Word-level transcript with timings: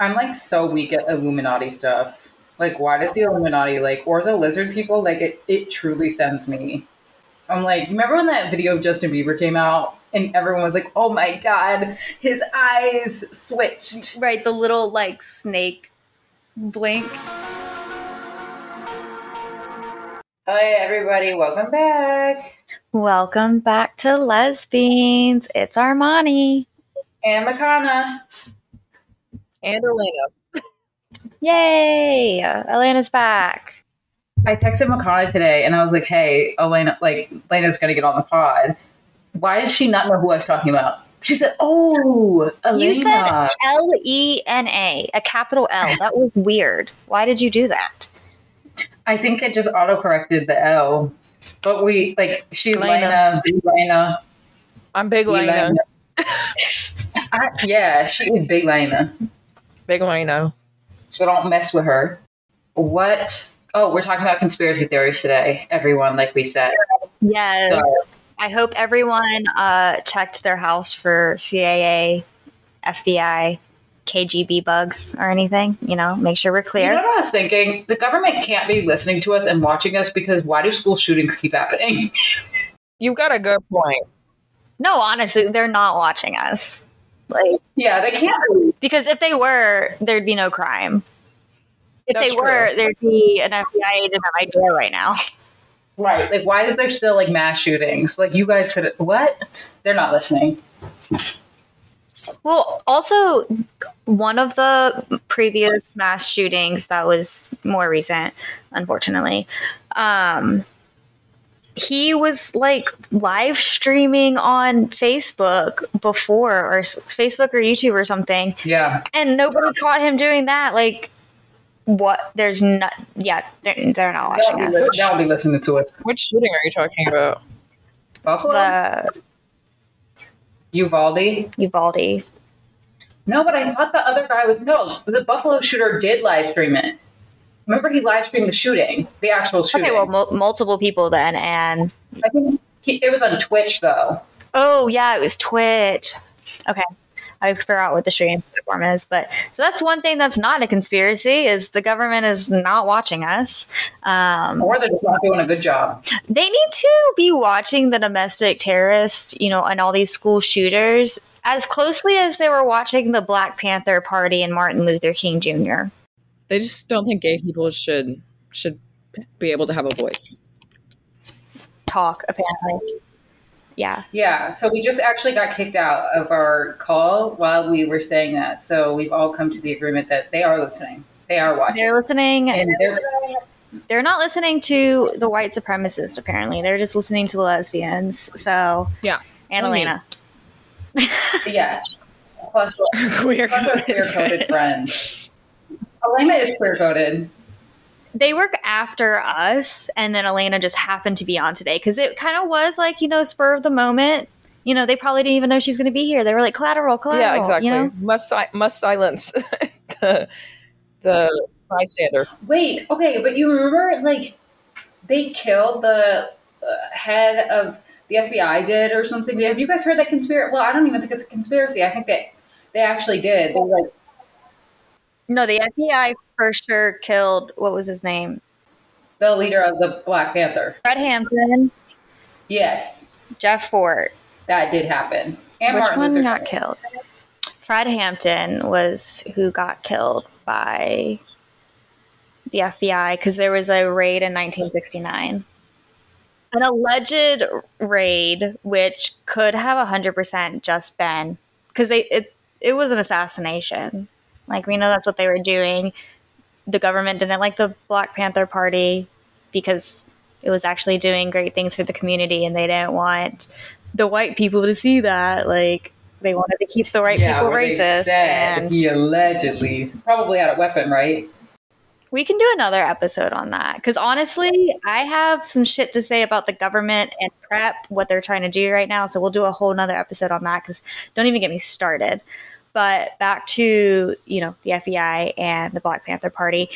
I'm 0.00 0.14
like 0.14 0.32
so 0.36 0.70
weak 0.70 0.92
at 0.92 1.08
Illuminati 1.08 1.70
stuff. 1.70 2.28
Like, 2.58 2.78
why 2.78 2.98
does 2.98 3.12
the 3.14 3.22
Illuminati 3.22 3.80
like 3.80 4.04
or 4.06 4.22
the 4.22 4.36
lizard 4.36 4.72
people 4.72 5.02
like 5.02 5.20
it? 5.20 5.42
It 5.48 5.72
truly 5.72 6.08
sends 6.08 6.46
me. 6.46 6.86
I'm 7.48 7.64
like, 7.64 7.88
remember 7.88 8.14
when 8.14 8.26
that 8.26 8.48
video 8.48 8.76
of 8.76 8.82
Justin 8.82 9.10
Bieber 9.10 9.36
came 9.36 9.56
out 9.56 9.98
and 10.14 10.36
everyone 10.36 10.62
was 10.62 10.74
like, 10.74 10.92
"Oh 10.94 11.12
my 11.12 11.38
god, 11.38 11.98
his 12.20 12.44
eyes 12.54 13.24
switched." 13.36 14.16
Right, 14.20 14.44
the 14.44 14.52
little 14.52 14.88
like 14.92 15.20
snake 15.20 15.90
blink. 16.56 17.10
Hi 20.46 20.74
everybody, 20.78 21.34
welcome 21.34 21.72
back. 21.72 22.56
Welcome 22.92 23.58
back 23.58 23.96
to 23.96 24.16
Les 24.16 24.64
Beans. 24.66 25.48
It's 25.56 25.76
Armani. 25.76 26.66
And 27.24 27.48
Makana. 27.48 28.20
And 29.62 29.82
Elena. 29.84 30.64
Yay! 31.40 32.40
Elena's 32.68 33.08
back. 33.08 33.74
I 34.46 34.56
texted 34.56 34.86
Makana 34.86 35.30
today 35.30 35.64
and 35.64 35.74
I 35.74 35.82
was 35.82 35.92
like, 35.92 36.04
hey, 36.04 36.54
Elena, 36.58 36.96
like, 37.00 37.30
Elena's 37.50 37.78
gonna 37.78 37.94
get 37.94 38.04
on 38.04 38.16
the 38.16 38.22
pod. 38.22 38.76
Why 39.32 39.60
did 39.60 39.70
she 39.70 39.88
not 39.88 40.08
know 40.08 40.18
who 40.18 40.30
I 40.30 40.34
was 40.34 40.44
talking 40.44 40.70
about? 40.70 41.00
She 41.20 41.34
said, 41.34 41.56
oh, 41.58 42.50
Elena. 42.64 42.84
You 42.84 42.94
said 42.94 43.24
L 43.64 43.90
E 44.04 44.40
N 44.46 44.68
A, 44.68 45.10
a 45.14 45.20
capital 45.20 45.68
L. 45.70 45.96
That 45.98 46.16
was 46.16 46.30
weird. 46.34 46.90
Why 47.06 47.24
did 47.24 47.40
you 47.40 47.50
do 47.50 47.66
that? 47.68 48.08
I 49.06 49.16
think 49.16 49.42
it 49.42 49.52
just 49.52 49.68
auto 49.74 50.00
corrected 50.00 50.46
the 50.46 50.60
L. 50.64 51.12
But 51.62 51.84
we, 51.84 52.14
like, 52.16 52.46
she's 52.52 52.78
Lena. 52.78 52.92
Lena, 52.92 53.42
big 53.44 53.60
Lena. 53.64 54.22
I'm 54.94 55.08
Big 55.08 55.26
Lena. 55.26 55.52
Elena. 55.52 55.74
I- 56.18 57.48
yeah, 57.64 58.06
she 58.06 58.32
is 58.32 58.46
big 58.46 58.64
Lena. 58.64 59.12
Big 59.88 60.02
Lena. 60.02 60.54
So 61.10 61.24
don't 61.24 61.48
mess 61.48 61.72
with 61.72 61.86
her. 61.86 62.20
What? 62.74 63.50
Oh, 63.74 63.92
we're 63.92 64.02
talking 64.02 64.22
about 64.22 64.38
conspiracy 64.38 64.84
theories 64.86 65.20
today, 65.22 65.66
everyone, 65.70 66.14
like 66.14 66.34
we 66.34 66.44
said. 66.44 66.72
Yes. 67.22 67.70
So 67.70 67.82
I 68.38 68.50
hope 68.50 68.70
everyone 68.76 69.46
uh, 69.56 70.02
checked 70.02 70.42
their 70.44 70.58
house 70.58 70.92
for 70.92 71.36
CIA, 71.38 72.22
FBI, 72.86 73.58
KGB 74.04 74.62
bugs 74.62 75.16
or 75.18 75.30
anything. 75.30 75.78
You 75.80 75.96
know, 75.96 76.14
make 76.16 76.36
sure 76.36 76.52
we're 76.52 76.62
clear. 76.62 76.90
You 76.92 76.96
know 76.98 77.06
what 77.08 77.16
I 77.16 77.20
was 77.20 77.30
thinking? 77.30 77.86
The 77.88 77.96
government 77.96 78.44
can't 78.44 78.68
be 78.68 78.82
listening 78.82 79.22
to 79.22 79.32
us 79.32 79.46
and 79.46 79.62
watching 79.62 79.96
us 79.96 80.12
because 80.12 80.44
why 80.44 80.60
do 80.60 80.70
school 80.70 80.96
shootings 80.96 81.36
keep 81.36 81.54
happening? 81.54 82.10
You've 82.98 83.16
got 83.16 83.34
a 83.34 83.38
good 83.38 83.60
point. 83.70 84.06
no, 84.78 85.00
honestly, 85.00 85.48
they're 85.48 85.66
not 85.66 85.96
watching 85.96 86.36
us. 86.36 86.82
Like, 87.28 87.60
yeah, 87.76 88.00
they 88.00 88.10
can't. 88.12 88.78
Because 88.80 89.06
if 89.06 89.20
they 89.20 89.34
were, 89.34 89.94
there'd 90.00 90.26
be 90.26 90.34
no 90.34 90.50
crime. 90.50 91.02
If 92.06 92.14
That's 92.14 92.34
they 92.34 92.40
were, 92.40 92.68
true. 92.68 92.76
there'd 92.76 93.00
be 93.00 93.40
an 93.42 93.50
FBI 93.50 93.92
agent 94.02 94.22
at 94.24 94.32
my 94.34 94.44
door 94.46 94.72
right 94.72 94.92
now. 94.92 95.16
Right. 95.98 96.30
Like, 96.30 96.46
why 96.46 96.64
is 96.64 96.76
there 96.76 96.88
still 96.88 97.16
like 97.16 97.28
mass 97.28 97.58
shootings? 97.60 98.18
Like, 98.18 98.32
you 98.32 98.46
guys 98.46 98.72
could. 98.72 98.92
What? 98.98 99.42
They're 99.82 99.94
not 99.94 100.12
listening. 100.12 100.62
Well, 102.42 102.82
also, 102.86 103.46
one 104.04 104.38
of 104.38 104.54
the 104.54 105.20
previous 105.28 105.80
mass 105.96 106.26
shootings 106.26 106.86
that 106.86 107.06
was 107.06 107.46
more 107.64 107.88
recent, 107.88 108.32
unfortunately, 108.72 109.46
um, 109.96 110.64
he 111.80 112.14
was 112.14 112.54
like 112.54 112.90
live 113.10 113.56
streaming 113.58 114.36
on 114.36 114.86
Facebook 114.88 115.84
before, 116.00 116.64
or 116.72 116.80
Facebook 116.82 117.52
or 117.54 117.58
YouTube 117.60 117.92
or 117.94 118.04
something, 118.04 118.54
Yeah. 118.64 119.02
and 119.14 119.36
nobody 119.36 119.72
caught 119.74 120.00
him 120.00 120.16
doing 120.16 120.44
that. 120.46 120.74
Like, 120.74 121.10
what? 121.84 122.32
There's 122.34 122.62
not. 122.62 122.92
Yeah, 123.16 123.46
they're, 123.62 123.92
they're 123.94 124.12
not 124.12 124.36
They'll 124.38 124.56
watching 124.56 124.72
be, 124.72 124.76
us. 124.76 124.82
li- 124.82 124.88
they'll 125.08 125.18
be 125.18 125.24
listening 125.24 125.60
to 125.62 125.76
it. 125.78 125.92
Which 126.02 126.20
shooting 126.20 126.50
are 126.52 126.64
you 126.64 126.70
talking 126.70 127.08
about? 127.08 127.42
Buffalo? 128.22 128.52
The 128.52 129.22
Uvalde? 130.72 131.54
Uvalde. 131.56 132.24
No, 133.26 133.44
but 133.44 133.54
I 133.54 133.72
thought 133.74 133.92
the 133.92 134.06
other 134.06 134.26
guy 134.28 134.46
was. 134.46 134.60
No, 134.60 134.98
the 135.06 135.22
Buffalo 135.24 135.60
shooter 135.60 135.98
did 135.98 136.22
live 136.22 136.48
stream 136.50 136.76
it. 136.76 136.98
Remember, 137.68 137.88
he 137.90 138.00
live 138.00 138.26
streamed 138.26 138.48
the 138.48 138.52
shooting, 138.52 139.06
the 139.20 139.30
actual 139.30 139.62
shooting. 139.64 139.86
Okay, 139.86 139.94
well, 139.94 140.06
mul- 140.06 140.32
multiple 140.32 140.78
people 140.78 141.10
then, 141.10 141.36
and 141.36 141.94
I 142.24 142.28
think 142.30 142.60
he, 142.80 142.94
it 143.04 143.10
was 143.12 143.22
on 143.22 143.38
Twitch, 143.38 143.80
though. 143.80 144.20
Oh 144.54 144.88
yeah, 144.88 145.14
it 145.16 145.20
was 145.20 145.36
Twitch. 145.36 146.14
Okay. 146.68 146.82
I 147.40 147.54
forgot 147.54 147.92
what 147.92 148.04
the 148.04 148.10
stream 148.10 148.42
platform 148.50 148.82
is, 148.82 149.04
but 149.04 149.28
so 149.52 149.62
that's 149.62 149.80
one 149.80 150.00
thing 150.02 150.18
that's 150.18 150.36
not 150.38 150.60
a 150.60 150.66
conspiracy 150.66 151.44
is 151.46 151.70
the 151.70 151.80
government 151.80 152.26
is 152.26 152.50
not 152.50 152.84
watching 152.84 153.22
us. 153.22 153.68
Um, 154.02 154.60
Or 154.60 154.76
they're 154.80 154.88
just 154.88 155.04
not 155.04 155.20
doing 155.22 155.38
a 155.38 155.46
good 155.46 155.62
job. 155.62 156.04
they 156.28 156.48
need 156.48 156.68
to 156.72 157.12
be 157.16 157.30
watching 157.30 157.90
the 157.90 158.00
domestic 158.00 158.58
terrorists, 158.58 159.36
you 159.38 159.50
know, 159.50 159.62
and 159.62 159.80
all 159.80 159.92
these 159.92 160.10
school 160.10 160.40
shooters 160.40 161.28
as 161.44 161.64
closely 161.64 162.16
as 162.16 162.38
they 162.38 162.48
were 162.48 162.64
watching 162.64 163.12
the 163.12 163.20
Black 163.22 163.56
Panther 163.56 164.00
Party 164.00 164.42
and 164.42 164.52
Martin 164.52 164.84
Luther 164.84 165.12
King 165.14 165.38
Jr. 165.40 165.92
They 166.48 166.58
just 166.60 166.88
don't 166.88 167.04
think 167.04 167.22
gay 167.22 167.38
people 167.38 167.70
should 167.70 168.20
should 168.50 168.78
be 169.38 169.50
able 169.52 169.66
to 169.66 169.74
have 169.74 169.86
a 169.86 169.94
voice. 169.94 170.38
talk. 171.86 172.22
Apparently, 172.28 172.94
yeah. 173.76 174.04
Yeah, 174.12 174.50
so 174.50 174.68
we 174.68 174.80
just 174.82 174.98
actually 175.00 175.32
got 175.32 175.54
kicked 175.56 175.76
out 175.76 176.04
of 176.14 176.30
our 176.30 176.74
call 176.74 177.30
while 177.36 177.70
we 177.70 177.84
were 177.86 178.00
saying 178.00 178.34
that. 178.34 178.62
So 178.62 178.94
we've 178.94 179.12
all 179.12 179.32
come 179.32 179.50
to 179.50 179.60
the 179.60 179.72
agreement 179.72 180.08
that 180.08 180.30
they 180.30 180.42
are 180.42 180.58
listening. 180.58 181.04
They 181.28 181.38
are 181.38 181.56
watching. 181.56 181.76
They're 181.76 182.00
listening. 182.00 182.50
and 182.50 182.70
they're, 182.80 182.98
They're 183.88 184.02
not 184.02 184.18
listening 184.18 184.60
to 184.62 185.10
the 185.16 185.28
white 185.28 185.54
supremacists. 185.54 186.18
Apparently, 186.18 186.62
they're 186.62 186.78
just 186.78 186.94
listening 186.94 187.26
to 187.26 187.36
the 187.36 187.42
lesbians. 187.42 188.18
So 188.40 188.88
Yeah. 189.02 189.20
and 189.50 189.66
I 189.66 189.70
mean- 189.72 189.86
Elena. 189.86 190.04
yeah. 191.46 191.82
Plus, 192.52 192.80
Queer. 193.20 193.46
plus 193.48 193.68
our 193.68 193.82
queer 193.82 194.04
coded 194.04 194.44
friend. 194.48 194.88
Elena 196.04 196.34
is 196.34 196.54
queer 196.56 196.76
coded. 196.76 197.30
they 198.14 198.32
work 198.34 198.54
after 198.64 199.20
us 199.22 199.90
and 199.96 200.14
then 200.14 200.24
elena 200.24 200.58
just 200.58 200.76
happened 200.76 201.18
to 201.18 201.24
be 201.24 201.38
on 201.38 201.54
today 201.54 201.76
because 201.76 201.98
it 201.98 202.16
kind 202.16 202.36
of 202.36 202.48
was 202.48 202.78
like 202.78 203.00
you 203.00 203.08
know 203.08 203.22
spur 203.24 203.54
of 203.54 203.62
the 203.62 203.70
moment 203.70 204.28
you 204.64 204.74
know 204.74 204.86
they 204.86 204.96
probably 204.96 205.22
didn't 205.22 205.36
even 205.36 205.50
know 205.50 205.60
she 205.60 205.70
was 205.70 205.76
going 205.76 205.84
to 205.86 205.90
be 205.92 206.04
here 206.04 206.24
they 206.24 206.34
were 206.34 206.40
like 206.40 206.54
collateral 206.54 206.96
collateral 206.98 207.34
Yeah, 207.34 207.38
exactly. 207.38 207.66
you 207.68 207.72
know 207.74 207.90
Must 208.00 208.28
si- 208.28 208.50
must 208.54 208.80
silence 208.80 209.32
the 210.00 210.28
the 211.02 211.46
bystander. 211.68 212.26
Wait, 212.46 212.86
okay, 212.90 213.20
but 213.22 213.36
you 213.36 213.50
remember 213.52 214.00
like 214.02 214.38
they 215.06 215.30
killed 215.30 215.82
the 215.82 216.30
uh, 216.62 216.66
head 216.92 217.48
of 217.50 217.78
the 218.08 218.16
FBI 218.16 218.66
did 218.66 218.92
or 218.92 219.04
something. 219.04 219.38
Have 219.40 219.58
you 219.58 219.66
guys 219.66 219.84
heard 219.84 219.98
that 219.98 220.08
conspiracy? 220.08 220.50
Well, 220.52 220.62
I 220.62 220.72
don't 220.72 220.86
even 220.86 221.00
think 221.00 221.12
it's 221.12 221.22
a 221.24 221.26
conspiracy. 221.26 221.84
I 221.84 221.90
think 221.90 222.06
that 222.06 222.20
they 222.72 222.80
actually 222.80 223.20
did. 223.20 223.54
They 223.54 223.60
like 223.60 223.92
no 225.28 225.46
the 225.46 225.60
fbi 225.78 226.14
for 226.36 226.52
sure 226.52 226.94
killed 226.94 227.52
what 227.56 227.72
was 227.72 227.86
his 227.86 228.02
name? 228.02 228.40
The 229.18 229.34
leader 229.34 229.60
of 229.60 229.78
the 229.78 230.02
Black 230.06 230.32
Panther. 230.32 230.76
fred 230.82 230.96
hampton. 230.96 231.70
Yes, 232.48 233.10
jeff 233.38 233.70
fort 233.70 234.12
that 234.46 234.70
did 234.70 234.86
happen. 234.86 235.36
And 235.60 235.74
which 235.74 235.82
Martin 235.82 235.98
one 235.98 236.08
Luther 236.10 236.22
got 236.22 236.44
King. 236.44 236.60
killed? 236.60 236.78
Fred 237.60 237.86
hampton 237.86 238.68
was 238.68 239.24
who 239.34 239.50
got 239.50 239.82
killed 239.82 240.26
by 240.44 241.20
the 242.50 242.60
fbi 242.60 243.12
because 243.18 243.36
there 243.36 243.52
was 243.52 243.68
a 243.68 243.84
raid 243.84 244.22
in 244.22 244.32
1969 244.32 245.44
an 246.54 246.62
alleged 246.62 247.42
raid 247.78 248.56
which 248.62 249.12
could 249.26 249.54
have 249.54 249.86
100% 249.86 250.62
just 250.62 250.96
been 250.96 251.36
because 251.68 251.90
they 251.90 252.04
it, 252.04 252.34
it 252.60 252.72
was 252.72 252.90
an 252.90 252.98
assassination 252.98 254.08
like 254.48 254.66
we 254.66 254.76
know 254.76 254.88
that's 254.88 255.06
what 255.06 255.16
they 255.16 255.28
were 255.28 255.38
doing 255.38 255.92
the 256.66 256.78
government 256.78 257.18
didn't 257.18 257.40
like 257.40 257.56
the 257.56 257.74
black 257.88 258.14
panther 258.14 258.46
party 258.46 259.08
because 259.52 260.04
it 260.42 260.50
was 260.50 260.64
actually 260.64 260.98
doing 260.98 261.30
great 261.30 261.54
things 261.54 261.74
for 261.74 261.82
the 261.82 261.92
community 261.92 262.44
and 262.44 262.54
they 262.54 262.66
didn't 262.66 262.92
want 262.92 263.48
the 263.94 264.06
white 264.06 264.36
people 264.36 264.62
to 264.62 264.74
see 264.74 265.00
that 265.00 265.48
like 265.48 265.92
they 266.20 266.34
wanted 266.34 266.56
to 266.60 266.66
keep 266.66 266.90
the 266.92 267.00
white 267.00 267.18
yeah, 267.18 267.38
people 267.38 267.52
racist 267.52 268.04
said 268.04 268.58
and 268.58 268.72
he 268.72 268.86
allegedly 268.86 269.92
probably 270.04 270.38
had 270.38 270.54
a 270.54 270.58
weapon, 270.58 270.90
right? 270.90 271.28
We 272.10 272.24
can 272.24 272.38
do 272.38 272.50
another 272.54 272.82
episode 272.82 273.32
on 273.32 273.50
that 273.50 273.76
because 273.76 273.98
honestly, 273.98 274.74
I 274.84 275.00
have 275.00 275.44
some 275.44 275.64
shit 275.64 275.92
to 275.92 276.00
say 276.02 276.22
about 276.22 276.46
the 276.46 276.54
government 276.54 277.12
and 277.20 277.30
prep, 277.42 277.74
what 277.90 278.08
they're 278.08 278.22
trying 278.22 278.42
to 278.42 278.48
do 278.48 278.72
right 278.72 278.88
now. 278.88 279.06
So 279.06 279.20
we'll 279.20 279.30
do 279.30 279.44
a 279.44 279.52
whole 279.52 279.74
nother 279.74 279.94
episode 279.94 280.30
on 280.30 280.42
that 280.44 280.62
because 280.62 280.82
don't 281.14 281.26
even 281.26 281.40
get 281.40 281.50
me 281.50 281.58
started. 281.58 282.22
But 282.72 283.18
back 283.18 283.46
to 283.48 284.16
you 284.24 284.40
know 284.40 284.54
the 284.62 284.70
FBI 284.70 285.34
and 285.38 285.72
the 285.72 285.80
Black 285.80 286.06
Panther 286.06 286.30
Party, 286.30 286.70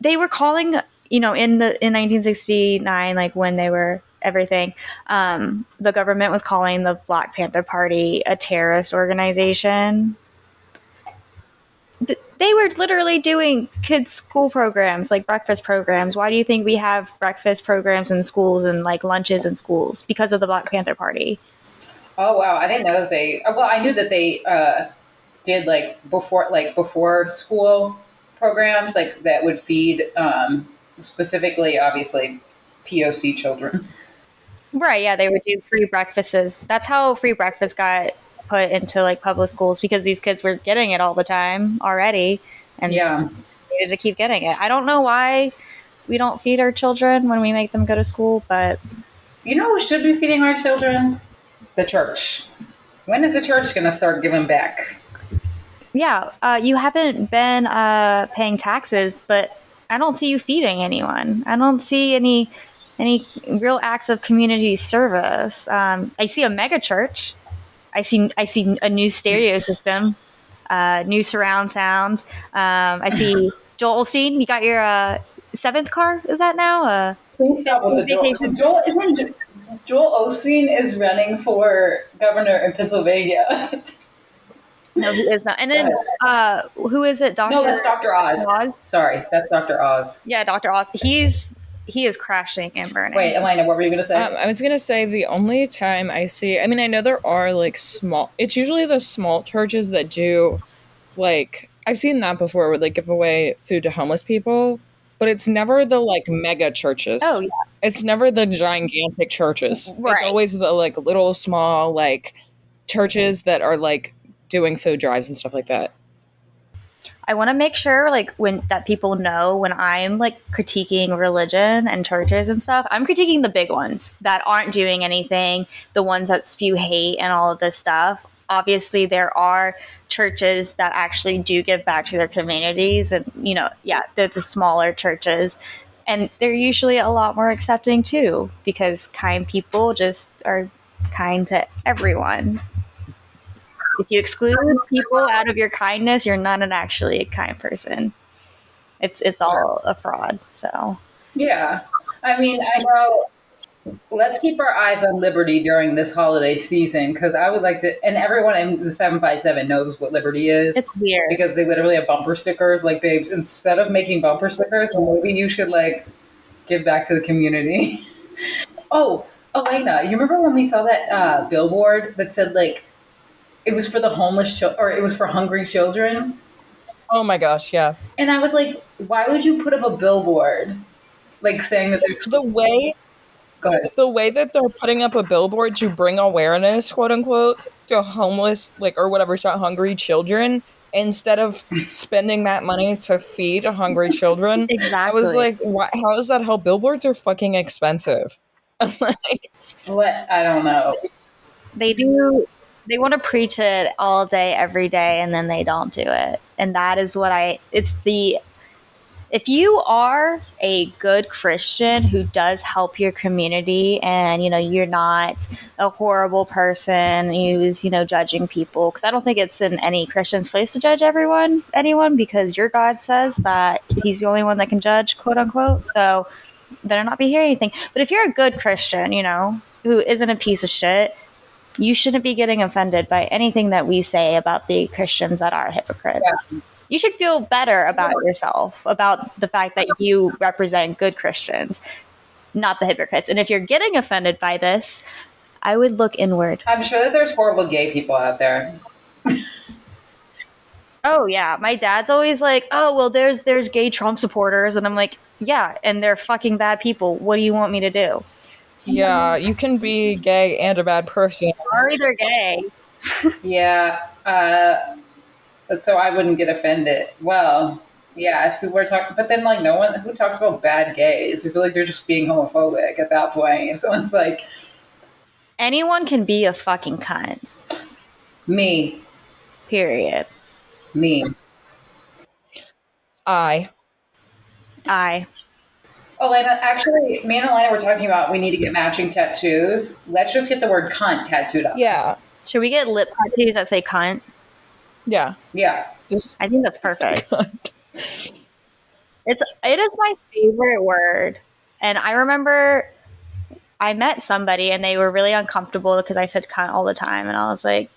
they 0.00 0.16
were 0.16 0.28
calling 0.28 0.76
you 1.10 1.20
know 1.20 1.32
in 1.32 1.58
the 1.58 1.66
in 1.84 1.92
1969 1.92 3.16
like 3.16 3.36
when 3.36 3.56
they 3.56 3.70
were 3.70 4.02
everything 4.22 4.74
um, 5.06 5.64
the 5.78 5.92
government 5.92 6.32
was 6.32 6.42
calling 6.42 6.82
the 6.82 7.00
Black 7.06 7.34
Panther 7.34 7.62
Party 7.62 8.22
a 8.26 8.36
terrorist 8.36 8.92
organization. 8.92 10.16
They 12.38 12.52
were 12.52 12.68
literally 12.76 13.18
doing 13.18 13.70
kids' 13.82 14.12
school 14.12 14.50
programs, 14.50 15.10
like 15.10 15.26
breakfast 15.26 15.64
programs. 15.64 16.16
Why 16.16 16.28
do 16.28 16.36
you 16.36 16.44
think 16.44 16.66
we 16.66 16.76
have 16.76 17.10
breakfast 17.18 17.64
programs 17.64 18.10
in 18.10 18.22
schools 18.22 18.64
and 18.64 18.84
like 18.84 19.02
lunches 19.02 19.46
in 19.46 19.54
schools? 19.54 20.02
Because 20.02 20.32
of 20.32 20.40
the 20.40 20.46
Black 20.46 20.70
Panther 20.70 20.94
Party. 20.94 21.38
Oh 22.18 22.36
wow, 22.36 22.56
I 22.56 22.68
didn't 22.68 22.86
know 22.86 23.00
that 23.00 23.10
they. 23.10 23.42
Well, 23.46 23.60
I 23.70 23.80
knew 23.80 23.94
that 23.94 24.10
they 24.10 24.42
uh, 24.44 24.86
did 25.46 25.66
like 25.66 25.98
before, 26.10 26.48
like 26.50 26.74
before 26.74 27.30
school 27.30 27.96
programs, 28.36 28.94
like 28.94 29.22
that 29.22 29.42
would 29.44 29.58
feed 29.58 30.04
um, 30.16 30.68
specifically, 30.98 31.78
obviously, 31.78 32.40
POC 32.84 33.36
children. 33.36 33.88
Right, 34.72 35.02
yeah, 35.02 35.16
they 35.16 35.28
would 35.30 35.40
do 35.46 35.62
free 35.70 35.86
breakfasts. 35.86 36.58
That's 36.64 36.86
how 36.86 37.14
free 37.14 37.32
breakfast 37.32 37.76
got 37.78 38.10
put 38.48 38.70
into 38.70 39.02
like 39.02 39.22
public 39.22 39.48
schools 39.48 39.80
because 39.80 40.04
these 40.04 40.20
kids 40.20 40.44
were 40.44 40.56
getting 40.56 40.90
it 40.90 41.00
all 41.00 41.14
the 41.14 41.24
time 41.24 41.78
already 41.80 42.40
and 42.78 42.92
Yeah. 42.92 43.28
needed 43.72 43.90
to 43.90 43.96
keep 43.96 44.16
getting 44.16 44.42
it. 44.42 44.60
I 44.60 44.68
don't 44.68 44.86
know 44.86 45.00
why 45.00 45.52
we 46.08 46.18
don't 46.18 46.40
feed 46.40 46.60
our 46.60 46.72
children 46.72 47.28
when 47.28 47.40
we 47.40 47.52
make 47.52 47.72
them 47.72 47.84
go 47.86 47.94
to 47.94 48.04
school, 48.04 48.44
but 48.48 48.78
You 49.44 49.56
know 49.56 49.72
we 49.72 49.80
should 49.80 50.02
be 50.02 50.12
feeding 50.14 50.42
our 50.42 50.54
children? 50.54 51.20
The 51.76 51.84
church. 51.84 52.44
When 53.06 53.24
is 53.24 53.32
the 53.32 53.40
church 53.40 53.74
going 53.74 53.84
to 53.84 53.92
start 53.92 54.22
giving 54.22 54.46
back? 54.46 54.96
Yeah, 55.98 56.30
uh, 56.42 56.60
you 56.62 56.76
haven't 56.76 57.30
been 57.30 57.66
uh, 57.66 58.26
paying 58.34 58.56
taxes, 58.56 59.20
but 59.26 59.60
I 59.90 59.98
don't 59.98 60.16
see 60.16 60.28
you 60.30 60.38
feeding 60.38 60.82
anyone. 60.82 61.42
I 61.46 61.56
don't 61.56 61.80
see 61.80 62.14
any 62.14 62.50
any 62.98 63.26
real 63.48 63.78
acts 63.82 64.08
of 64.08 64.22
community 64.22 64.74
service. 64.76 65.68
Um, 65.68 66.12
I 66.18 66.26
see 66.26 66.42
a 66.42 66.50
mega 66.50 66.80
church. 66.80 67.34
I 67.94 68.02
see 68.02 68.30
I 68.36 68.44
see 68.44 68.78
a 68.82 68.88
new 68.88 69.10
stereo 69.10 69.58
system, 69.70 70.16
uh, 70.70 71.04
new 71.06 71.22
surround 71.22 71.70
sound. 71.70 72.24
Um, 72.52 73.02
I 73.02 73.10
see 73.10 73.50
Joel 73.76 74.04
Osteen. 74.04 74.40
You 74.40 74.46
got 74.46 74.62
your 74.62 74.80
uh, 74.80 75.22
seventh 75.54 75.90
car. 75.90 76.22
Is 76.28 76.38
that 76.38 76.56
now? 76.56 76.84
Uh, 76.84 77.14
Please 77.36 77.60
stop 77.60 77.84
with 77.84 77.96
the 77.96 78.06
Joel. 78.06 78.22
Vacation. 78.22 78.56
Joel 78.56 78.82
isn't 78.86 79.36
Joel 79.84 80.28
Osteen 80.28 80.68
is 80.80 80.96
running 80.96 81.38
for 81.38 82.00
governor 82.18 82.56
in 82.58 82.72
Pennsylvania. 82.72 83.82
no, 84.96 85.12
he 85.12 85.22
is 85.22 85.44
not. 85.44 85.56
And 85.58 85.70
then 85.70 85.92
uh, 86.22 86.62
who 86.74 87.04
is 87.04 87.20
it? 87.20 87.34
Doctor. 87.34 87.56
no, 87.56 87.64
that's 87.64 87.82
Dr. 87.82 88.14
Oz. 88.14 88.44
Oz. 88.46 88.72
Sorry, 88.86 89.22
that's 89.30 89.50
Dr. 89.50 89.80
Oz. 89.80 90.20
Yeah, 90.24 90.44
Doctor 90.44 90.72
Oz. 90.72 90.88
He's 90.94 91.54
he 91.86 92.06
is 92.06 92.16
crashing 92.16 92.72
and 92.74 92.92
burning. 92.92 93.16
Wait, 93.16 93.34
Elena, 93.34 93.64
what 93.64 93.76
were 93.76 93.82
you 93.82 93.90
going 93.90 94.02
to 94.02 94.04
say? 94.04 94.20
Um, 94.20 94.34
I 94.36 94.46
was 94.46 94.60
gonna 94.60 94.78
say 94.78 95.06
the 95.06 95.26
only 95.26 95.66
time 95.68 96.10
I 96.10 96.26
see, 96.26 96.60
I 96.60 96.66
mean, 96.66 96.80
I 96.80 96.86
know 96.86 97.00
there 97.00 97.24
are 97.26 97.52
like 97.52 97.76
small. 97.78 98.32
It's 98.38 98.56
usually 98.56 98.86
the 98.86 99.00
small 99.00 99.42
churches 99.42 99.90
that 99.90 100.10
do, 100.10 100.60
like 101.16 101.70
I've 101.86 101.98
seen 101.98 102.20
that 102.20 102.38
before, 102.38 102.68
where 102.68 102.78
they 102.78 102.90
give 102.90 103.08
away 103.08 103.54
food 103.58 103.84
to 103.84 103.90
homeless 103.90 104.22
people, 104.22 104.80
but 105.18 105.28
it's 105.28 105.46
never 105.46 105.84
the 105.84 106.00
like 106.00 106.24
mega 106.28 106.70
churches. 106.72 107.22
Oh 107.24 107.40
yeah. 107.40 107.48
It's 107.82 108.02
never 108.02 108.30
the 108.30 108.46
gigantic 108.46 109.30
churches. 109.30 109.92
Right. 109.98 110.14
It's 110.14 110.24
always 110.24 110.52
the 110.54 110.72
like 110.72 110.96
little 110.98 111.34
small 111.34 111.92
like 111.92 112.34
churches 112.88 113.42
that 113.42 113.62
are 113.62 113.76
like 113.76 114.12
doing 114.48 114.76
food 114.76 115.00
drives 115.00 115.28
and 115.28 115.36
stuff 115.36 115.54
like 115.54 115.66
that. 115.68 115.92
I 117.28 117.34
want 117.34 117.48
to 117.48 117.54
make 117.54 117.74
sure 117.74 118.10
like 118.10 118.32
when 118.34 118.62
that 118.68 118.86
people 118.86 119.16
know 119.16 119.56
when 119.56 119.72
I'm 119.72 120.18
like 120.18 120.38
critiquing 120.52 121.16
religion 121.18 121.88
and 121.88 122.06
churches 122.06 122.48
and 122.48 122.62
stuff, 122.62 122.86
I'm 122.90 123.04
critiquing 123.04 123.42
the 123.42 123.48
big 123.48 123.70
ones 123.70 124.14
that 124.20 124.42
aren't 124.46 124.72
doing 124.72 125.02
anything, 125.02 125.66
the 125.92 126.04
ones 126.04 126.28
that 126.28 126.46
spew 126.46 126.76
hate 126.76 127.18
and 127.18 127.32
all 127.32 127.50
of 127.50 127.58
this 127.58 127.76
stuff. 127.76 128.24
Obviously 128.48 129.06
there 129.06 129.36
are 129.36 129.74
churches 130.08 130.74
that 130.74 130.92
actually 130.94 131.38
do 131.38 131.64
give 131.64 131.84
back 131.84 132.06
to 132.06 132.16
their 132.16 132.28
communities 132.28 133.10
and 133.10 133.30
you 133.42 133.54
know, 133.54 133.70
yeah, 133.82 134.02
they're 134.14 134.28
the 134.28 134.40
smaller 134.40 134.92
churches 134.92 135.58
and 136.06 136.30
they're 136.38 136.52
usually 136.52 136.98
a 136.98 137.08
lot 137.08 137.34
more 137.34 137.48
accepting 137.48 138.04
too 138.04 138.50
because 138.64 139.08
kind 139.08 139.48
people 139.48 139.94
just 139.94 140.30
are 140.44 140.70
kind 141.10 141.44
to 141.48 141.66
everyone. 141.84 142.60
If 143.98 144.06
you 144.10 144.18
exclude 144.18 144.56
people 144.88 145.18
out 145.18 145.48
of 145.48 145.56
your 145.56 145.70
kindness, 145.70 146.26
you're 146.26 146.36
not 146.36 146.62
an 146.62 146.72
actually 146.72 147.20
a 147.20 147.24
kind 147.24 147.58
person. 147.58 148.12
It's 149.00 149.20
it's 149.22 149.40
all 149.40 149.80
a 149.84 149.94
fraud. 149.94 150.38
So 150.54 150.98
yeah. 151.34 151.82
I 152.22 152.38
mean, 152.40 152.60
I 152.60 152.82
know. 152.82 153.26
Let's 154.10 154.40
keep 154.40 154.58
our 154.58 154.74
eyes 154.74 155.04
on 155.04 155.20
Liberty 155.20 155.62
during 155.62 155.94
this 155.94 156.12
holiday 156.12 156.56
season 156.56 157.12
because 157.12 157.36
I 157.36 157.50
would 157.50 157.62
like 157.62 157.82
to, 157.82 158.04
and 158.04 158.16
everyone 158.16 158.56
in 158.56 158.82
the 158.82 158.90
757 158.90 159.68
knows 159.68 160.00
what 160.00 160.10
Liberty 160.10 160.48
is. 160.48 160.76
it's 160.76 160.92
weird. 160.96 161.26
because 161.28 161.54
they 161.54 161.64
literally 161.64 161.94
have 161.94 162.04
bumper 162.04 162.34
stickers. 162.34 162.82
Like, 162.82 163.00
babes, 163.00 163.30
instead 163.30 163.78
of 163.78 163.92
making 163.92 164.22
bumper 164.22 164.50
stickers, 164.50 164.90
maybe 164.92 165.32
you 165.32 165.48
should 165.48 165.68
like 165.68 166.04
give 166.66 166.84
back 166.84 167.06
to 167.08 167.14
the 167.14 167.20
community. 167.20 168.04
oh, 168.90 169.24
Elena, 169.54 170.02
you 170.02 170.10
remember 170.10 170.40
when 170.40 170.54
we 170.54 170.66
saw 170.66 170.82
that 170.82 171.08
uh, 171.08 171.48
billboard 171.48 172.14
that 172.16 172.34
said 172.34 172.54
like 172.54 172.82
it 173.66 173.74
was 173.74 173.86
for 173.88 174.00
the 174.00 174.08
homeless 174.08 174.58
children 174.58 174.80
or 174.80 174.90
it 174.92 175.02
was 175.02 175.16
for 175.16 175.26
hungry 175.26 175.66
children? 175.66 176.38
Oh 177.10 177.22
my 177.22 177.36
gosh, 177.38 177.72
yeah. 177.72 177.94
And 178.18 178.30
I 178.30 178.38
was 178.38 178.52
like, 178.54 178.82
why 179.06 179.26
would 179.28 179.44
you 179.44 179.62
put 179.62 179.74
up 179.74 179.84
a 179.84 179.96
billboard 179.96 180.76
like 181.42 181.60
saying 181.62 181.90
that 181.90 182.00
there's 182.06 182.24
The 182.24 182.42
way 182.42 182.94
go 183.60 183.70
ahead. 183.70 183.90
the 183.96 184.08
way 184.08 184.30
that 184.30 184.52
they're 184.52 184.62
putting 184.80 185.02
up 185.02 185.14
a 185.14 185.22
billboard 185.22 185.76
to 185.76 185.88
bring 185.90 186.18
awareness, 186.18 186.90
quote 186.90 187.12
unquote, 187.12 187.60
to 187.88 188.02
homeless 188.02 188.70
like 188.78 188.94
or 188.96 189.08
whatever, 189.08 189.36
shot 189.36 189.58
hungry 189.58 189.94
children 189.94 190.62
instead 190.92 191.38
of 191.38 191.54
spending 191.88 192.44
that 192.44 192.64
money 192.64 192.96
to 192.96 193.18
feed 193.18 193.64
hungry 193.64 194.10
children. 194.10 194.66
Exactly. 194.70 194.94
I 194.96 195.10
was 195.10 195.34
like, 195.34 195.58
why, 195.58 195.90
how 195.92 196.16
does 196.16 196.28
that 196.28 196.42
help? 196.42 196.64
Billboards 196.64 197.04
are 197.04 197.14
fucking 197.14 197.54
expensive. 197.54 198.38
I'm 198.80 198.92
like, 199.00 199.50
What 199.86 200.26
I 200.30 200.42
don't 200.42 200.64
know. 200.64 200.96
they 201.76 201.92
do 201.92 202.46
they 202.88 202.98
want 202.98 203.12
to 203.12 203.18
preach 203.18 203.58
it 203.58 203.92
all 203.98 204.26
day 204.26 204.54
every 204.54 204.88
day 204.88 205.20
and 205.20 205.34
then 205.34 205.48
they 205.48 205.64
don't 205.64 205.92
do 205.92 206.04
it. 206.04 206.40
And 206.58 206.74
that 206.74 206.98
is 206.98 207.16
what 207.16 207.32
i 207.32 207.58
it's 207.72 207.94
the 208.04 208.38
if 209.30 209.48
you 209.48 209.76
are 209.78 210.40
a 210.60 210.86
good 210.98 211.28
christian 211.28 212.02
who 212.04 212.24
does 212.24 212.62
help 212.62 212.98
your 212.98 213.12
community 213.12 214.00
and 214.02 214.42
you 214.42 214.48
know 214.48 214.58
you're 214.58 214.86
not 214.86 215.48
a 215.78 215.90
horrible 215.90 216.46
person 216.46 217.32
who's 217.32 217.84
you 217.84 217.90
know 217.90 218.04
judging 218.04 218.46
people 218.46 218.90
because 218.90 219.04
i 219.04 219.10
don't 219.10 219.24
think 219.24 219.38
it's 219.38 219.60
in 219.60 219.78
any 219.80 220.06
christian's 220.06 220.48
place 220.48 220.72
to 220.72 220.78
judge 220.78 221.02
everyone 221.02 221.62
anyone 221.74 222.16
because 222.16 222.56
your 222.56 222.68
god 222.68 223.02
says 223.02 223.36
that 223.36 223.82
he's 224.02 224.20
the 224.20 224.26
only 224.26 224.44
one 224.44 224.58
that 224.58 224.68
can 224.68 224.80
judge 224.80 225.18
quote 225.18 225.38
unquote. 225.38 225.84
So 225.84 226.26
better 226.84 227.04
not 227.04 227.18
be 227.18 227.28
hearing 227.28 227.50
anything. 227.50 227.72
But 227.92 228.02
if 228.02 228.10
you're 228.10 228.24
a 228.26 228.32
good 228.32 228.58
christian 228.58 229.12
you 229.12 229.22
know 229.22 229.60
who 229.82 230.00
isn't 230.00 230.30
a 230.30 230.36
piece 230.36 230.62
of 230.62 230.70
shit 230.70 231.12
you 231.78 231.94
shouldn't 231.94 232.24
be 232.24 232.34
getting 232.34 232.62
offended 232.62 233.08
by 233.08 233.24
anything 233.24 233.70
that 233.70 233.86
we 233.86 234.02
say 234.02 234.36
about 234.36 234.66
the 234.66 234.86
Christians 234.88 235.40
that 235.40 235.52
are 235.52 235.70
hypocrites. 235.70 236.24
Yeah. 236.50 236.60
You 236.88 236.98
should 236.98 237.14
feel 237.14 237.40
better 237.40 237.84
about 237.84 238.12
yourself, 238.24 238.80
about 238.86 239.38
the 239.40 239.48
fact 239.48 239.74
that 239.74 239.88
you 239.98 240.32
represent 240.38 240.98
good 240.98 241.16
Christians, 241.16 241.80
not 242.54 242.78
the 242.78 242.86
hypocrites. 242.86 243.28
And 243.28 243.38
if 243.38 243.50
you're 243.50 243.58
getting 243.60 243.96
offended 243.96 244.38
by 244.38 244.56
this, 244.56 245.02
I 245.62 245.76
would 245.76 245.98
look 245.98 246.14
inward. 246.16 246.62
I'm 246.66 246.82
sure 246.82 247.02
that 247.02 247.12
there's 247.12 247.32
horrible 247.32 247.66
gay 247.66 247.92
people 247.92 248.14
out 248.14 248.38
there. 248.38 248.78
Oh 251.08 251.26
yeah, 251.26 251.56
my 251.60 251.76
dad's 251.76 252.10
always 252.10 252.40
like, 252.40 252.66
"Oh, 252.72 252.92
well 252.92 253.10
there's 253.10 253.42
there's 253.44 253.68
gay 253.68 253.90
Trump 253.90 254.18
supporters." 254.18 254.74
And 254.74 254.84
I'm 254.84 254.96
like, 254.96 255.18
"Yeah, 255.38 255.78
and 255.84 256.02
they're 256.02 256.16
fucking 256.16 256.56
bad 256.56 256.80
people. 256.80 257.14
What 257.14 257.36
do 257.36 257.42
you 257.42 257.54
want 257.54 257.70
me 257.70 257.78
to 257.78 257.90
do?" 257.90 258.24
Yeah, 258.86 259.36
you 259.36 259.54
can 259.54 259.78
be 259.78 260.16
gay 260.16 260.58
and 260.58 260.78
a 260.78 260.84
bad 260.84 261.06
person. 261.06 261.52
Sorry 261.72 261.96
they're 261.96 262.14
gay. 262.14 262.62
Yeah. 263.42 264.08
Uh, 264.24 264.96
so 265.76 265.96
I 265.96 266.10
wouldn't 266.10 266.38
get 266.38 266.48
offended. 266.48 267.08
Well, 267.20 267.80
yeah, 268.16 268.54
if 268.54 268.62
we 268.62 268.68
were 268.68 268.84
talking, 268.84 269.14
but 269.16 269.28
then 269.28 269.44
like 269.44 269.62
no 269.62 269.76
one 269.76 269.94
who 270.00 270.12
talks 270.12 270.38
about 270.38 270.62
bad 270.62 270.96
gays. 270.96 271.46
I 271.46 271.50
feel 271.50 271.62
like 271.62 271.74
they're 271.74 271.84
just 271.84 272.06
being 272.06 272.26
homophobic 272.28 272.98
at 272.98 273.10
that 273.10 273.32
point. 273.32 273.70
If 273.70 273.78
someone's 273.80 274.12
like 274.12 274.40
Anyone 275.58 276.04
can 276.06 276.24
be 276.24 276.44
a 276.44 276.52
fucking 276.52 276.98
cunt. 276.98 277.42
me, 278.46 279.00
Period. 279.68 280.26
me. 280.94 281.24
I. 283.26 283.68
I 284.86 285.26
Elena, 286.20 286.58
actually, 286.62 287.20
me 287.24 287.38
and 287.38 287.48
Elena 287.48 287.70
were 287.70 287.78
talking 287.78 288.06
about 288.06 288.30
we 288.30 288.38
need 288.38 288.52
to 288.52 288.56
get 288.56 288.72
matching 288.72 289.10
tattoos. 289.10 289.98
Let's 290.08 290.32
just 290.32 290.48
get 290.48 290.60
the 290.60 290.68
word 290.68 290.92
cunt 290.92 291.28
tattooed 291.28 291.66
up. 291.66 291.76
Yeah. 291.76 292.16
Should 292.46 292.60
we 292.60 292.70
get 292.70 292.88
lip 292.88 293.10
tattoos 293.10 293.54
that 293.54 293.68
say 293.68 293.82
cunt? 293.82 294.22
Yeah. 295.04 295.34
Yeah. 295.52 295.88
Just 296.08 296.36
I 296.40 296.48
think 296.48 296.62
that's 296.62 296.78
perfect. 296.78 297.32
It's 299.26 299.42
it 299.64 299.78
is 299.78 299.88
my 299.96 300.14
favorite 300.32 300.82
word. 300.82 301.40
And 301.80 301.98
I 301.98 302.12
remember 302.12 302.88
I 303.80 303.92
met 303.92 304.22
somebody 304.22 304.70
and 304.70 304.82
they 304.82 304.96
were 304.96 305.10
really 305.10 305.32
uncomfortable 305.32 305.96
because 305.96 306.16
I 306.16 306.26
said 306.26 306.46
cunt 306.48 306.70
all 306.70 306.84
the 306.84 306.94
time 306.94 307.26
and 307.26 307.36
I 307.36 307.50
was 307.50 307.64
like, 307.64 307.90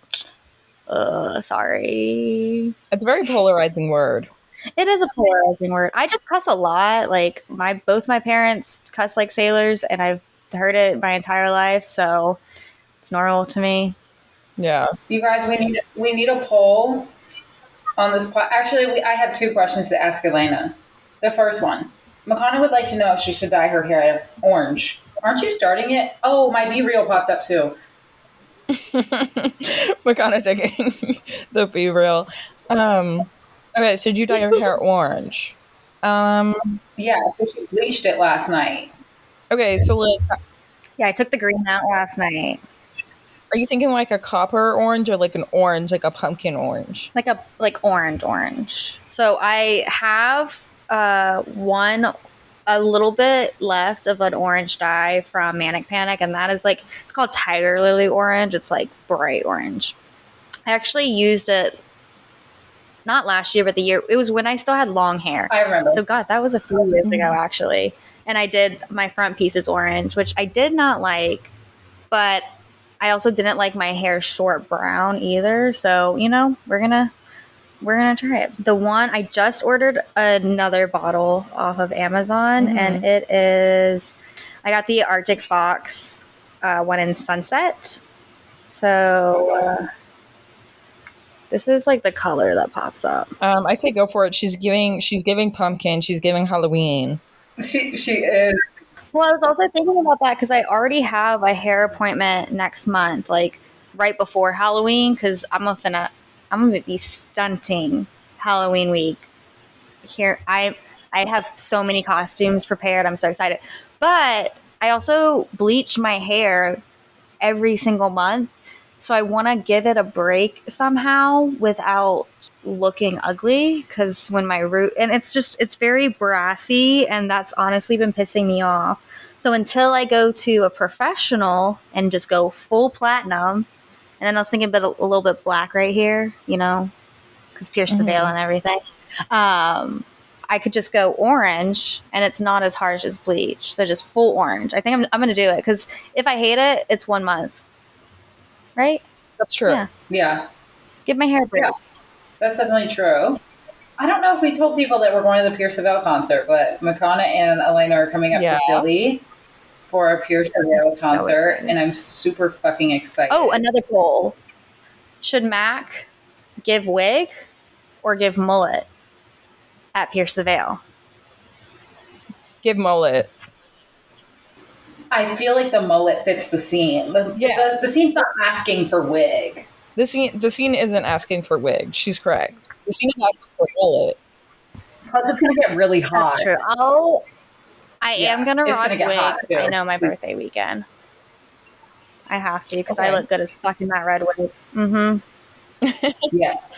uh, 0.87 1.39
sorry. 1.41 2.73
it's 2.91 3.03
a 3.03 3.05
very 3.05 3.25
polarizing 3.25 3.89
word. 3.89 4.27
It 4.75 4.87
is 4.87 5.01
a 5.01 5.07
polarizing 5.15 5.71
word. 5.71 5.91
I 5.93 6.07
just 6.07 6.25
cuss 6.25 6.47
a 6.47 6.55
lot. 6.55 7.09
Like 7.09 7.43
my 7.49 7.75
both 7.85 8.07
my 8.07 8.19
parents 8.19 8.81
cuss 8.91 9.15
like 9.17 9.31
sailors, 9.31 9.83
and 9.83 10.01
I've 10.01 10.21
heard 10.53 10.75
it 10.75 11.01
my 11.01 11.13
entire 11.13 11.49
life, 11.51 11.85
so 11.85 12.37
it's 13.01 13.11
normal 13.11 13.45
to 13.47 13.59
me. 13.59 13.95
Yeah. 14.57 14.87
You 15.07 15.21
guys, 15.21 15.47
we 15.47 15.57
need 15.57 15.81
we 15.95 16.13
need 16.13 16.29
a 16.29 16.43
poll 16.45 17.07
on 17.97 18.11
this. 18.11 18.29
Po- 18.29 18.47
Actually, 18.51 18.87
we, 18.87 19.01
I 19.01 19.13
have 19.13 19.33
two 19.33 19.53
questions 19.53 19.89
to 19.89 20.01
ask 20.01 20.23
Elena. 20.25 20.75
The 21.21 21.31
first 21.31 21.61
one, 21.61 21.91
Makana 22.27 22.59
would 22.59 22.71
like 22.71 22.85
to 22.87 22.97
know 22.97 23.13
if 23.13 23.19
she 23.19 23.33
should 23.33 23.49
dye 23.51 23.67
her 23.67 23.83
hair 23.83 24.27
orange. 24.41 25.01
Aren't 25.23 25.41
you 25.41 25.51
starting 25.51 25.91
it? 25.91 26.13
Oh, 26.23 26.49
my 26.51 26.65
BeReal 26.65 27.05
popped 27.07 27.29
up 27.29 27.43
too. 27.43 27.75
Makana 30.05 30.43
taking 30.43 31.15
the 31.51 31.67
be 31.67 31.89
real. 31.89 32.27
Um, 32.69 33.29
okay, 33.77 33.95
so 33.95 34.09
you 34.09 34.25
dye 34.25 34.39
your 34.39 34.57
hair 34.59 34.75
orange. 34.77 35.55
Um, 36.03 36.55
Yeah, 36.97 37.19
so 37.37 37.45
she 37.45 37.65
bleached 37.67 38.05
it 38.05 38.17
last 38.19 38.49
night. 38.49 38.91
okay, 39.51 39.77
so 39.77 39.97
like, 39.97 40.19
Yeah, 40.97 41.07
I 41.07 41.11
took 41.11 41.31
the 41.31 41.37
green 41.37 41.63
out 41.67 41.83
last 41.89 42.17
night, 42.17 42.59
are 43.51 43.57
you 43.57 43.65
thinking 43.65 43.89
like 43.91 44.11
a 44.11 44.19
copper 44.19 44.73
orange 44.73 45.09
or 45.09 45.17
like 45.17 45.33
an 45.33 45.43
orange, 45.51 45.91
like 45.91 46.03
a 46.03 46.11
pumpkin 46.11 46.55
orange? 46.55 47.11
like 47.15 47.25
a 47.27 47.43
like 47.57 47.83
orange 47.83 48.23
orange. 48.23 48.95
So 49.09 49.37
I 49.41 49.85
have 49.87 50.61
uh 50.89 51.41
one 51.43 52.13
a 52.67 52.79
little 52.79 53.11
bit 53.11 53.59
left 53.59 54.05
of 54.05 54.21
an 54.21 54.35
orange 54.35 54.77
dye 54.77 55.25
from 55.31 55.57
Manic 55.57 55.87
Panic, 55.87 56.21
and 56.21 56.35
that 56.35 56.51
is 56.51 56.63
like 56.63 56.83
it's 57.03 57.11
called 57.11 57.33
Tiger 57.33 57.81
Lily 57.81 58.07
Orange. 58.07 58.53
It's 58.53 58.69
like 58.69 58.87
bright 59.07 59.43
orange. 59.45 59.95
I 60.67 60.71
actually 60.73 61.05
used 61.05 61.49
it 61.49 61.79
not 63.09 63.25
last 63.25 63.55
year, 63.55 63.65
but 63.65 63.73
the 63.73 63.81
year 63.81 64.03
it 64.07 64.15
was 64.15 64.31
when 64.31 64.45
I 64.45 64.55
still 64.55 64.75
had 64.75 64.87
long 64.87 65.17
hair. 65.17 65.49
I 65.51 65.61
remember. 65.61 65.91
So 65.91 66.03
God, 66.03 66.27
that 66.29 66.41
was 66.41 66.53
a 66.53 66.59
few 66.59 66.85
years 66.91 67.07
ago 67.07 67.31
actually. 67.33 67.93
And 68.27 68.37
I 68.37 68.45
did 68.45 68.83
my 68.91 69.09
front 69.09 69.37
pieces 69.37 69.67
orange, 69.67 70.15
which 70.15 70.35
I 70.37 70.45
did 70.45 70.71
not 70.73 71.01
like, 71.01 71.49
but 72.11 72.43
I 73.01 73.09
also 73.09 73.31
didn't 73.31 73.57
like 73.57 73.73
my 73.73 73.93
hair 73.93 74.21
short 74.21 74.69
brown 74.69 75.17
either. 75.17 75.73
So, 75.73 76.17
you 76.17 76.29
know, 76.29 76.55
we're 76.67 76.79
gonna 76.79 77.11
we're 77.81 77.97
gonna 77.97 78.15
try 78.15 78.41
it. 78.41 78.51
The 78.63 78.75
one 78.75 79.09
I 79.09 79.23
just 79.23 79.63
ordered 79.63 79.99
another 80.15 80.87
bottle 80.87 81.47
off 81.51 81.79
of 81.79 81.91
Amazon 81.91 82.77
and 82.77 83.03
it 83.03 83.29
is 83.31 84.15
I 84.63 84.69
got 84.69 84.85
the 84.85 85.03
Arctic 85.03 85.41
Fox 85.41 86.23
uh, 86.61 86.83
one 86.83 86.99
in 86.99 87.15
sunset. 87.15 87.99
So 88.71 89.49
uh, 89.55 89.87
this 91.49 91.67
is 91.67 91.87
like 91.87 92.03
the 92.03 92.11
color 92.11 92.55
that 92.55 92.71
pops 92.71 93.03
up. 93.03 93.29
Um, 93.41 93.65
I 93.65 93.73
say 93.73 93.91
go 93.91 94.07
for 94.07 94.25
it. 94.25 94.35
She's 94.35 94.55
giving, 94.55 94.99
she's 94.99 95.23
giving 95.23 95.51
pumpkin. 95.51 96.01
She's 96.01 96.19
giving 96.19 96.45
Halloween. 96.45 97.19
she 97.63 97.97
she 97.97 98.13
is. 98.13 98.59
Well, 99.11 99.27
I 99.27 99.31
was 99.31 99.41
also 99.41 99.67
thinking 99.69 99.97
about 99.97 100.19
that 100.19 100.35
because 100.35 100.51
I 100.51 100.63
already 100.63 101.01
have 101.01 101.41
a 101.43 101.53
hair 101.53 101.83
appointment 101.83 102.51
next 102.51 102.85
month, 102.85 103.29
like 103.29 103.59
right 103.95 104.17
before 104.17 104.51
Halloween, 104.51 105.13
because 105.13 105.45
I'm 105.51 105.65
gonna 105.65 106.11
I'm 106.51 106.69
gonna 106.69 106.81
be 106.81 106.97
stunting 106.97 108.05
Halloween 108.37 108.91
week. 108.91 109.17
Here, 110.03 110.39
I 110.47 110.75
I 111.11 111.25
have 111.25 111.51
so 111.55 111.83
many 111.83 112.03
costumes 112.03 112.65
prepared. 112.65 113.07
I'm 113.07 113.15
so 113.17 113.29
excited, 113.29 113.59
but 113.99 114.55
I 114.79 114.91
also 114.91 115.47
bleach 115.53 115.97
my 115.97 116.19
hair 116.19 116.81
every 117.41 117.75
single 117.77 118.09
month, 118.09 118.49
so 118.99 119.13
I 119.13 119.21
want 119.21 119.47
to 119.47 119.55
give 119.55 119.85
it 119.85 119.97
a 119.97 120.03
break 120.03 120.61
somehow 120.67 121.43
without 121.59 122.27
looking 122.63 123.19
ugly. 123.23 123.85
Because 123.87 124.29
when 124.29 124.45
my 124.45 124.59
root 124.59 124.93
and 124.99 125.11
it's 125.11 125.33
just 125.33 125.59
it's 125.61 125.75
very 125.75 126.07
brassy, 126.07 127.07
and 127.07 127.29
that's 127.29 127.53
honestly 127.53 127.97
been 127.97 128.13
pissing 128.13 128.45
me 128.45 128.61
off. 128.61 129.01
So 129.37 129.53
until 129.53 129.93
I 129.93 130.03
go 130.03 130.31
to 130.33 130.63
a 130.63 130.69
professional 130.69 131.79
and 131.93 132.11
just 132.11 132.27
go 132.27 132.49
full 132.49 132.89
platinum, 132.89 133.65
and 134.19 134.27
then 134.27 134.35
I 134.35 134.41
was 134.41 134.49
thinking 134.49 134.67
about 134.67 134.83
a, 134.83 135.03
a 135.03 135.05
little 135.05 135.23
bit 135.23 135.43
black 135.43 135.73
right 135.73 135.93
here, 135.93 136.33
you 136.45 136.57
know, 136.57 136.89
because 137.53 137.69
pierce 137.69 137.95
the 137.95 138.03
veil 138.03 138.25
and 138.25 138.37
everything. 138.37 138.79
Um, 139.31 140.03
I 140.49 140.57
could 140.57 140.73
just 140.73 140.91
go 140.91 141.11
orange, 141.11 142.01
and 142.11 142.25
it's 142.25 142.41
not 142.41 142.63
as 142.63 142.75
harsh 142.75 143.05
as 143.05 143.17
bleach. 143.17 143.73
So 143.75 143.85
just 143.85 144.07
full 144.07 144.35
orange. 144.35 144.73
I 144.73 144.81
think 144.81 144.95
I'm, 144.95 145.07
I'm 145.13 145.19
going 145.19 145.29
to 145.29 145.35
do 145.35 145.49
it 145.49 145.57
because 145.57 145.87
if 146.15 146.25
I 146.25 146.37
hate 146.37 146.57
it, 146.57 146.85
it's 146.89 147.07
one 147.07 147.23
month, 147.23 147.63
right? 148.75 149.01
That's 149.37 149.53
true. 149.53 149.71
Yeah. 149.71 149.87
Yeah, 150.09 150.47
Give 151.05 151.17
my 151.17 151.25
hair 151.25 151.43
a 151.43 151.47
break. 151.47 151.63
Yeah. 151.63 151.71
that's 152.39 152.57
definitely 152.57 152.93
true. 152.93 153.39
I 153.97 154.05
don't 154.05 154.21
know 154.21 154.35
if 154.35 154.41
we 154.41 154.55
told 154.55 154.77
people 154.77 154.99
that 154.99 155.13
we're 155.13 155.21
going 155.23 155.43
to 155.43 155.49
the 155.49 155.55
Pierce 155.55 155.75
the 155.75 155.81
Veil 155.81 156.01
concert, 156.01 156.45
but 156.47 156.79
Makana 156.81 157.23
and 157.25 157.59
Elena 157.59 157.95
are 157.95 158.09
coming 158.09 158.33
up 158.35 158.41
Yeah. 158.41 158.55
to 158.55 158.59
Philly 158.67 159.21
for 159.87 160.11
a 160.13 160.21
Pierce 160.21 160.49
the 160.55 160.63
Veil 160.63 160.95
concert, 160.95 161.49
excited. 161.51 161.69
and 161.69 161.79
I'm 161.79 161.93
super 161.93 162.49
fucking 162.49 162.91
excited. 162.91 163.33
Oh, 163.33 163.51
another 163.51 163.81
poll. 163.81 164.35
Should 165.21 165.43
Mac 165.43 166.05
give 166.63 166.85
wig 166.85 167.29
or 168.03 168.15
give 168.15 168.37
mullet 168.37 168.87
at 169.95 170.11
Pierce 170.11 170.35
the 170.35 170.43
Veil? 170.43 170.79
Give 172.61 172.77
mullet. 172.77 173.29
I 175.11 175.35
feel 175.35 175.55
like 175.55 175.71
the 175.71 175.81
mullet 175.81 176.23
fits 176.23 176.49
the 176.49 176.57
scene. 176.57 177.13
The, 177.13 177.33
Yeah. 177.37 177.55
the, 177.55 177.79
the 177.81 177.87
scene's 177.91 178.13
not 178.13 178.27
asking 178.45 178.87
for 178.87 179.01
wig. 179.01 179.65
The 179.95 180.05
scene, 180.05 180.37
the 180.39 180.51
scene 180.51 180.75
isn't 180.75 181.03
asking 181.05 181.41
for 181.41 181.57
wig. 181.57 181.93
She's 181.95 182.19
correct. 182.19 182.69
The 182.85 182.93
scene 182.93 183.09
is 183.09 183.19
asking 183.31 183.45
for 183.57 183.67
mullet. 183.77 184.17
Plus, 185.07 185.29
it's 185.29 185.39
going 185.39 185.53
to 185.55 185.61
get 185.61 185.75
really 185.75 186.01
hot. 186.01 186.33
That's 186.33 186.43
true. 186.43 186.57
Oh, 186.77 187.23
I 188.01 188.15
Yeah, 188.15 188.33
am 188.33 188.45
gonna 188.45 188.61
it's 188.63 188.71
rock 188.73 188.83
gonna 188.83 188.97
get 188.97 189.07
wig. 189.07 189.17
hot, 189.17 189.39
too. 189.49 189.57
I 189.57 189.67
know 189.67 189.83
my 189.83 189.97
birthday 189.97 190.35
weekend. 190.35 190.85
I 192.29 192.37
have 192.37 192.63
to 192.65 192.75
because 192.75 192.99
I 192.99 193.09
look 193.11 193.27
good 193.27 193.41
as 193.41 193.57
fucking 193.57 193.87
that 193.87 194.05
red 194.05 194.21
wig. 194.37 194.51
Mm-hmm. 194.75 195.17
Yes. 196.31 196.75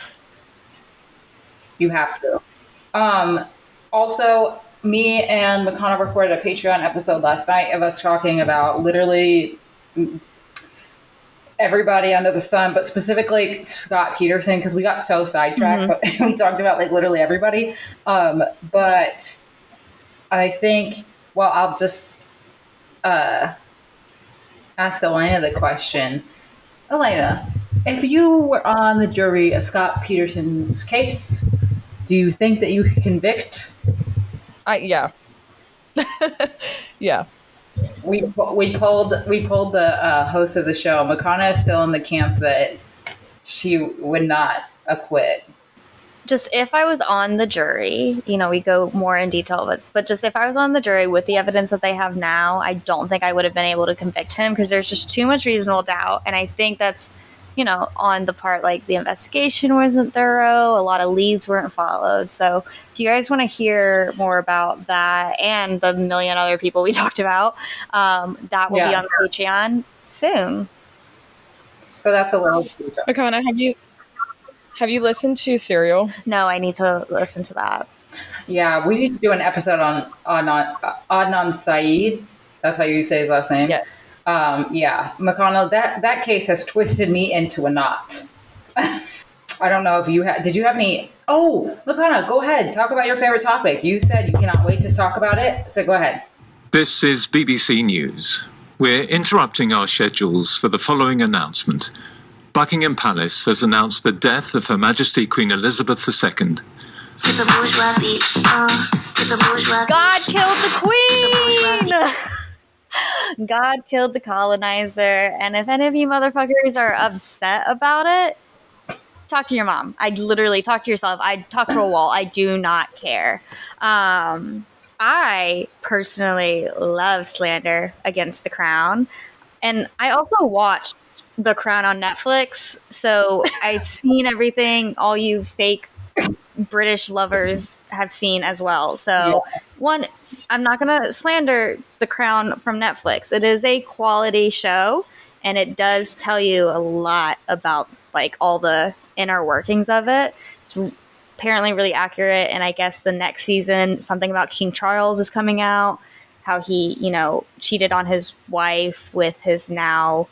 You 1.78 1.90
have 1.90 2.20
to. 2.22 2.42
Um, 2.94 3.46
also, 3.92 4.60
me 4.84 5.24
and 5.24 5.68
Makana 5.68 6.00
recorded 6.00 6.38
a 6.38 6.42
Patreon 6.42 6.84
episode 6.84 7.22
last 7.22 7.48
night 7.48 7.72
of 7.72 7.82
us 7.82 8.02
talking 8.02 8.42
about 8.42 8.82
literally 8.82 9.60
everybody 11.60 12.14
under 12.14 12.32
the 12.32 12.42
sun, 12.42 12.74
but 12.74 12.88
specifically 12.88 13.64
Scott 13.64 14.18
Peterson, 14.18 14.58
because 14.58 14.74
we 14.74 14.82
got 14.82 15.02
so 15.02 15.26
sidetracked, 15.26 15.88
but 15.88 16.20
we 16.20 16.36
talked 16.36 16.60
about 16.60 16.78
like 16.80 16.92
literally 16.92 17.20
everybody. 17.20 17.76
Um, 18.08 18.44
but 18.72 19.38
I 20.32 20.50
think, 20.50 21.06
well, 21.36 21.52
I'll 21.54 21.78
just 21.78 22.28
uh, 23.04 23.54
ask 24.78 25.04
Elena 25.04 25.48
the 25.48 25.56
question. 25.58 26.24
Elena, 26.90 27.48
if 27.86 28.04
you 28.04 28.38
were 28.38 28.66
on 28.66 28.98
the 28.98 29.08
jury 29.08 29.54
of 29.54 29.64
Scott 29.64 30.04
Peterson's 30.04 30.84
case, 30.84 31.48
do 32.08 32.16
you 32.16 32.32
think 32.32 32.60
that 32.60 32.72
you 32.72 32.84
could 32.84 33.04
convict? 33.04 33.72
I 34.66 34.78
yeah. 34.78 35.12
yeah. 37.00 37.26
We 38.04 38.24
we 38.54 38.76
pulled 38.78 39.14
we 39.28 39.46
pulled 39.46 39.74
the 39.74 40.04
uh, 40.04 40.28
host 40.28 40.56
of 40.56 40.66
the 40.66 40.74
show. 40.74 41.04
Makana 41.04 41.52
is 41.52 41.62
still 41.62 41.84
in 41.84 41.92
the 41.92 42.00
camp 42.00 42.38
that 42.40 42.78
she 43.44 43.78
would 43.78 44.28
not 44.28 44.64
acquit. 44.88 45.46
Just 46.28 46.50
if 46.54 46.74
I 46.74 46.86
was 46.86 47.02
on 47.02 47.38
the 47.38 47.48
jury, 47.48 48.22
you 48.26 48.38
know, 48.38 48.50
we 48.50 48.62
go 48.62 48.92
more 48.94 49.18
in 49.18 49.32
detail 49.32 49.66
with, 49.66 49.90
but 49.92 50.06
just 50.06 50.24
if 50.24 50.36
I 50.36 50.48
was 50.48 50.56
on 50.56 50.72
the 50.74 50.80
jury 50.80 51.08
with 51.08 51.26
the 51.26 51.36
evidence 51.36 51.72
that 51.72 51.82
they 51.82 51.96
have 51.96 52.16
now, 52.16 52.60
I 52.60 52.76
don't 52.76 53.08
think 53.08 53.24
I 53.24 53.34
would 53.34 53.44
have 53.44 53.56
been 53.56 53.66
able 53.66 53.88
to 53.88 53.96
convict 53.96 54.34
him 54.36 54.52
because 54.52 54.70
there's 54.70 54.88
just 54.88 55.10
too 55.10 55.26
much 55.26 55.46
reasonable 55.46 55.82
doubt, 55.82 56.22
and 56.28 56.36
I 56.36 56.46
think 56.46 56.78
that's 56.78 57.12
you 57.62 57.66
know, 57.66 57.90
on 57.96 58.26
the 58.26 58.34
part 58.34 58.64
like 58.64 58.84
the 58.88 58.96
investigation 58.96 59.76
wasn't 59.76 60.16
thorough, 60.16 60.80
a 60.80 60.82
lot 60.82 61.00
of 61.00 61.12
leads 61.12 61.48
weren't 61.48 61.72
followed. 61.72 62.34
So, 62.34 62.64
if 62.92 63.00
you 63.00 63.06
guys 63.08 63.30
want 63.30 63.44
to 63.44 63.46
hear 63.46 64.12
more 64.18 64.40
about 64.40 64.88
that 64.88 65.40
and 65.40 65.80
the 65.80 65.94
million 65.94 66.40
other 66.40 66.58
people 66.58 66.82
we 66.82 66.92
talked 67.02 67.20
about, 67.20 67.56
um, 67.92 68.36
that 68.50 68.72
will 68.72 68.80
be 68.80 68.96
on 68.96 69.06
Patreon 69.22 69.84
soon. 70.02 70.68
So 71.76 72.12
that's 72.12 72.34
a 72.34 72.42
little. 72.42 72.64
Akana, 73.08 73.46
have 73.46 73.60
you 73.60 73.76
have 74.80 74.90
you 74.90 75.00
listened 75.00 75.38
to 75.38 75.56
Serial? 75.56 76.10
No, 76.26 76.48
I 76.48 76.58
need 76.58 76.74
to 76.78 77.06
listen 77.12 77.44
to 77.44 77.54
that. 77.54 77.88
Yeah, 78.48 78.88
we 78.88 78.96
need 78.98 79.14
to 79.14 79.20
do 79.20 79.32
an 79.34 79.40
episode 79.40 79.80
on 79.80 80.12
Adnan, 80.26 80.96
Adnan 81.12 81.56
Saeed. 81.56 82.26
That's 82.64 82.78
how 82.78 82.86
you 82.86 83.04
say 83.04 83.20
his 83.20 83.30
last 83.30 83.52
name. 83.52 83.70
Yes. 83.70 84.04
Um, 84.26 84.68
yeah, 84.72 85.12
Makana, 85.18 85.70
that 85.72 86.02
that 86.02 86.24
case 86.24 86.46
has 86.48 86.66
twisted 86.66 87.10
me 87.10 87.34
into 87.34 87.66
a 87.66 87.70
knot. 87.70 88.24
I 89.62 89.70
don't 89.70 89.84
know 89.84 90.00
if 90.00 90.08
you 90.08 90.24
had. 90.24 90.44
Did 90.44 90.56
you 90.56 90.64
have 90.64 90.76
any? 90.76 91.12
Oh, 91.28 91.80
Makana, 91.86 92.28
go 92.28 92.42
ahead. 92.42 92.74
Talk 92.74 92.92
about 92.92 93.06
your 93.06 93.16
favorite 93.16 93.42
topic. 93.42 93.84
You 93.84 94.02
said 94.02 94.28
you 94.28 94.34
cannot 94.34 94.66
wait 94.66 94.82
to 94.82 94.94
talk 94.94 95.18
about 95.18 95.38
it. 95.38 95.72
So 95.72 95.86
go 95.86 95.94
ahead. 95.94 96.24
This 96.72 97.04
is 97.04 97.28
BBC 97.28 97.84
News. 97.84 98.48
We're 98.80 99.04
interrupting 99.04 99.72
our 99.72 99.88
schedules 99.88 100.58
for 100.58 100.68
the 100.68 100.80
following 100.80 101.22
announcement. 101.22 101.92
Buckingham 102.54 102.96
Palace 102.96 103.46
has 103.46 103.62
announced 103.62 104.04
the 104.04 104.12
death 104.12 104.56
of 104.56 104.66
Her 104.66 104.78
Majesty 104.78 105.28
Queen 105.28 105.52
Elizabeth 105.52 106.00
II. 106.08 106.34
to 106.34 107.32
the 107.34 107.46
bourgeois 107.56 107.94
beat. 108.00 108.24
Uh, 108.46 108.68
to 109.16 109.26
the 109.26 109.38
bourgeois 109.46 109.86
God 109.86 110.22
killed 110.22 110.62
the 110.62 110.70
queen. 110.82 112.12
God 113.46 113.86
killed 113.90 114.14
the 114.14 114.20
colonizer. 114.20 115.02
And 115.40 115.56
if 115.56 115.68
any 115.68 115.88
of 115.88 115.96
you 115.96 116.08
motherfuckers 116.08 116.76
are 116.76 116.94
upset 116.94 117.64
about 117.68 118.06
it, 118.06 118.38
talk 119.28 119.48
to 119.48 119.56
your 119.56 119.66
mom. 119.66 119.96
I 120.00 120.10
literally 120.10 120.62
talk 120.62 120.84
to 120.86 120.92
yourself. 120.92 121.20
I 121.22 121.38
talk 121.50 121.68
to 121.70 121.80
a 121.80 121.88
wall. 121.88 122.12
I 122.12 122.26
do 122.26 122.58
not 122.58 122.94
care. 122.96 123.42
Um, 123.80 124.66
I 125.00 125.68
personally 125.82 126.68
love 126.78 127.28
slander 127.28 127.94
against 128.06 128.44
the 128.44 128.50
crown. 128.50 129.08
And 129.64 129.90
I 130.00 130.12
also 130.12 130.46
watched 130.46 130.96
The 131.38 131.56
Crown 131.56 131.86
on 131.86 132.00
Netflix. 132.00 132.78
So 132.90 133.44
I've 133.64 133.88
seen 133.88 134.26
everything 134.26 134.96
all 134.98 135.16
you 135.16 135.44
fake 135.44 135.88
British 136.58 137.10
lovers 137.10 137.84
have 137.90 138.12
seen 138.12 138.44
as 138.44 138.62
well. 138.62 138.98
So, 138.98 139.44
one, 139.78 140.06
I'm 140.52 140.64
not 140.64 140.80
going 140.80 141.02
to 141.02 141.14
slander 141.14 141.78
The 142.00 142.08
Crown 142.08 142.60
from 142.60 142.78
Netflix. 142.78 143.32
It 143.32 143.44
is 143.44 143.64
a 143.64 143.80
quality 143.82 144.50
show 144.50 145.06
and 145.46 145.58
it 145.58 145.78
does 145.78 146.14
tell 146.14 146.40
you 146.40 146.66
a 146.66 146.78
lot 146.78 147.40
about 147.48 147.90
like 148.14 148.36
all 148.42 148.60
the 148.60 148.94
inner 149.16 149.44
workings 149.46 149.88
of 149.88 150.10
it. 150.10 150.36
It's 150.66 150.78
apparently 151.38 151.72
really 151.72 151.94
accurate 151.94 152.50
and 152.52 152.64
I 152.64 152.74
guess 152.74 153.02
the 153.02 153.14
next 153.14 153.46
season 153.46 154.02
something 154.02 154.30
about 154.30 154.50
King 154.50 154.74
Charles 154.74 155.22
is 155.22 155.30
coming 155.30 155.62
out, 155.62 156.00
how 156.44 156.60
he, 156.60 156.98
you 157.00 157.12
know, 157.12 157.46
cheated 157.62 157.94
on 157.94 158.06
his 158.06 158.34
wife 158.50 159.10
with 159.14 159.38
his 159.40 159.70
now 159.70 160.28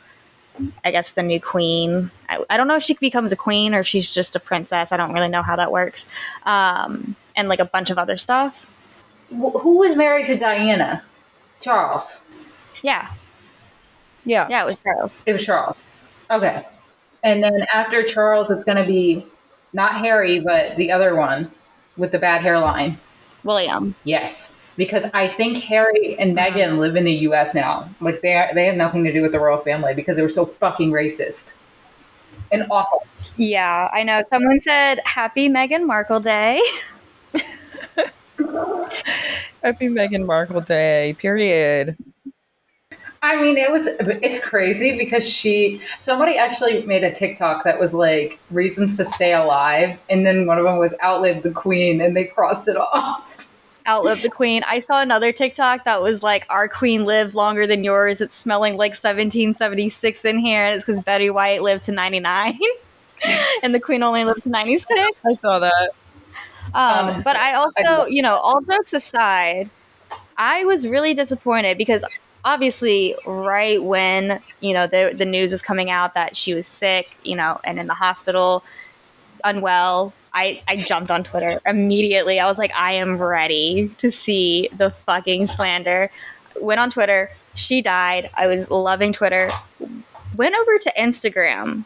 I 0.84 0.90
guess 0.90 1.12
the 1.12 1.22
new 1.22 1.40
queen. 1.40 2.10
I, 2.28 2.44
I 2.50 2.56
don't 2.58 2.68
know 2.68 2.76
if 2.76 2.82
she 2.82 2.92
becomes 2.94 3.32
a 3.32 3.36
queen 3.36 3.74
or 3.74 3.80
if 3.80 3.86
she's 3.86 4.12
just 4.12 4.36
a 4.36 4.40
princess. 4.40 4.92
I 4.92 4.98
don't 4.98 5.14
really 5.14 5.28
know 5.28 5.42
how 5.42 5.56
that 5.56 5.72
works. 5.72 6.06
Um, 6.44 7.16
and 7.34 7.48
like 7.48 7.60
a 7.60 7.64
bunch 7.64 7.88
of 7.88 7.96
other 7.96 8.18
stuff. 8.18 8.66
Wh- 9.30 9.58
Who 9.60 9.78
was 9.78 9.96
married 9.96 10.26
to 10.26 10.36
Diana? 10.36 11.02
Charles. 11.60 12.20
Yeah, 12.82 13.10
Yeah. 14.24 14.46
yeah, 14.48 14.62
it 14.62 14.66
was 14.66 14.76
Charles. 14.82 15.22
It 15.26 15.32
was 15.34 15.44
Charles. 15.44 15.76
Okay. 16.30 16.66
And 17.22 17.42
then 17.42 17.66
after 17.72 18.02
Charles, 18.02 18.50
it's 18.50 18.64
going 18.64 18.78
to 18.78 18.86
be 18.86 19.26
not 19.72 19.96
Harry, 19.98 20.40
but 20.40 20.76
the 20.76 20.90
other 20.90 21.14
one 21.14 21.50
with 21.96 22.12
the 22.12 22.18
bad 22.18 22.40
hairline. 22.40 22.98
William. 23.44 23.94
Yes. 24.04 24.56
Because 24.76 25.10
I 25.12 25.28
think 25.28 25.58
Harry 25.64 26.18
and 26.18 26.38
uh-huh. 26.38 26.50
Meghan 26.50 26.78
live 26.78 26.96
in 26.96 27.04
the 27.04 27.12
U.S. 27.12 27.54
now. 27.54 27.88
Like 28.00 28.22
they 28.22 28.34
are, 28.34 28.54
they 28.54 28.64
have 28.64 28.76
nothing 28.76 29.04
to 29.04 29.12
do 29.12 29.20
with 29.20 29.32
the 29.32 29.40
royal 29.40 29.58
family 29.58 29.92
because 29.92 30.16
they 30.16 30.22
were 30.22 30.28
so 30.30 30.46
fucking 30.46 30.90
racist 30.90 31.52
and 32.50 32.66
awful. 32.70 33.06
Yeah, 33.36 33.90
I 33.92 34.02
know. 34.02 34.22
Someone 34.30 34.60
said 34.62 35.00
Happy 35.04 35.48
Meghan 35.50 35.86
Markle 35.86 36.20
Day. 36.20 36.62
Happy 39.62 39.88
Meghan 39.88 40.26
Markle 40.26 40.60
Day. 40.60 41.14
Period. 41.18 41.96
I 43.22 43.40
mean, 43.40 43.58
it 43.58 43.70
was 43.70 43.86
it's 44.00 44.40
crazy 44.40 44.96
because 44.96 45.28
she 45.28 45.80
somebody 45.98 46.38
actually 46.38 46.82
made 46.86 47.04
a 47.04 47.12
TikTok 47.12 47.64
that 47.64 47.78
was 47.78 47.92
like 47.92 48.38
reasons 48.50 48.96
to 48.96 49.04
stay 49.04 49.34
alive, 49.34 50.00
and 50.08 50.24
then 50.24 50.46
one 50.46 50.58
of 50.58 50.64
them 50.64 50.78
was 50.78 50.94
outlive 51.04 51.42
the 51.42 51.50
queen, 51.50 52.00
and 52.00 52.16
they 52.16 52.24
crossed 52.24 52.66
it 52.66 52.76
off. 52.76 53.30
Outlive 53.86 54.22
the 54.22 54.30
Queen. 54.30 54.62
I 54.66 54.80
saw 54.80 55.00
another 55.00 55.32
TikTok 55.32 55.84
that 55.84 56.02
was 56.02 56.22
like, 56.22 56.46
Our 56.48 56.68
Queen 56.68 57.04
lived 57.04 57.34
longer 57.34 57.66
than 57.66 57.82
yours. 57.82 58.20
It's 58.20 58.36
smelling 58.36 58.74
like 58.74 58.90
1776 58.90 60.24
in 60.24 60.38
here. 60.38 60.66
And 60.66 60.76
it's 60.76 60.84
because 60.84 61.02
Betty 61.02 61.30
White 61.30 61.62
lived 61.62 61.84
to 61.84 61.92
99 61.92 62.58
and 63.62 63.74
the 63.74 63.80
Queen 63.80 64.02
only 64.02 64.24
lived 64.24 64.42
to 64.42 64.48
96. 64.48 65.00
I 65.26 65.32
saw 65.32 65.58
that. 65.60 65.90
Um, 66.74 67.20
but 67.24 67.36
I 67.36 67.54
also, 67.86 68.06
you 68.06 68.22
know, 68.22 68.36
all 68.36 68.60
jokes 68.60 68.92
aside, 68.92 69.70
I 70.36 70.64
was 70.64 70.86
really 70.86 71.14
disappointed 71.14 71.78
because 71.78 72.04
obviously, 72.44 73.14
right 73.26 73.82
when 73.82 74.40
you 74.60 74.74
know 74.74 74.86
the 74.86 75.14
the 75.16 75.24
news 75.24 75.52
was 75.52 75.62
coming 75.62 75.90
out 75.90 76.14
that 76.14 76.36
she 76.36 76.54
was 76.54 76.66
sick, 76.66 77.08
you 77.24 77.36
know, 77.36 77.60
and 77.64 77.78
in 77.78 77.86
the 77.86 77.94
hospital, 77.94 78.64
unwell, 79.44 80.12
I 80.32 80.62
I 80.68 80.76
jumped 80.76 81.10
on 81.10 81.24
Twitter 81.24 81.60
immediately. 81.66 82.40
I 82.40 82.46
was 82.46 82.58
like, 82.58 82.72
I 82.74 82.92
am 82.92 83.18
ready 83.18 83.88
to 83.98 84.10
see 84.10 84.68
the 84.76 84.90
fucking 84.90 85.46
slander. 85.46 86.10
Went 86.60 86.80
on 86.80 86.90
Twitter. 86.90 87.30
She 87.54 87.82
died. 87.82 88.30
I 88.34 88.46
was 88.46 88.70
loving 88.70 89.12
Twitter. 89.12 89.50
Went 90.36 90.54
over 90.54 90.78
to 90.78 90.92
Instagram. 90.98 91.84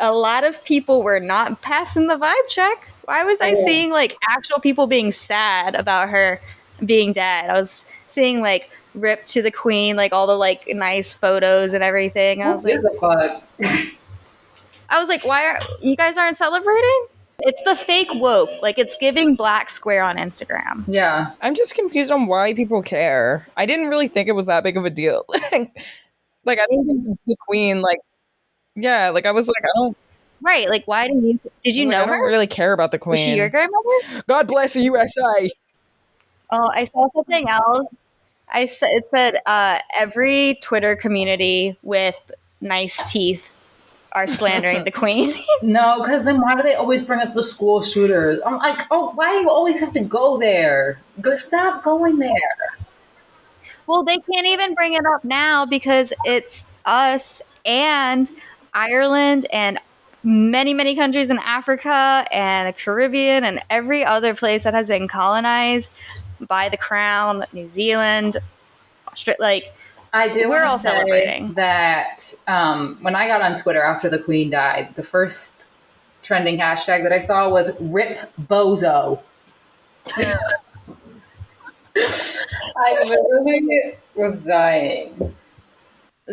A 0.00 0.12
lot 0.12 0.44
of 0.44 0.62
people 0.64 1.02
were 1.02 1.20
not 1.20 1.60
passing 1.62 2.06
the 2.06 2.16
vibe 2.16 2.48
check. 2.48 2.88
Why 3.04 3.24
was 3.24 3.40
I 3.40 3.52
Oh. 3.52 3.64
seeing 3.64 3.90
like 3.90 4.16
actual 4.28 4.60
people 4.60 4.86
being 4.86 5.12
sad 5.12 5.74
about 5.74 6.08
her 6.08 6.40
being 6.84 7.12
dead? 7.12 7.50
I 7.50 7.58
was 7.58 7.84
seeing 8.06 8.40
like 8.40 8.70
rip 8.94 9.26
to 9.26 9.42
the 9.42 9.50
queen, 9.50 9.96
like 9.96 10.12
all 10.12 10.26
the 10.26 10.36
like 10.36 10.68
nice 10.68 11.14
photos 11.14 11.72
and 11.72 11.82
everything. 11.82 12.42
I 12.42 12.54
was 12.54 12.64
Who 12.64 12.80
like, 12.80 13.40
gives? 13.60 13.92
I 14.90 14.98
was 15.00 15.08
like, 15.08 15.24
why 15.24 15.44
are 15.44 15.60
you 15.80 15.96
guys 15.96 16.16
aren't 16.16 16.36
celebrating? 16.36 17.06
It's 17.40 17.60
the 17.64 17.76
fake 17.76 18.08
woke. 18.14 18.50
Like 18.62 18.78
it's 18.78 18.96
giving 19.00 19.34
black 19.36 19.70
square 19.70 20.02
on 20.02 20.16
Instagram. 20.16 20.84
Yeah, 20.88 21.30
I'm 21.40 21.54
just 21.54 21.74
confused 21.74 22.10
on 22.10 22.26
why 22.26 22.52
people 22.54 22.82
care. 22.82 23.46
I 23.56 23.64
didn't 23.66 23.88
really 23.88 24.08
think 24.08 24.28
it 24.28 24.32
was 24.32 24.46
that 24.46 24.64
big 24.64 24.76
of 24.76 24.84
a 24.84 24.90
deal. 24.90 25.24
like 25.52 26.58
I 26.58 26.66
didn't 26.68 26.86
think 27.04 27.18
the 27.26 27.36
queen 27.46 27.80
like 27.80 28.00
yeah, 28.80 29.10
like 29.10 29.26
I 29.26 29.32
was 29.32 29.48
like 29.48 29.64
I 29.64 29.68
don't 29.76 29.96
Right. 30.40 30.68
Like 30.68 30.86
why 30.86 31.08
did 31.08 31.22
you 31.22 31.40
did 31.62 31.74
you 31.74 31.86
like, 31.86 31.96
know 31.96 32.02
I 32.04 32.06
don't 32.06 32.18
her? 32.18 32.26
really 32.26 32.46
care 32.46 32.72
about 32.72 32.92
the 32.92 32.98
queen. 32.98 33.12
Was 33.12 33.20
she 33.20 33.34
your 33.34 33.50
queen. 33.50 33.68
grandmother? 33.70 34.24
God 34.28 34.46
bless 34.46 34.74
the 34.74 34.82
USA. 34.82 35.50
Oh, 36.50 36.70
I 36.72 36.84
saw 36.84 37.08
something 37.10 37.48
else. 37.48 37.86
I 38.48 38.66
said 38.66 38.88
it 38.92 39.08
said 39.10 39.40
uh, 39.46 39.80
every 39.98 40.58
Twitter 40.62 40.96
community 40.96 41.76
with 41.82 42.14
nice 42.60 43.10
teeth 43.10 43.50
are 44.12 44.26
slandering 44.26 44.84
the 44.84 44.90
queen. 44.90 45.34
no, 45.62 46.00
because 46.00 46.24
then 46.24 46.40
why 46.40 46.54
do 46.56 46.62
they 46.62 46.74
always 46.74 47.02
bring 47.02 47.20
up 47.20 47.34
the 47.34 47.42
school 47.42 47.82
shooters? 47.82 48.40
I'm 48.46 48.56
like, 48.56 48.86
oh, 48.90 49.10
why 49.14 49.32
do 49.32 49.40
you 49.40 49.50
always 49.50 49.80
have 49.80 49.92
to 49.92 50.00
go 50.00 50.38
there? 50.38 50.98
Go, 51.20 51.34
stop 51.34 51.82
going 51.82 52.18
there. 52.18 52.32
well, 53.86 54.02
they 54.02 54.16
can't 54.16 54.46
even 54.46 54.74
bring 54.74 54.94
it 54.94 55.04
up 55.04 55.24
now 55.24 55.66
because 55.66 56.14
it's 56.24 56.64
us 56.86 57.42
and 57.66 58.30
Ireland 58.78 59.46
and 59.52 59.80
many, 60.22 60.72
many 60.72 60.94
countries 60.94 61.30
in 61.30 61.38
Africa 61.40 62.24
and 62.30 62.68
the 62.68 62.72
Caribbean 62.72 63.42
and 63.44 63.60
every 63.70 64.04
other 64.04 64.34
place 64.34 64.62
that 64.62 64.72
has 64.72 64.86
been 64.86 65.08
colonized 65.08 65.94
by 66.46 66.68
the 66.68 66.76
crown, 66.76 67.44
New 67.52 67.68
Zealand, 67.70 68.36
Austra- 69.08 69.38
like 69.40 69.74
I 70.12 70.28
do. 70.28 70.48
We're 70.48 70.62
all 70.62 70.78
say 70.78 70.90
celebrating. 70.90 71.54
that 71.54 72.32
um, 72.46 72.98
when 73.02 73.16
I 73.16 73.26
got 73.26 73.42
on 73.42 73.56
Twitter 73.56 73.82
after 73.82 74.08
the 74.08 74.20
Queen 74.20 74.50
died, 74.50 74.94
the 74.94 75.02
first 75.02 75.66
trending 76.22 76.58
hashtag 76.58 77.02
that 77.02 77.12
I 77.12 77.18
saw 77.18 77.48
was 77.48 77.76
"Rip 77.80 78.30
Bozo." 78.40 79.20
I 81.96 83.02
literally 83.04 83.94
was 84.14 84.44
dying. 84.44 85.34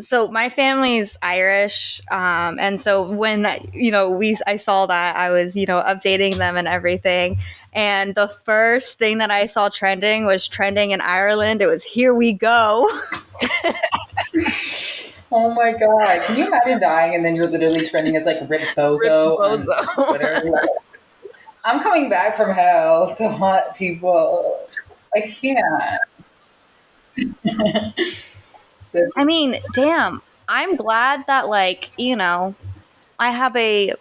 So 0.02 0.28
my 0.30 0.50
family's 0.50 1.18
Irish, 1.22 2.02
um, 2.12 2.60
and 2.60 2.82
so 2.82 3.12
when 3.12 3.48
you 3.74 3.92
know 3.92 4.10
we 4.10 4.38
I 4.46 4.58
saw 4.58 4.86
that 4.86 5.16
I 5.16 5.30
was 5.30 5.56
you 5.56 5.66
know 5.66 5.82
updating 5.82 6.38
them 6.38 6.58
and 6.58 6.68
everything, 6.68 7.40
and 7.74 8.16
the 8.16 8.28
first 8.46 9.00
thing 9.00 9.20
that 9.20 9.32
I 9.32 9.46
saw 9.46 9.70
trending 9.70 10.26
was 10.26 10.48
trending 10.48 10.92
in 10.92 11.02
Ireland. 11.02 11.62
It 11.62 11.68
was 11.68 11.84
"Here 11.84 12.14
we 12.14 12.34
go." 12.34 12.90
Oh 15.32 15.54
my 15.54 15.74
god! 15.74 16.22
Can 16.22 16.38
you 16.38 16.46
imagine 16.46 16.80
dying 16.80 17.16
and 17.16 17.26
then 17.26 17.36
you're 17.36 17.50
literally 17.50 17.86
trending 17.86 18.16
as 18.16 18.26
like 18.26 18.48
"Rip 18.48 18.62
Bozo"? 18.76 19.38
Rip 19.40 19.98
on 19.98 20.08
Twitter? 20.08 20.52
I'm 21.66 21.82
coming 21.82 22.10
back 22.10 22.38
from 22.38 22.52
hell 22.52 23.14
to 23.16 23.28
haunt 23.28 23.76
people. 23.76 24.66
I 25.16 25.22
can't. 25.22 26.02
The- 28.96 29.12
I 29.16 29.26
mean, 29.26 29.58
damn. 29.74 30.22
I'm 30.48 30.76
glad 30.76 31.26
that 31.28 31.50
like 31.50 31.92
you 31.98 32.16
know, 32.16 32.56
I 33.20 33.32
have 33.32 33.56
a 33.56 33.94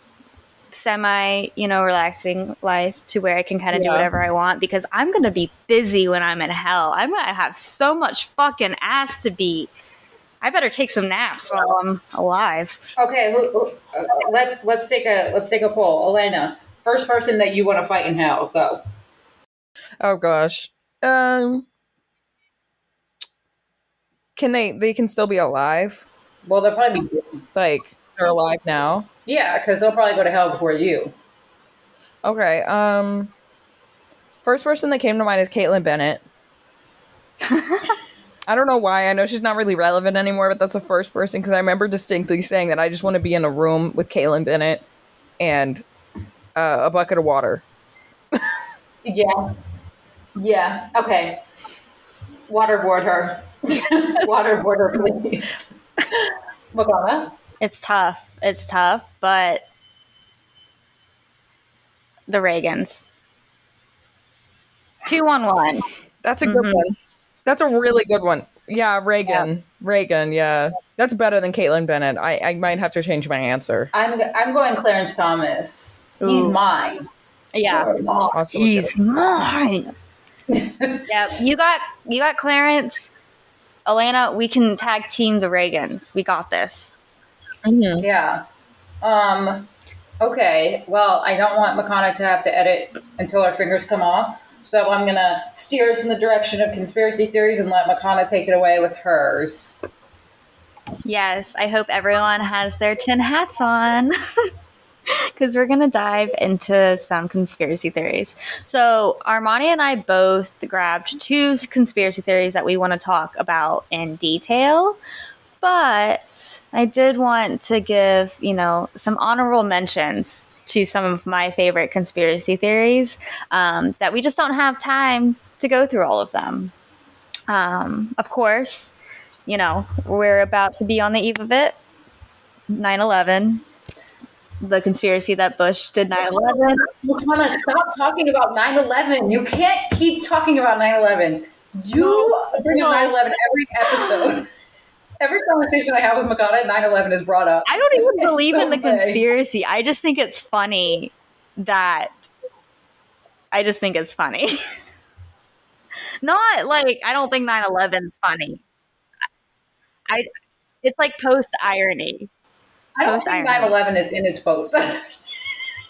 semi 0.71 1.47
you 1.55 1.69
know 1.69 1.85
relaxing 1.85 2.57
life 2.61 3.01
to 3.07 3.21
where 3.21 3.37
I 3.37 3.43
can 3.43 3.59
kind 3.59 3.77
of 3.77 3.83
do 3.83 3.89
whatever 3.89 4.23
I 4.23 4.31
want 4.31 4.61
because 4.61 4.85
I'm 4.93 5.13
gonna 5.13 5.31
be 5.31 5.51
busy 5.67 6.07
when 6.09 6.23
I'm 6.23 6.41
in 6.43 6.51
hell. 6.51 6.93
I'm 6.95 7.11
gonna 7.11 7.33
have 7.33 7.57
so 7.57 7.95
much 7.95 8.27
fucking 8.29 8.77
ass 8.81 9.23
to 9.23 9.31
beat. 9.31 9.71
I 10.43 10.51
better 10.51 10.69
take 10.69 10.91
some 10.91 11.09
naps 11.09 11.51
while 11.51 11.81
I'm 11.83 12.03
alive. 12.13 12.79
Okay, 12.99 13.33
who, 13.33 13.51
who, 13.51 13.71
uh, 13.99 14.05
let's 14.31 14.63
let's 14.65 14.89
take 14.89 15.07
a 15.07 15.33
let's 15.33 15.49
take 15.49 15.63
a 15.63 15.71
poll. 15.71 16.07
Elena, 16.09 16.59
first 16.83 17.09
person 17.09 17.39
that 17.39 17.55
you 17.55 17.65
want 17.65 17.79
to 17.79 17.87
fight 17.87 18.07
in 18.07 18.17
hell, 18.19 18.51
go. 18.53 18.83
Oh 20.01 20.17
gosh. 20.17 20.71
Um 21.03 21.67
Can 24.37 24.53
they 24.53 24.73
they 24.73 24.93
can 24.95 25.09
still 25.09 25.27
be 25.27 25.37
alive? 25.37 26.07
Well, 26.47 26.61
they'll 26.61 26.75
probably 26.75 27.03
be 27.03 27.21
Like 27.55 27.97
they're 28.19 28.29
alive 28.29 28.59
now. 28.67 29.09
yeah, 29.27 29.59
because 29.59 29.81
they'll 29.81 29.93
probably 29.93 30.15
go 30.17 30.25
to 30.25 30.31
hell 30.31 30.51
before 30.51 30.73
you. 30.73 31.13
Okay. 32.25 32.63
Um, 32.63 33.29
first 34.41 34.65
person 34.65 34.91
that 34.91 34.99
came 35.01 35.19
to 35.19 35.25
mind 35.25 35.41
is 35.41 35.49
Kaitlin 35.49 35.83
Bennett. 35.85 36.21
I 38.47 38.55
don't 38.55 38.67
know 38.67 38.79
why. 38.79 39.09
I 39.09 39.13
know 39.15 39.27
she's 39.27 39.41
not 39.43 39.57
really 39.57 39.75
relevant 39.75 40.17
anymore, 40.17 40.51
but 40.51 40.59
that's 40.59 40.75
the 40.75 40.81
first 40.81 41.13
person 41.13 41.41
because 41.41 41.53
I 41.53 41.57
remember 41.59 41.89
distinctly 41.89 42.43
saying 42.43 42.69
that 42.69 42.79
I 42.79 42.89
just 42.89 43.03
want 43.03 43.15
to 43.15 43.21
be 43.21 43.35
in 43.35 43.45
a 43.45 43.51
room 43.51 43.93
with 43.95 44.09
Kaitlin 44.11 44.45
Bennett 44.45 44.83
and 45.41 45.83
uh, 46.57 46.79
a 46.83 46.91
bucket 46.91 47.19
of 47.19 47.25
water. 47.25 47.63
Yeah. 49.07 49.53
Yeah. 50.35 50.89
Okay. 50.97 51.39
Waterboard 52.49 53.05
her. 53.05 53.43
Waterboard 54.27 54.79
her, 54.79 55.21
please. 55.21 55.75
Makana? 56.75 57.33
It's 57.61 57.81
tough. 57.81 58.31
It's 58.43 58.67
tough, 58.67 59.09
but 59.21 59.69
the 62.29 62.39
Reagans. 62.39 63.07
Two 65.07 65.25
one 65.25 65.45
one. 65.47 65.79
That's 66.23 66.43
a 66.43 66.47
good 66.47 66.65
Mhm. 66.65 66.75
one. 66.75 66.97
That's 67.45 67.61
a 67.61 67.67
really 67.79 68.05
good 68.07 68.23
one. 68.23 68.47
Yeah, 68.67 69.01
Reagan. 69.05 69.63
Reagan. 69.83 70.33
Yeah, 70.33 70.71
that's 70.97 71.13
better 71.13 71.41
than 71.41 71.53
Kaitlin 71.53 71.87
Bennett. 71.87 72.17
I, 72.17 72.39
I 72.39 72.55
might 72.55 72.79
have 72.79 72.93
to 72.93 73.03
change 73.03 73.29
my 73.29 73.37
answer. 73.39 73.91
I'm 73.93 74.19
I'm 74.35 74.55
going 74.55 74.75
Clarence 74.77 75.15
Thomas. 75.15 76.07
He's 76.19 76.47
mine. 76.47 77.09
Yeah. 77.53 77.95
Also 78.07 78.59
a 78.59 78.83
mine. 78.99 79.95
Yeah, 80.49 81.29
you 81.41 81.57
got 81.57 81.81
you 82.07 82.21
got 82.21 82.37
Clarence. 82.37 83.11
Elena, 83.87 84.35
we 84.35 84.49
can 84.49 84.77
tag 84.77 85.09
team 85.09 85.41
the 85.41 85.49
Reagans. 85.49 86.15
We 86.15 86.23
got 86.23 86.51
this. 86.51 86.93
Mhm. 87.65 88.03
Yeah. 88.03 88.45
Um. 89.03 89.69
Okay. 90.21 90.85
Well, 90.87 91.23
I 91.25 91.37
don't 91.37 91.57
want 91.57 91.79
Makana 91.79 92.15
to 92.17 92.23
have 92.25 92.45
to 92.45 92.57
edit 92.57 92.97
until 93.19 93.43
our 93.43 93.53
fingers 93.53 93.85
come 93.87 94.03
off. 94.03 94.41
So 94.63 94.91
I'm 94.91 95.07
gonna 95.07 95.43
steer 95.55 95.91
us 95.91 96.03
in 96.03 96.09
the 96.09 96.19
direction 96.19 96.63
of 96.63 96.73
conspiracy 96.73 97.27
theories 97.27 97.61
and 97.61 97.69
let 97.69 97.87
Makana 97.87 98.29
take 98.29 98.49
it 98.49 98.53
away 98.53 98.79
with 98.79 98.97
hers. 98.97 99.75
Yes, 101.05 101.55
I 101.59 101.69
hope 101.69 101.87
everyone 101.91 102.41
has 102.41 102.79
their 102.79 102.95
tin 102.95 103.21
hats 103.21 103.61
on 103.61 104.13
because 105.33 105.57
we're 105.57 105.67
going 105.67 105.81
to 105.81 105.91
dive 105.91 106.31
into 106.39 106.97
some 106.99 107.29
conspiracy 107.29 107.91
theories. 107.91 108.35
So, 108.67 109.19
Armani 109.27 109.65
and 109.65 109.83
I 109.83 109.97
both 109.97 110.53
grabbed 110.67 111.21
two 111.21 111.57
conspiracy 111.71 112.23
theories 112.23 112.53
that 112.55 112.65
we 112.65 112.77
want 112.77 112.93
to 112.93 112.99
talk 112.99 113.35
about 113.39 113.87
in 113.91 114.17
detail. 114.17 114.97
But 115.61 116.63
I 116.73 116.85
did 116.85 117.17
want 117.17 117.63
to 117.63 117.81
give, 117.81 118.35
you 118.39 118.53
know, 118.53 118.91
some 118.97 119.17
honorable 119.19 119.63
mentions 119.63 120.47
to 120.67 120.85
some 120.85 121.05
of 121.05 121.27
my 121.27 121.51
favorite 121.51 121.91
conspiracy 121.91 122.57
theories 122.57 123.19
um, 123.51 123.95
that 123.99 124.13
we 124.13 124.21
just 124.21 124.37
don't 124.37 124.55
have 124.55 124.79
time 124.79 125.37
to 125.61 125.69
go 125.69 125.87
through 125.87 126.05
all 126.05 126.21
of 126.21 126.33
them. 126.33 126.73
Um, 127.49 128.15
of 128.19 128.29
course, 128.29 128.93
you 129.47 129.57
know, 129.57 129.87
we're 130.07 130.41
about 130.41 130.79
to 130.79 130.85
be 130.85 131.01
on 131.01 131.13
the 131.13 131.21
eve 131.21 131.39
of 131.39 131.53
it 131.53 131.75
9 132.69 133.01
11, 133.01 133.61
the 134.61 134.81
conspiracy 134.81 135.35
that 135.35 135.59
Bush 135.59 135.91
did 135.91 136.09
9 136.09 136.29
11. 136.29 136.77
Makana, 137.05 137.51
stop 137.51 137.97
talking 137.97 138.29
about 138.29 138.57
9/11. 138.57 139.31
You 139.31 139.45
can't 139.45 139.81
keep 139.93 140.23
talking 140.23 140.59
about 140.59 140.79
9/11. 140.79 141.47
You 141.85 142.47
bring 142.63 142.83
up 142.83 142.95
9/11 142.95 143.33
every 143.49 143.67
episode. 143.81 144.49
Every 145.21 145.41
conversation 145.49 145.95
I 145.95 146.01
have 146.01 146.19
with 146.19 146.27
Makana, 146.27 146.67
9/11 146.67 147.13
is 147.13 147.23
brought 147.23 147.47
up. 147.47 147.63
I 147.69 147.79
don't 147.79 147.95
even 147.95 148.29
believe 148.29 148.57
so 148.57 148.63
in 148.63 148.71
the 148.71 148.77
vague. 148.77 148.99
conspiracy. 148.99 149.65
I 149.65 149.81
just 149.81 150.03
think 150.03 150.19
it's 150.19 150.43
funny 150.43 151.13
that. 151.57 152.11
I 153.53 153.63
just 153.63 153.79
think 153.79 153.95
it's 153.95 154.13
funny. 154.13 154.59
Not 156.23 156.67
like 156.67 156.99
I 157.05 157.13
don't 157.13 157.31
think 157.31 157.47
9 157.47 157.65
11 157.69 158.05
is 158.07 158.19
funny. 158.19 158.61
I 160.11 160.25
it's 160.83 160.99
like 160.99 161.15
post 161.23 161.49
irony. 161.63 162.29
I 162.97 163.07
don't 163.07 163.21
think 163.23 163.47
irony. 163.49 163.73
9/11 163.75 163.99
is 163.99 164.13
in 164.13 164.25
its 164.27 164.41
post. 164.41 164.75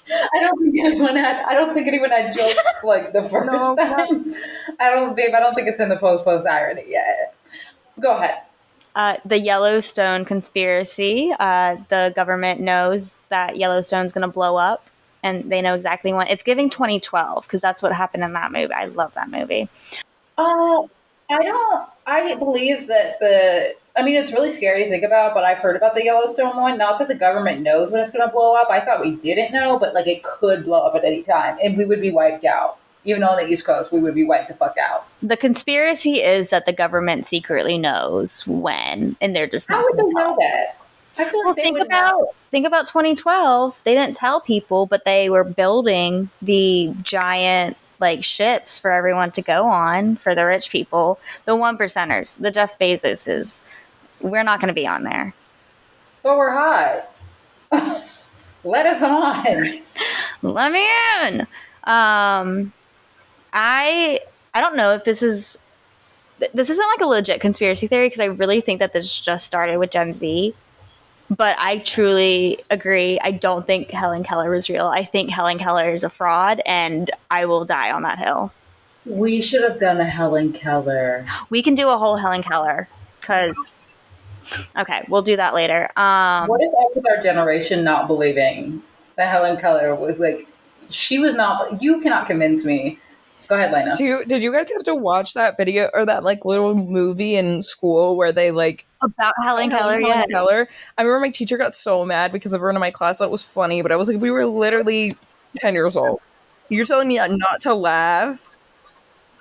I 0.08 0.40
don't 0.40 0.60
think 0.60 0.78
anyone 0.84 1.16
had. 1.16 1.44
I 1.44 1.54
don't 1.54 1.72
think 1.74 1.86
anyone 1.86 2.10
had 2.10 2.32
jokes 2.32 2.56
like 2.84 3.12
the 3.12 3.22
first 3.22 3.46
No, 3.46 3.74
time. 3.76 4.34
I 4.78 4.90
don't, 4.90 5.16
babe. 5.16 5.34
I 5.34 5.40
don't 5.40 5.54
think 5.54 5.68
it's 5.68 5.80
in 5.80 5.88
the 5.88 5.96
post 5.96 6.24
post 6.24 6.46
irony 6.46 6.84
yet. 6.88 7.34
Go 8.00 8.16
ahead. 8.16 8.42
Uh, 8.94 9.16
the 9.24 9.38
Yellowstone 9.38 10.24
conspiracy. 10.24 11.32
Uh, 11.40 11.76
the 11.88 12.12
government 12.14 12.60
knows 12.60 13.14
that 13.28 13.56
Yellowstone's 13.56 14.12
going 14.12 14.22
to 14.22 14.28
blow 14.32 14.56
up, 14.56 14.88
and 15.22 15.50
they 15.50 15.62
know 15.62 15.74
exactly 15.74 16.12
when. 16.12 16.26
It's 16.28 16.44
giving 16.44 16.70
2012 16.70 17.44
because 17.44 17.60
that's 17.60 17.82
what 17.82 17.92
happened 17.92 18.24
in 18.24 18.32
that 18.34 18.52
movie. 18.52 18.72
I 18.72 18.84
love 18.84 19.14
that 19.14 19.30
movie. 19.30 19.68
Uh, 20.36 20.82
I 21.30 21.42
don't. 21.42 21.88
I 22.06 22.34
believe 22.34 22.86
that 22.88 23.18
the. 23.20 23.74
I 23.96 24.02
mean, 24.02 24.16
it's 24.16 24.32
really 24.32 24.50
scary 24.50 24.84
to 24.84 24.90
think 24.90 25.04
about, 25.04 25.34
but 25.34 25.44
I've 25.44 25.58
heard 25.58 25.76
about 25.76 25.94
the 25.94 26.04
Yellowstone 26.04 26.56
one. 26.56 26.76
Not 26.76 26.98
that 26.98 27.06
the 27.06 27.14
government 27.14 27.60
knows 27.60 27.92
when 27.92 28.02
it's 28.02 28.10
going 28.10 28.26
to 28.26 28.32
blow 28.32 28.54
up. 28.54 28.68
I 28.68 28.84
thought 28.84 29.00
we 29.00 29.16
didn't 29.16 29.52
know, 29.52 29.78
but 29.78 29.94
like 29.94 30.08
it 30.08 30.22
could 30.24 30.64
blow 30.64 30.84
up 30.84 30.96
at 30.96 31.04
any 31.04 31.22
time, 31.22 31.58
and 31.62 31.76
we 31.76 31.84
would 31.84 32.00
be 32.00 32.10
wiped 32.10 32.44
out. 32.44 32.78
Even 33.04 33.22
on 33.22 33.36
the 33.36 33.46
East 33.46 33.66
Coast, 33.66 33.92
we 33.92 34.00
would 34.00 34.14
be 34.14 34.24
wiped 34.24 34.48
the 34.48 34.54
fuck 34.54 34.76
out. 34.78 35.06
The 35.22 35.36
conspiracy 35.36 36.22
is 36.22 36.50
that 36.50 36.66
the 36.66 36.72
government 36.72 37.28
secretly 37.28 37.78
knows 37.78 38.46
when, 38.46 39.16
and 39.20 39.36
they're 39.36 39.46
just 39.46 39.68
How 39.68 39.80
not 39.80 39.84
would 39.84 39.98
they 39.98 40.10
know 40.10 40.36
that? 40.38 40.78
I 41.16 41.24
feel 41.26 41.46
like 41.46 41.56
Well, 41.56 41.64
think 41.64 41.78
about 41.78 42.18
know. 42.18 42.32
think 42.50 42.66
about 42.66 42.88
2012. 42.88 43.78
They 43.84 43.94
didn't 43.94 44.16
tell 44.16 44.40
people, 44.40 44.86
but 44.86 45.04
they 45.04 45.30
were 45.30 45.44
building 45.44 46.30
the 46.42 46.92
giant 47.02 47.76
like 48.00 48.24
ships 48.24 48.78
for 48.78 48.90
everyone 48.90 49.30
to 49.32 49.42
go 49.42 49.66
on 49.66 50.16
for 50.16 50.34
the 50.34 50.44
rich 50.44 50.70
people, 50.70 51.20
the 51.44 51.54
one 51.54 51.78
percenters, 51.78 52.36
the 52.38 52.50
Jeff 52.50 52.76
Bezoses. 52.78 53.60
We're 54.24 54.42
not 54.42 54.58
going 54.58 54.68
to 54.68 54.74
be 54.74 54.86
on 54.86 55.04
there. 55.04 55.34
But 56.22 56.38
we're 56.38 56.50
hot. 56.50 57.10
Let 58.64 58.86
us 58.86 59.02
on. 59.02 59.82
Let 60.42 60.72
me 60.72 60.88
in. 61.22 61.40
Um, 61.84 62.72
I 63.52 64.20
I 64.54 64.60
don't 64.60 64.76
know 64.76 64.94
if 64.94 65.04
this 65.04 65.22
is 65.22 65.58
this 66.54 66.70
isn't 66.70 66.88
like 66.88 67.02
a 67.02 67.06
legit 67.06 67.42
conspiracy 67.42 67.86
theory 67.86 68.06
because 68.06 68.20
I 68.20 68.26
really 68.26 68.62
think 68.62 68.80
that 68.80 68.94
this 68.94 69.20
just 69.20 69.46
started 69.46 69.76
with 69.76 69.90
Gen 69.90 70.14
Z. 70.14 70.54
But 71.28 71.56
I 71.58 71.78
truly 71.78 72.64
agree. 72.70 73.20
I 73.20 73.30
don't 73.30 73.66
think 73.66 73.90
Helen 73.90 74.24
Keller 74.24 74.50
was 74.50 74.70
real. 74.70 74.86
I 74.86 75.04
think 75.04 75.30
Helen 75.30 75.58
Keller 75.58 75.92
is 75.92 76.04
a 76.04 76.10
fraud, 76.10 76.60
and 76.64 77.10
I 77.30 77.44
will 77.46 77.64
die 77.64 77.90
on 77.90 78.02
that 78.02 78.18
hill. 78.18 78.52
We 79.04 79.42
should 79.42 79.62
have 79.62 79.78
done 79.78 80.00
a 80.00 80.04
Helen 80.04 80.52
Keller. 80.52 81.26
We 81.50 81.62
can 81.62 81.74
do 81.74 81.88
a 81.90 81.98
whole 81.98 82.16
Helen 82.16 82.42
Keller 82.42 82.88
because. 83.20 83.54
Okay, 84.76 85.04
we'll 85.08 85.22
do 85.22 85.36
that 85.36 85.54
later. 85.54 85.90
Um, 85.96 86.48
What 86.48 86.60
if 86.60 86.68
I 86.68 86.86
was 86.94 87.04
our 87.08 87.22
generation 87.22 87.84
not 87.84 88.06
believing 88.06 88.82
that 89.16 89.30
Helen 89.30 89.56
Keller 89.56 89.94
was 89.94 90.20
like, 90.20 90.46
she 90.90 91.18
was 91.18 91.34
not, 91.34 91.82
you 91.82 92.00
cannot 92.00 92.26
convince 92.26 92.64
me. 92.64 92.98
Go 93.46 93.56
ahead, 93.56 93.72
Lena. 93.72 93.94
Do 93.94 94.04
you, 94.04 94.24
did 94.24 94.42
you 94.42 94.50
guys 94.52 94.70
have 94.72 94.84
to 94.84 94.94
watch 94.94 95.34
that 95.34 95.56
video 95.58 95.90
or 95.92 96.06
that 96.06 96.24
like 96.24 96.44
little 96.46 96.74
movie 96.74 97.36
in 97.36 97.60
school 97.60 98.16
where 98.16 98.32
they 98.32 98.50
like 98.50 98.86
about 99.02 99.34
Helen 99.42 99.68
Keller, 99.68 100.00
Helen 100.00 100.06
yeah. 100.06 100.24
Keller? 100.30 100.68
I 100.96 101.02
remember 101.02 101.26
my 101.26 101.30
teacher 101.30 101.58
got 101.58 101.74
so 101.74 102.06
mad 102.06 102.32
because 102.32 102.54
everyone 102.54 102.76
in 102.76 102.80
my 102.80 102.90
class 102.90 103.18
thought 103.18 103.24
it 103.24 103.30
was 103.30 103.42
funny, 103.42 103.82
but 103.82 103.92
I 103.92 103.96
was 103.96 104.08
like, 104.08 104.20
we 104.20 104.30
were 104.30 104.46
literally 104.46 105.14
ten 105.56 105.74
years 105.74 105.94
old. 105.94 106.20
You're 106.70 106.86
telling 106.86 107.08
me 107.08 107.16
not 107.18 107.60
to 107.60 107.74
laugh? 107.74 108.53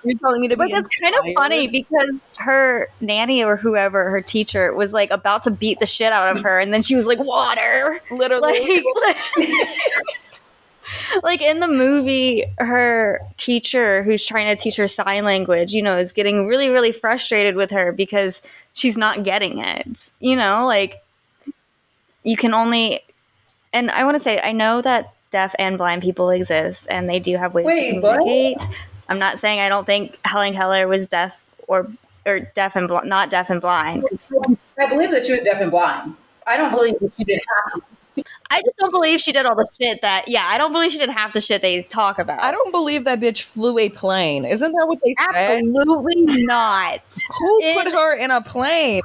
You're 0.04 0.18
telling 0.18 0.40
me 0.40 0.48
to 0.48 0.56
But 0.56 0.68
be 0.68 0.74
it's 0.74 0.88
kind 0.88 1.14
of 1.14 1.24
funny 1.34 1.66
because 1.66 2.20
her 2.38 2.88
nanny 3.00 3.42
or 3.42 3.56
whoever 3.56 4.10
her 4.10 4.20
teacher 4.20 4.72
was 4.74 4.92
like 4.92 5.10
about 5.10 5.44
to 5.44 5.50
beat 5.50 5.80
the 5.80 5.86
shit 5.86 6.12
out 6.12 6.36
of 6.36 6.42
her, 6.42 6.58
and 6.58 6.72
then 6.74 6.82
she 6.82 6.94
was 6.94 7.06
like, 7.06 7.18
"Water!" 7.18 8.00
Literally, 8.10 8.82
Like, 9.02 9.16
like 11.22 11.42
in 11.42 11.60
the 11.60 11.68
movie, 11.68 12.44
her 12.58 13.20
teacher, 13.36 14.02
who's 14.02 14.24
trying 14.24 14.54
to 14.54 14.62
teach 14.62 14.76
her 14.76 14.88
sign 14.88 15.24
language, 15.24 15.72
you 15.72 15.82
know, 15.82 15.96
is 15.96 16.12
getting 16.12 16.46
really, 16.46 16.68
really 16.68 16.92
frustrated 16.92 17.56
with 17.56 17.70
her 17.70 17.92
because 17.92 18.42
she's 18.74 18.96
not 18.96 19.24
getting 19.24 19.58
it. 19.58 20.12
You 20.20 20.36
know, 20.36 20.66
like 20.66 21.02
you 22.22 22.36
can 22.36 22.54
only, 22.54 23.00
and 23.72 23.90
I 23.90 24.04
want 24.04 24.16
to 24.16 24.22
say, 24.22 24.40
I 24.42 24.52
know 24.52 24.82
that 24.82 25.14
deaf 25.30 25.54
and 25.58 25.78
blind 25.78 26.02
people 26.02 26.30
exist, 26.30 26.88
and 26.90 27.08
they 27.08 27.18
do 27.18 27.36
have 27.36 27.54
ways 27.54 27.66
Wait, 27.66 27.94
to 27.94 28.00
what? 28.00 28.68
Communicate. 29.06 29.10
I'm 29.10 29.18
not 29.18 29.40
saying 29.40 29.60
I 29.60 29.68
don't 29.68 29.84
think 29.84 30.18
Helen 30.24 30.54
Keller 30.54 30.88
was 30.88 31.06
deaf 31.06 31.42
or 31.68 31.88
or 32.26 32.40
deaf 32.40 32.76
and 32.76 32.88
bl- 32.88 33.04
not 33.04 33.30
deaf 33.30 33.50
and 33.50 33.60
blind. 33.60 34.04
I 34.78 34.88
believe 34.88 35.10
that 35.10 35.24
she 35.26 35.32
was 35.32 35.42
deaf 35.42 35.60
and 35.60 35.70
blind. 35.70 36.16
I 36.46 36.56
don't 36.56 36.72
believe 36.72 36.98
that 37.00 37.12
she 37.16 37.24
did 37.24 37.40
half. 37.54 37.82
I 38.50 38.60
just 38.60 38.76
don't 38.76 38.92
believe 38.92 39.20
she 39.20 39.32
did 39.32 39.46
all 39.46 39.56
the 39.56 39.66
shit 39.80 40.00
that. 40.02 40.28
Yeah, 40.28 40.46
I 40.46 40.58
don't 40.58 40.72
believe 40.72 40.92
she 40.92 40.98
did 40.98 41.08
half 41.10 41.32
the 41.32 41.40
shit 41.40 41.62
they 41.62 41.82
talk 41.82 42.18
about. 42.18 42.42
I 42.42 42.52
don't 42.52 42.70
believe 42.70 43.04
that 43.04 43.20
bitch 43.20 43.42
flew 43.42 43.78
a 43.78 43.88
plane. 43.88 44.44
Isn't 44.44 44.72
that 44.72 44.86
what 44.86 45.00
they 45.02 45.14
said? 45.14 45.62
Absolutely 45.62 46.44
not. 46.44 47.00
Who 47.38 47.60
It- 47.62 47.82
put 47.82 47.92
her 47.92 48.16
in 48.16 48.30
a 48.30 48.40
plane? 48.40 49.02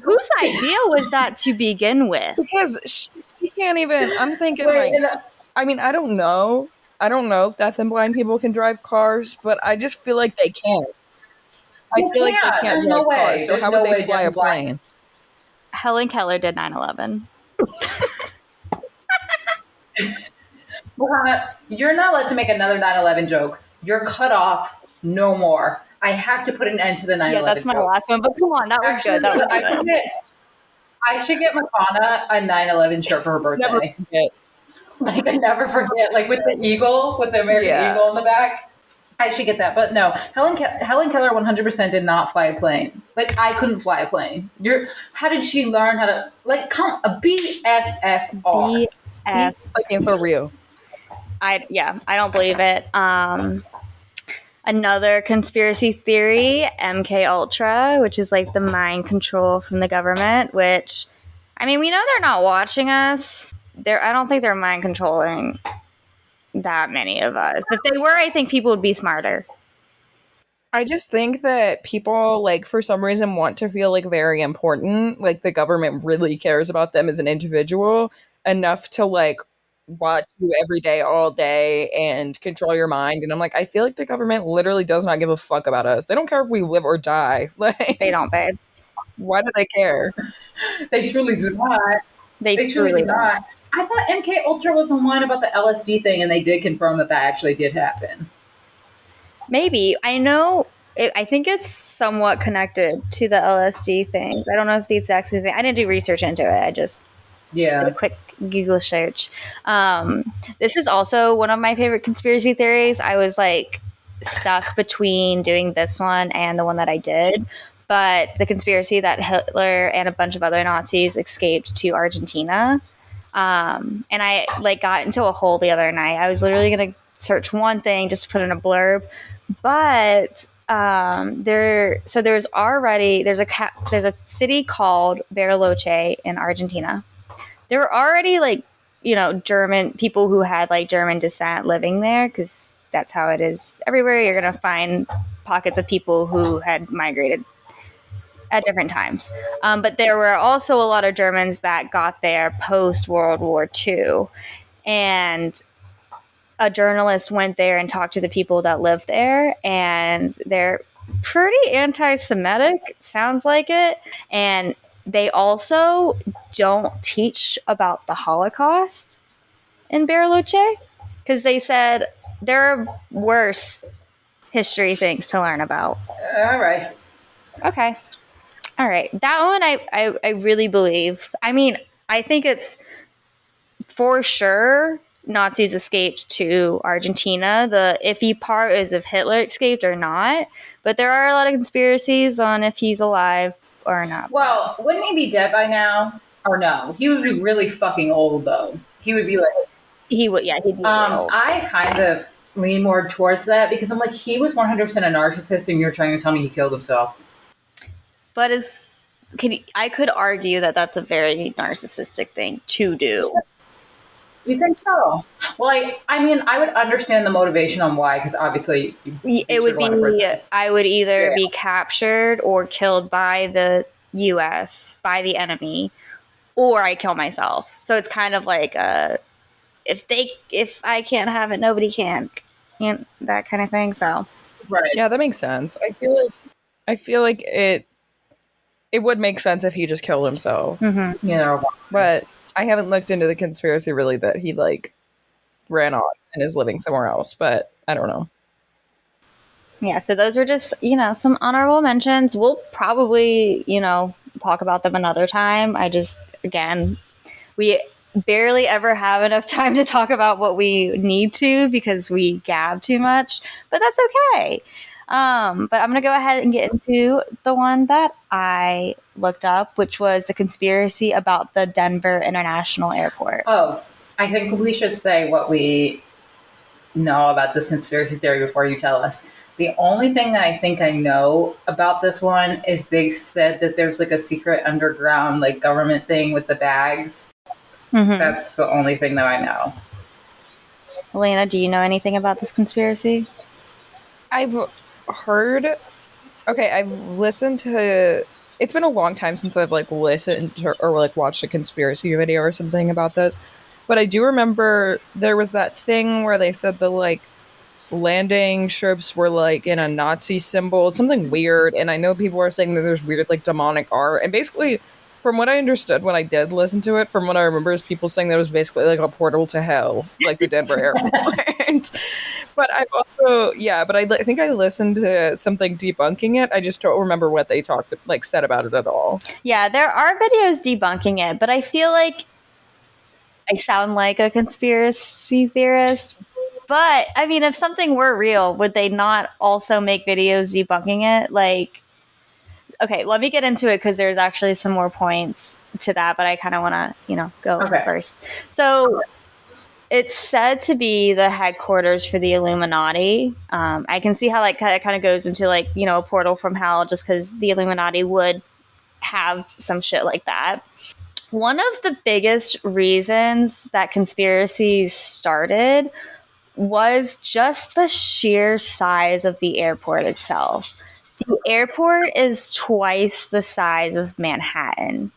Whose 0.00 0.28
idea 0.42 0.76
was 0.86 1.10
that 1.12 1.36
to 1.38 1.54
begin 1.54 2.08
with? 2.08 2.36
Because 2.36 2.78
she, 2.84 3.08
she 3.40 3.50
can't 3.50 3.78
even. 3.78 4.10
I'm 4.18 4.36
thinking 4.36 4.66
Wait, 4.66 4.92
like 4.92 5.14
uh, 5.14 5.18
I 5.56 5.64
mean, 5.64 5.80
I 5.80 5.92
don't 5.92 6.16
know. 6.16 6.68
I 7.00 7.08
don't 7.08 7.28
know 7.28 7.48
if 7.50 7.56
deaf 7.56 7.78
and 7.78 7.90
blind 7.90 8.14
people 8.14 8.38
can 8.38 8.52
drive 8.52 8.82
cars, 8.82 9.36
but 9.42 9.58
I 9.64 9.76
just 9.76 10.00
feel 10.00 10.16
like 10.16 10.36
they 10.36 10.48
can't. 10.50 10.86
I 11.96 12.00
They 12.02 12.10
feel 12.12 12.22
like 12.24 12.34
they 12.42 12.50
can't 12.60 12.82
drive 12.82 12.84
no 12.88 13.04
way. 13.04 13.16
cars. 13.16 13.40
So 13.46 13.52
There's 13.52 13.62
how 13.62 13.70
no 13.70 13.82
would 13.82 13.90
they 13.90 14.02
fly 14.04 14.22
a 14.22 14.26
and 14.26 14.34
blind- 14.34 14.66
plane? 14.66 14.78
Helen 15.72 16.08
Keller 16.08 16.38
did 16.38 16.54
9 16.56 16.72
11. 16.72 17.26
Makana, 20.98 21.50
you're 21.68 21.94
not 21.94 22.14
allowed 22.14 22.28
to 22.28 22.34
make 22.34 22.48
another 22.48 22.78
9/11 22.78 23.28
joke. 23.28 23.60
You're 23.82 24.04
cut 24.04 24.32
off. 24.32 24.80
No 25.02 25.36
more. 25.36 25.82
I 26.02 26.12
have 26.12 26.44
to 26.44 26.52
put 26.52 26.68
an 26.68 26.78
end 26.80 26.98
to 26.98 27.06
the 27.06 27.14
9/11. 27.14 27.32
Yeah, 27.32 27.42
that's 27.42 27.64
my 27.64 27.74
jokes. 27.74 27.86
last 27.86 28.08
one. 28.10 28.20
But 28.20 28.38
come 28.38 28.52
on, 28.52 28.68
that 28.68 28.80
was 28.80 28.88
Actually, 28.90 29.12
good. 29.18 29.24
That 29.24 29.36
was 29.36 29.48
I 29.50 29.60
good. 29.60 29.76
should 29.78 29.86
get. 29.86 30.04
I 31.06 31.18
should 31.18 31.38
get 31.38 31.52
Makana 31.54 32.26
a 32.30 32.40
9/11 32.40 33.06
shirt 33.06 33.22
for 33.24 33.32
her 33.32 33.38
birthday. 33.40 33.94
Like 35.00 35.26
I 35.26 35.32
never 35.32 35.66
forget, 35.66 36.12
like 36.12 36.28
with 36.28 36.42
the 36.44 36.56
eagle, 36.64 37.16
with 37.18 37.32
the 37.32 37.40
American 37.42 37.68
Yeah. 37.68 37.92
eagle 37.92 38.10
in 38.10 38.14
the 38.14 38.22
back. 38.22 38.70
I 39.20 39.30
should 39.30 39.46
get 39.46 39.58
that, 39.58 39.74
but 39.74 39.92
no. 39.92 40.10
Helen 40.34 40.56
Ke- 40.56 40.80
Helen 40.82 41.08
Keller 41.10 41.30
100% 41.30 41.90
did 41.92 42.02
not 42.04 42.32
fly 42.32 42.46
a 42.46 42.58
plane. 42.58 43.00
Like 43.16 43.38
I 43.38 43.52
couldn't 43.54 43.80
fly 43.80 44.00
a 44.00 44.08
plane. 44.08 44.50
You're 44.60 44.88
how 45.12 45.28
did 45.28 45.44
she 45.44 45.66
learn 45.66 45.98
how 45.98 46.06
to 46.06 46.32
like 46.44 46.68
come 46.70 47.00
a 47.04 47.20
BFFR? 47.20 48.86
BF. 49.26 49.54
Fucking 49.76 50.02
for 50.04 50.18
real. 50.18 50.50
I 51.40 51.64
yeah, 51.70 51.98
I 52.08 52.16
don't 52.16 52.32
believe 52.32 52.58
it. 52.60 52.86
Um, 52.94 53.64
another 54.64 55.22
conspiracy 55.22 55.92
theory, 55.92 56.68
MK 56.80 57.26
Ultra, 57.28 57.98
which 58.00 58.18
is 58.18 58.32
like 58.32 58.52
the 58.52 58.60
mind 58.60 59.06
control 59.06 59.60
from 59.60 59.80
the 59.80 59.88
government. 59.88 60.54
Which, 60.54 61.06
I 61.56 61.66
mean, 61.66 61.78
we 61.80 61.90
know 61.90 62.02
they're 62.14 62.20
not 62.28 62.42
watching 62.42 62.90
us. 62.90 63.53
They're 63.76 64.02
I 64.02 64.12
don't 64.12 64.28
think 64.28 64.42
they're 64.42 64.54
mind 64.54 64.82
controlling 64.82 65.58
that 66.54 66.90
many 66.90 67.20
of 67.22 67.36
us. 67.36 67.62
If 67.70 67.80
they 67.90 67.98
were, 67.98 68.14
I 68.16 68.30
think 68.30 68.48
people 68.48 68.70
would 68.70 68.82
be 68.82 68.94
smarter. 68.94 69.46
I 70.72 70.84
just 70.84 71.10
think 71.10 71.42
that 71.42 71.84
people 71.84 72.42
like 72.42 72.66
for 72.66 72.82
some 72.82 73.04
reason 73.04 73.36
want 73.36 73.56
to 73.58 73.68
feel 73.68 73.92
like 73.92 74.06
very 74.06 74.40
important, 74.42 75.20
like 75.20 75.42
the 75.42 75.52
government 75.52 76.04
really 76.04 76.36
cares 76.36 76.68
about 76.68 76.92
them 76.92 77.08
as 77.08 77.18
an 77.20 77.28
individual 77.28 78.12
enough 78.44 78.90
to 78.90 79.06
like 79.06 79.38
watch 79.86 80.24
you 80.40 80.52
every 80.62 80.80
day 80.80 81.00
all 81.02 81.30
day 81.30 81.90
and 81.90 82.40
control 82.40 82.74
your 82.74 82.86
mind 82.88 83.22
and 83.22 83.30
I'm 83.32 83.38
like 83.38 83.54
I 83.54 83.66
feel 83.66 83.84
like 83.84 83.96
the 83.96 84.06
government 84.06 84.46
literally 84.46 84.82
does 84.84 85.04
not 85.04 85.18
give 85.20 85.28
a 85.28 85.36
fuck 85.36 85.66
about 85.66 85.86
us. 85.86 86.06
They 86.06 86.14
don't 86.14 86.28
care 86.28 86.40
if 86.40 86.48
we 86.50 86.62
live 86.62 86.84
or 86.84 86.98
die. 86.98 87.48
Like 87.58 87.98
They 88.00 88.10
don't, 88.10 88.32
babe. 88.32 88.56
why 89.16 89.42
do 89.42 89.48
they 89.54 89.66
care? 89.66 90.12
They 90.90 91.08
truly 91.08 91.36
do 91.36 91.50
not. 91.50 91.96
They, 92.40 92.56
They 92.56 92.66
truly 92.66 92.90
truly 92.90 93.02
do 93.02 93.06
don't. 93.08 93.16
not. 93.16 93.44
I 93.76 93.84
thought 93.86 94.08
MK 94.08 94.44
Ultra 94.46 94.74
was 94.74 94.90
online 94.90 95.22
about 95.22 95.40
the 95.40 95.48
LSD 95.54 96.02
thing, 96.02 96.22
and 96.22 96.30
they 96.30 96.42
did 96.42 96.62
confirm 96.62 96.98
that 96.98 97.08
that 97.08 97.24
actually 97.24 97.54
did 97.54 97.72
happen. 97.74 98.30
Maybe 99.48 99.96
I 100.02 100.18
know. 100.18 100.66
It, 100.96 101.12
I 101.16 101.24
think 101.24 101.48
it's 101.48 101.68
somewhat 101.68 102.40
connected 102.40 103.02
to 103.12 103.28
the 103.28 103.36
LSD 103.36 104.10
thing. 104.10 104.44
I 104.50 104.54
don't 104.54 104.66
know 104.68 104.76
if 104.78 104.86
the 104.88 104.96
exact 104.96 105.28
same 105.28 105.42
thing. 105.42 105.52
I 105.54 105.60
didn't 105.60 105.76
do 105.76 105.88
research 105.88 106.22
into 106.22 106.42
it. 106.42 106.62
I 106.62 106.70
just 106.70 107.00
did 107.52 107.62
Yeah. 107.62 107.86
a 107.86 107.92
quick 107.92 108.16
Google 108.38 108.78
search. 108.80 109.28
Um, 109.64 110.32
this 110.60 110.76
is 110.76 110.86
also 110.86 111.34
one 111.34 111.50
of 111.50 111.58
my 111.58 111.74
favorite 111.74 112.04
conspiracy 112.04 112.54
theories. 112.54 113.00
I 113.00 113.16
was 113.16 113.36
like 113.36 113.80
stuck 114.22 114.76
between 114.76 115.42
doing 115.42 115.72
this 115.72 115.98
one 115.98 116.30
and 116.32 116.58
the 116.58 116.64
one 116.64 116.76
that 116.76 116.88
I 116.88 116.98
did. 116.98 117.44
But 117.88 118.30
the 118.38 118.46
conspiracy 118.46 119.00
that 119.00 119.20
Hitler 119.22 119.88
and 119.90 120.08
a 120.08 120.12
bunch 120.12 120.36
of 120.36 120.42
other 120.42 120.62
Nazis 120.64 121.16
escaped 121.16 121.76
to 121.76 121.90
Argentina. 121.90 122.80
Um, 123.34 124.04
and 124.10 124.22
I 124.22 124.46
like 124.60 124.80
got 124.80 125.04
into 125.04 125.24
a 125.24 125.32
hole 125.32 125.58
the 125.58 125.70
other 125.70 125.90
night. 125.90 126.16
I 126.16 126.30
was 126.30 126.40
literally 126.40 126.70
gonna 126.70 126.94
search 127.18 127.52
one 127.52 127.80
thing 127.80 128.08
just 128.08 128.30
put 128.30 128.42
in 128.42 128.52
a 128.52 128.56
blurb, 128.56 129.02
but 129.60 130.46
um, 130.68 131.42
there. 131.42 132.00
So 132.06 132.22
there's 132.22 132.46
already 132.54 133.22
there's 133.22 133.40
a 133.40 133.46
ca- 133.46 133.72
there's 133.90 134.04
a 134.04 134.14
city 134.26 134.62
called 134.62 135.20
Bariloche 135.34 136.16
in 136.24 136.38
Argentina. 136.38 137.04
There 137.68 137.80
were 137.80 137.92
already 137.92 138.38
like 138.38 138.64
you 139.02 139.16
know 139.16 139.34
German 139.34 139.92
people 139.94 140.28
who 140.28 140.42
had 140.42 140.70
like 140.70 140.88
German 140.88 141.18
descent 141.18 141.66
living 141.66 142.00
there 142.00 142.28
because 142.28 142.76
that's 142.92 143.12
how 143.12 143.28
it 143.30 143.40
is 143.40 143.80
everywhere. 143.86 144.22
You're 144.22 144.40
gonna 144.40 144.56
find 144.56 145.08
pockets 145.44 145.76
of 145.76 145.88
people 145.88 146.26
who 146.26 146.60
had 146.60 146.90
migrated 146.90 147.44
at 148.50 148.64
different 148.64 148.90
times. 148.90 149.30
Um, 149.62 149.82
but 149.82 149.96
there 149.96 150.16
were 150.16 150.34
also 150.34 150.76
a 150.76 150.86
lot 150.86 151.04
of 151.04 151.14
Germans 151.14 151.60
that 151.60 151.90
got 151.90 152.20
there 152.22 152.56
post 152.60 153.08
World 153.08 153.40
War 153.40 153.68
II. 153.86 154.26
And 154.86 155.60
a 156.58 156.70
journalist 156.70 157.30
went 157.30 157.56
there 157.56 157.78
and 157.78 157.88
talked 157.88 158.14
to 158.14 158.20
the 158.20 158.28
people 158.28 158.62
that 158.62 158.80
lived 158.80 159.08
there, 159.08 159.56
and 159.64 160.38
they're 160.46 160.80
pretty 161.22 161.70
anti 161.72 162.16
Semitic, 162.16 162.96
sounds 163.00 163.44
like 163.44 163.66
it. 163.68 163.98
And 164.30 164.74
they 165.06 165.30
also 165.30 166.16
don't 166.54 166.92
teach 167.02 167.58
about 167.66 168.06
the 168.06 168.14
Holocaust 168.14 169.18
in 169.90 170.06
Bariloche 170.06 170.76
because 171.22 171.42
they 171.42 171.58
said 171.60 172.06
there 172.40 172.62
are 172.62 173.00
worse 173.10 173.84
history 174.50 174.94
things 174.94 175.28
to 175.28 175.40
learn 175.40 175.60
about. 175.60 175.98
All 176.36 176.58
right. 176.58 176.86
Okay. 177.64 177.94
All 178.78 178.88
right. 178.88 179.10
That 179.20 179.44
one 179.44 179.62
I, 179.62 179.86
I, 179.92 180.14
I 180.24 180.28
really 180.30 180.68
believe. 180.68 181.34
I 181.42 181.52
mean, 181.52 181.76
I 182.08 182.22
think 182.22 182.44
it's 182.44 182.78
for 183.86 184.22
sure 184.22 184.98
Nazis 185.26 185.74
escaped 185.74 186.28
to 186.30 186.80
Argentina. 186.84 187.66
The 187.70 187.98
iffy 188.04 188.38
part 188.38 188.72
is 188.76 188.92
if 188.92 189.04
Hitler 189.04 189.40
escaped 189.42 189.84
or 189.84 189.96
not. 189.96 190.48
But 190.82 190.96
there 190.96 191.12
are 191.12 191.28
a 191.28 191.32
lot 191.32 191.46
of 191.46 191.52
conspiracies 191.52 192.38
on 192.38 192.62
if 192.62 192.76
he's 192.76 193.00
alive 193.00 193.54
or 193.86 194.04
not. 194.06 194.30
Well, 194.30 194.76
wouldn't 194.78 195.04
he 195.04 195.14
be 195.14 195.30
dead 195.30 195.52
by 195.52 195.66
now? 195.66 196.20
Or 196.44 196.58
no? 196.58 196.94
He 196.98 197.08
would 197.08 197.22
be 197.22 197.40
really 197.40 197.68
fucking 197.68 198.10
old 198.10 198.44
though. 198.44 198.78
He 199.00 199.14
would 199.14 199.26
be 199.26 199.36
like. 199.38 199.46
he 200.08 200.28
would, 200.28 200.44
yeah, 200.44 200.58
he'd 200.62 200.76
be 200.76 200.84
Um, 200.84 201.12
old. 201.12 201.30
I 201.32 201.60
kind 201.70 201.98
of 202.00 202.26
lean 202.56 202.82
more 202.82 203.08
towards 203.08 203.46
that 203.46 203.70
because 203.70 203.90
I'm 203.90 203.98
like 203.98 204.12
he 204.12 204.38
was 204.38 204.54
100 204.54 204.84
percent 204.86 205.04
a 205.04 205.08
narcissist, 205.08 205.68
and 205.68 205.80
you're 205.80 205.90
trying 205.90 206.16
to 206.16 206.22
tell 206.22 206.32
me 206.32 206.42
he 206.42 206.48
killed 206.50 206.72
himself. 206.72 207.18
But 208.34 208.50
is 208.50 209.02
could 209.38 209.52
I 209.74 209.88
could 209.88 210.10
argue 210.10 210.60
that 210.60 210.74
that's 210.74 210.96
a 210.96 211.02
very 211.02 211.54
narcissistic 211.58 212.30
thing 212.30 212.60
to 212.68 212.96
do. 212.96 213.34
You 214.46 214.58
think 214.58 214.78
so? 214.78 215.24
Well, 215.56 215.70
I, 215.70 215.96
I 216.08 216.22
mean, 216.22 216.42
I 216.46 216.58
would 216.58 216.68
understand 216.70 217.24
the 217.24 217.30
motivation 217.30 217.80
on 217.80 217.96
why, 217.96 218.18
because 218.18 218.34
obviously, 218.34 218.94
you- 219.04 219.44
it 219.48 219.62
would 219.62 219.70
should 219.70 219.80
want 219.80 219.94
to 219.94 220.12
be 220.12 220.26
I 220.52 220.70
would 220.70 220.84
either 220.86 221.28
Yeah. 221.28 221.34
be 221.34 221.48
captured 221.48 222.40
or 222.42 222.66
killed 222.66 223.08
by 223.10 223.46
the 223.46 223.86
US 224.12 224.98
by 225.02 225.22
the 225.22 225.36
enemy 225.36 225.90
or 226.56 226.82
I 226.82 226.94
kill 226.94 227.14
myself. 227.14 227.68
So 227.80 227.96
it's 227.96 228.08
kind 228.08 228.34
of 228.34 228.44
like 228.44 228.76
uh 228.76 229.16
if 229.86 230.06
they 230.08 230.30
if 230.50 230.80
I 230.84 231.02
can't 231.02 231.30
have 231.30 231.50
it 231.52 231.58
nobody 231.58 231.90
can. 231.90 232.30
You 232.78 232.92
know, 232.92 233.04
that 233.22 233.48
kind 233.48 233.62
of 233.62 233.70
thing. 233.70 233.94
So 233.94 234.26
right. 234.68 234.90
Yeah, 234.94 235.08
that 235.08 235.18
makes 235.18 235.38
sense. 235.38 235.76
I 235.82 235.92
feel 235.92 236.22
like 236.22 236.32
I 236.86 236.96
feel 236.96 237.22
like 237.22 237.42
it 237.46 237.86
it 238.94 239.02
would 239.02 239.18
make 239.18 239.40
sense 239.40 239.64
if 239.64 239.74
he 239.74 239.86
just 239.86 240.04
killed 240.04 240.24
himself. 240.24 240.78
mhm. 240.78 241.18
You 241.20 241.36
know, 241.36 241.60
But 241.90 242.22
I 242.54 242.64
haven't 242.66 242.90
looked 242.90 243.10
into 243.10 243.26
the 243.26 243.34
conspiracy 243.34 243.90
really 243.90 244.16
that 244.18 244.36
he 244.36 244.52
like 244.52 244.94
ran 245.68 245.94
off 245.94 246.16
and 246.32 246.44
is 246.44 246.54
living 246.54 246.78
somewhere 246.78 247.08
else, 247.08 247.34
but 247.34 247.72
I 247.88 247.94
don't 247.94 248.06
know. 248.06 248.28
yeah, 249.80 249.98
so 249.98 250.14
those 250.14 250.36
were 250.36 250.44
just, 250.44 250.74
you 250.80 250.96
know, 250.96 251.12
some 251.12 251.36
honorable 251.40 251.82
mentions. 251.82 252.36
We'll 252.36 252.54
probably, 252.72 253.64
you 253.66 253.80
know, 253.80 254.14
talk 254.40 254.60
about 254.62 254.84
them 254.84 254.94
another 254.94 255.26
time. 255.26 255.74
I 255.74 255.88
just 255.88 256.16
again, 256.44 256.96
we 257.56 257.82
barely 258.14 258.68
ever 258.68 258.94
have 258.94 259.24
enough 259.24 259.46
time 259.50 259.74
to 259.74 259.84
talk 259.84 260.10
about 260.10 260.38
what 260.38 260.56
we 260.56 260.96
need 260.98 261.32
to 261.34 261.68
because 261.68 262.12
we 262.12 262.38
gab 262.44 262.80
too 262.80 263.00
much, 263.00 263.40
but 263.70 263.80
that's 263.80 263.98
okay. 264.38 264.62
Um, 265.08 265.66
but 265.66 265.80
I'm 265.80 265.90
going 265.90 266.00
to 266.00 266.06
go 266.06 266.14
ahead 266.14 266.42
and 266.42 266.52
get 266.52 266.72
into 266.72 267.22
the 267.42 267.54
one 267.54 267.86
that 267.86 268.14
I 268.30 268.94
looked 269.16 269.44
up, 269.44 269.76
which 269.76 270.00
was 270.00 270.26
the 270.26 270.34
conspiracy 270.34 271.12
about 271.12 271.54
the 271.54 271.66
Denver 271.66 272.20
International 272.20 272.92
Airport. 272.92 273.44
Oh, 273.46 273.82
I 274.18 274.30
think 274.30 274.58
we 274.58 274.72
should 274.72 274.96
say 274.96 275.28
what 275.28 275.50
we 275.50 276.02
know 276.94 277.28
about 277.30 277.54
this 277.54 277.68
conspiracy 277.68 278.16
theory 278.16 278.44
before 278.44 278.66
you 278.66 278.78
tell 278.78 279.02
us. 279.02 279.26
The 279.56 279.70
only 279.78 280.12
thing 280.12 280.32
that 280.32 280.42
I 280.42 280.58
think 280.58 280.80
I 280.80 280.90
know 280.90 281.56
about 281.68 282.02
this 282.02 282.20
one 282.20 282.62
is 282.66 282.88
they 282.88 283.08
said 283.10 283.60
that 283.60 283.76
there's 283.76 284.00
like 284.00 284.10
a 284.10 284.18
secret 284.18 284.64
underground 284.66 285.40
like 285.40 285.60
government 285.60 286.06
thing 286.06 286.32
with 286.32 286.46
the 286.46 286.56
bags. 286.56 287.30
Mhm. 287.92 288.18
That's 288.18 288.56
the 288.56 288.68
only 288.68 288.96
thing 288.96 289.14
that 289.14 289.26
I 289.26 289.40
know. 289.44 289.72
Elena, 291.14 291.46
do 291.46 291.60
you 291.60 291.68
know 291.68 291.80
anything 291.80 292.16
about 292.16 292.40
this 292.40 292.50
conspiracy? 292.50 293.26
I've 294.32 294.68
heard 295.08 295.76
okay, 296.46 296.70
I've 296.72 296.90
listened 296.90 297.60
to 297.60 298.24
it's 298.60 298.72
been 298.72 298.84
a 298.84 298.88
long 298.88 299.14
time 299.14 299.36
since 299.36 299.56
I've 299.56 299.72
like 299.72 299.90
listened 299.90 300.56
to, 300.56 300.74
or 300.80 300.90
like 300.92 301.16
watched 301.16 301.42
a 301.42 301.48
conspiracy 301.48 302.14
video 302.14 302.40
or 302.40 302.52
something 302.52 302.90
about 302.90 303.14
this. 303.14 303.40
but 303.86 303.98
I 303.98 304.04
do 304.04 304.24
remember 304.24 305.00
there 305.14 305.36
was 305.36 305.52
that 305.52 305.74
thing 305.74 306.24
where 306.24 306.38
they 306.38 306.52
said 306.52 306.78
the 306.78 306.90
like 306.90 307.20
landing 307.90 308.68
strips 308.68 309.14
were 309.16 309.30
like 309.30 309.66
in 309.66 309.78
a 309.78 309.88
Nazi 309.88 310.38
symbol, 310.38 310.90
something 310.90 311.30
weird. 311.30 311.74
And 311.74 311.90
I 311.90 311.96
know 311.96 312.14
people 312.14 312.40
are 312.40 312.50
saying 312.50 312.74
that 312.74 312.82
there's 312.82 313.02
weird 313.02 313.28
like 313.28 313.44
demonic 313.44 313.88
art. 313.92 314.22
And 314.22 314.32
basically, 314.32 314.80
from 315.24 315.38
what 315.38 315.48
I 315.48 315.56
understood 315.56 316.02
when 316.02 316.14
I 316.14 316.22
did 316.22 316.52
listen 316.52 316.82
to 316.82 316.96
it, 316.96 317.10
from 317.10 317.26
what 317.26 317.34
I 317.34 317.44
remember 317.44 317.72
is 317.72 317.80
people 317.80 318.10
saying 318.10 318.28
that 318.28 318.34
it 318.34 318.36
was 318.36 318.50
basically 318.50 318.84
like 318.84 318.98
a 318.98 319.08
portal 319.08 319.46
to 319.46 319.62
hell, 319.62 320.04
like 320.22 320.38
the 320.38 320.46
Denver 320.46 320.78
airport. 320.84 321.90
but 322.54 322.70
I've 322.70 322.88
also 322.92 323.52
yeah, 323.52 323.86
but 323.86 323.96
I, 323.96 324.00
I 324.00 324.22
think 324.22 324.38
I 324.38 324.52
listened 324.52 324.96
to 324.96 325.34
something 325.38 325.78
debunking 325.78 326.36
it. 326.44 326.50
I 326.52 326.60
just 326.60 326.82
don't 326.82 327.00
remember 327.00 327.30
what 327.30 327.48
they 327.48 327.62
talked 327.62 327.94
like 328.06 328.22
said 328.22 328.44
about 328.44 328.66
it 328.66 328.74
at 328.74 328.86
all. 328.86 329.22
Yeah, 329.44 329.70
there 329.70 329.88
are 329.88 330.14
videos 330.18 330.62
debunking 330.62 331.18
it, 331.18 331.40
but 331.40 331.48
I 331.48 331.62
feel 331.62 331.90
like 331.90 332.26
I 333.50 333.56
sound 333.56 333.94
like 333.94 334.20
a 334.20 334.28
conspiracy 334.28 335.48
theorist. 335.48 336.16
But 336.68 337.06
I 337.16 337.24
mean, 337.24 337.44
if 337.44 337.54
something 337.54 337.94
were 337.94 338.14
real, 338.14 338.54
would 338.56 338.74
they 338.74 338.90
not 338.90 339.30
also 339.40 339.80
make 339.80 340.04
videos 340.06 340.54
debunking 340.54 341.24
it? 341.24 341.32
Like, 341.32 341.80
okay, 342.80 343.04
let 343.04 343.20
me 343.20 343.30
get 343.30 343.44
into 343.44 343.68
it 343.68 343.78
because 343.78 343.96
there's 343.96 344.18
actually 344.18 344.54
some 344.54 344.72
more 344.72 344.90
points 344.90 345.54
to 345.80 345.92
that, 345.94 346.16
but 346.16 346.26
I 346.26 346.36
kind 346.36 346.54
of 346.54 346.62
want 346.62 346.74
to, 346.74 346.94
you 347.06 347.16
know, 347.16 347.32
go 347.42 347.60
Okay. 347.60 347.82
first. 347.84 348.16
So 348.50 349.02
it's 349.90 350.16
said 350.16 350.60
to 350.62 350.74
be 350.74 351.12
the 351.12 351.30
headquarters 351.30 352.04
for 352.04 352.18
the 352.18 352.32
Illuminati. 352.32 353.34
Um, 353.50 353.86
I 353.88 354.00
can 354.00 354.14
see 354.14 354.28
how 354.28 354.40
like 354.40 354.60
it 354.60 354.82
kind 354.82 354.96
of 354.96 355.02
goes 355.02 355.26
into 355.26 355.46
like 355.46 355.68
you 355.74 355.86
know 355.86 355.98
a 355.98 356.02
portal 356.02 356.36
from 356.36 356.54
hell, 356.54 356.84
just 356.86 357.06
because 357.06 357.30
the 357.38 357.50
Illuminati 357.50 358.02
would 358.02 358.42
have 359.00 359.46
some 359.58 359.80
shit 359.80 360.04
like 360.04 360.24
that. 360.24 360.60
One 361.30 361.58
of 361.58 361.82
the 361.82 361.96
biggest 362.04 362.56
reasons 362.64 363.64
that 363.72 363.90
conspiracies 363.92 364.94
started 364.94 365.90
was 366.56 367.16
just 367.16 367.74
the 367.74 367.88
sheer 367.88 368.58
size 368.58 369.24
of 369.24 369.38
the 369.40 369.58
airport 369.60 370.04
itself. 370.06 370.80
The 371.18 371.38
airport 371.46 372.10
is 372.16 372.52
twice 372.52 373.28
the 373.28 373.42
size 373.42 373.94
of 373.94 374.18
Manhattan. 374.18 375.12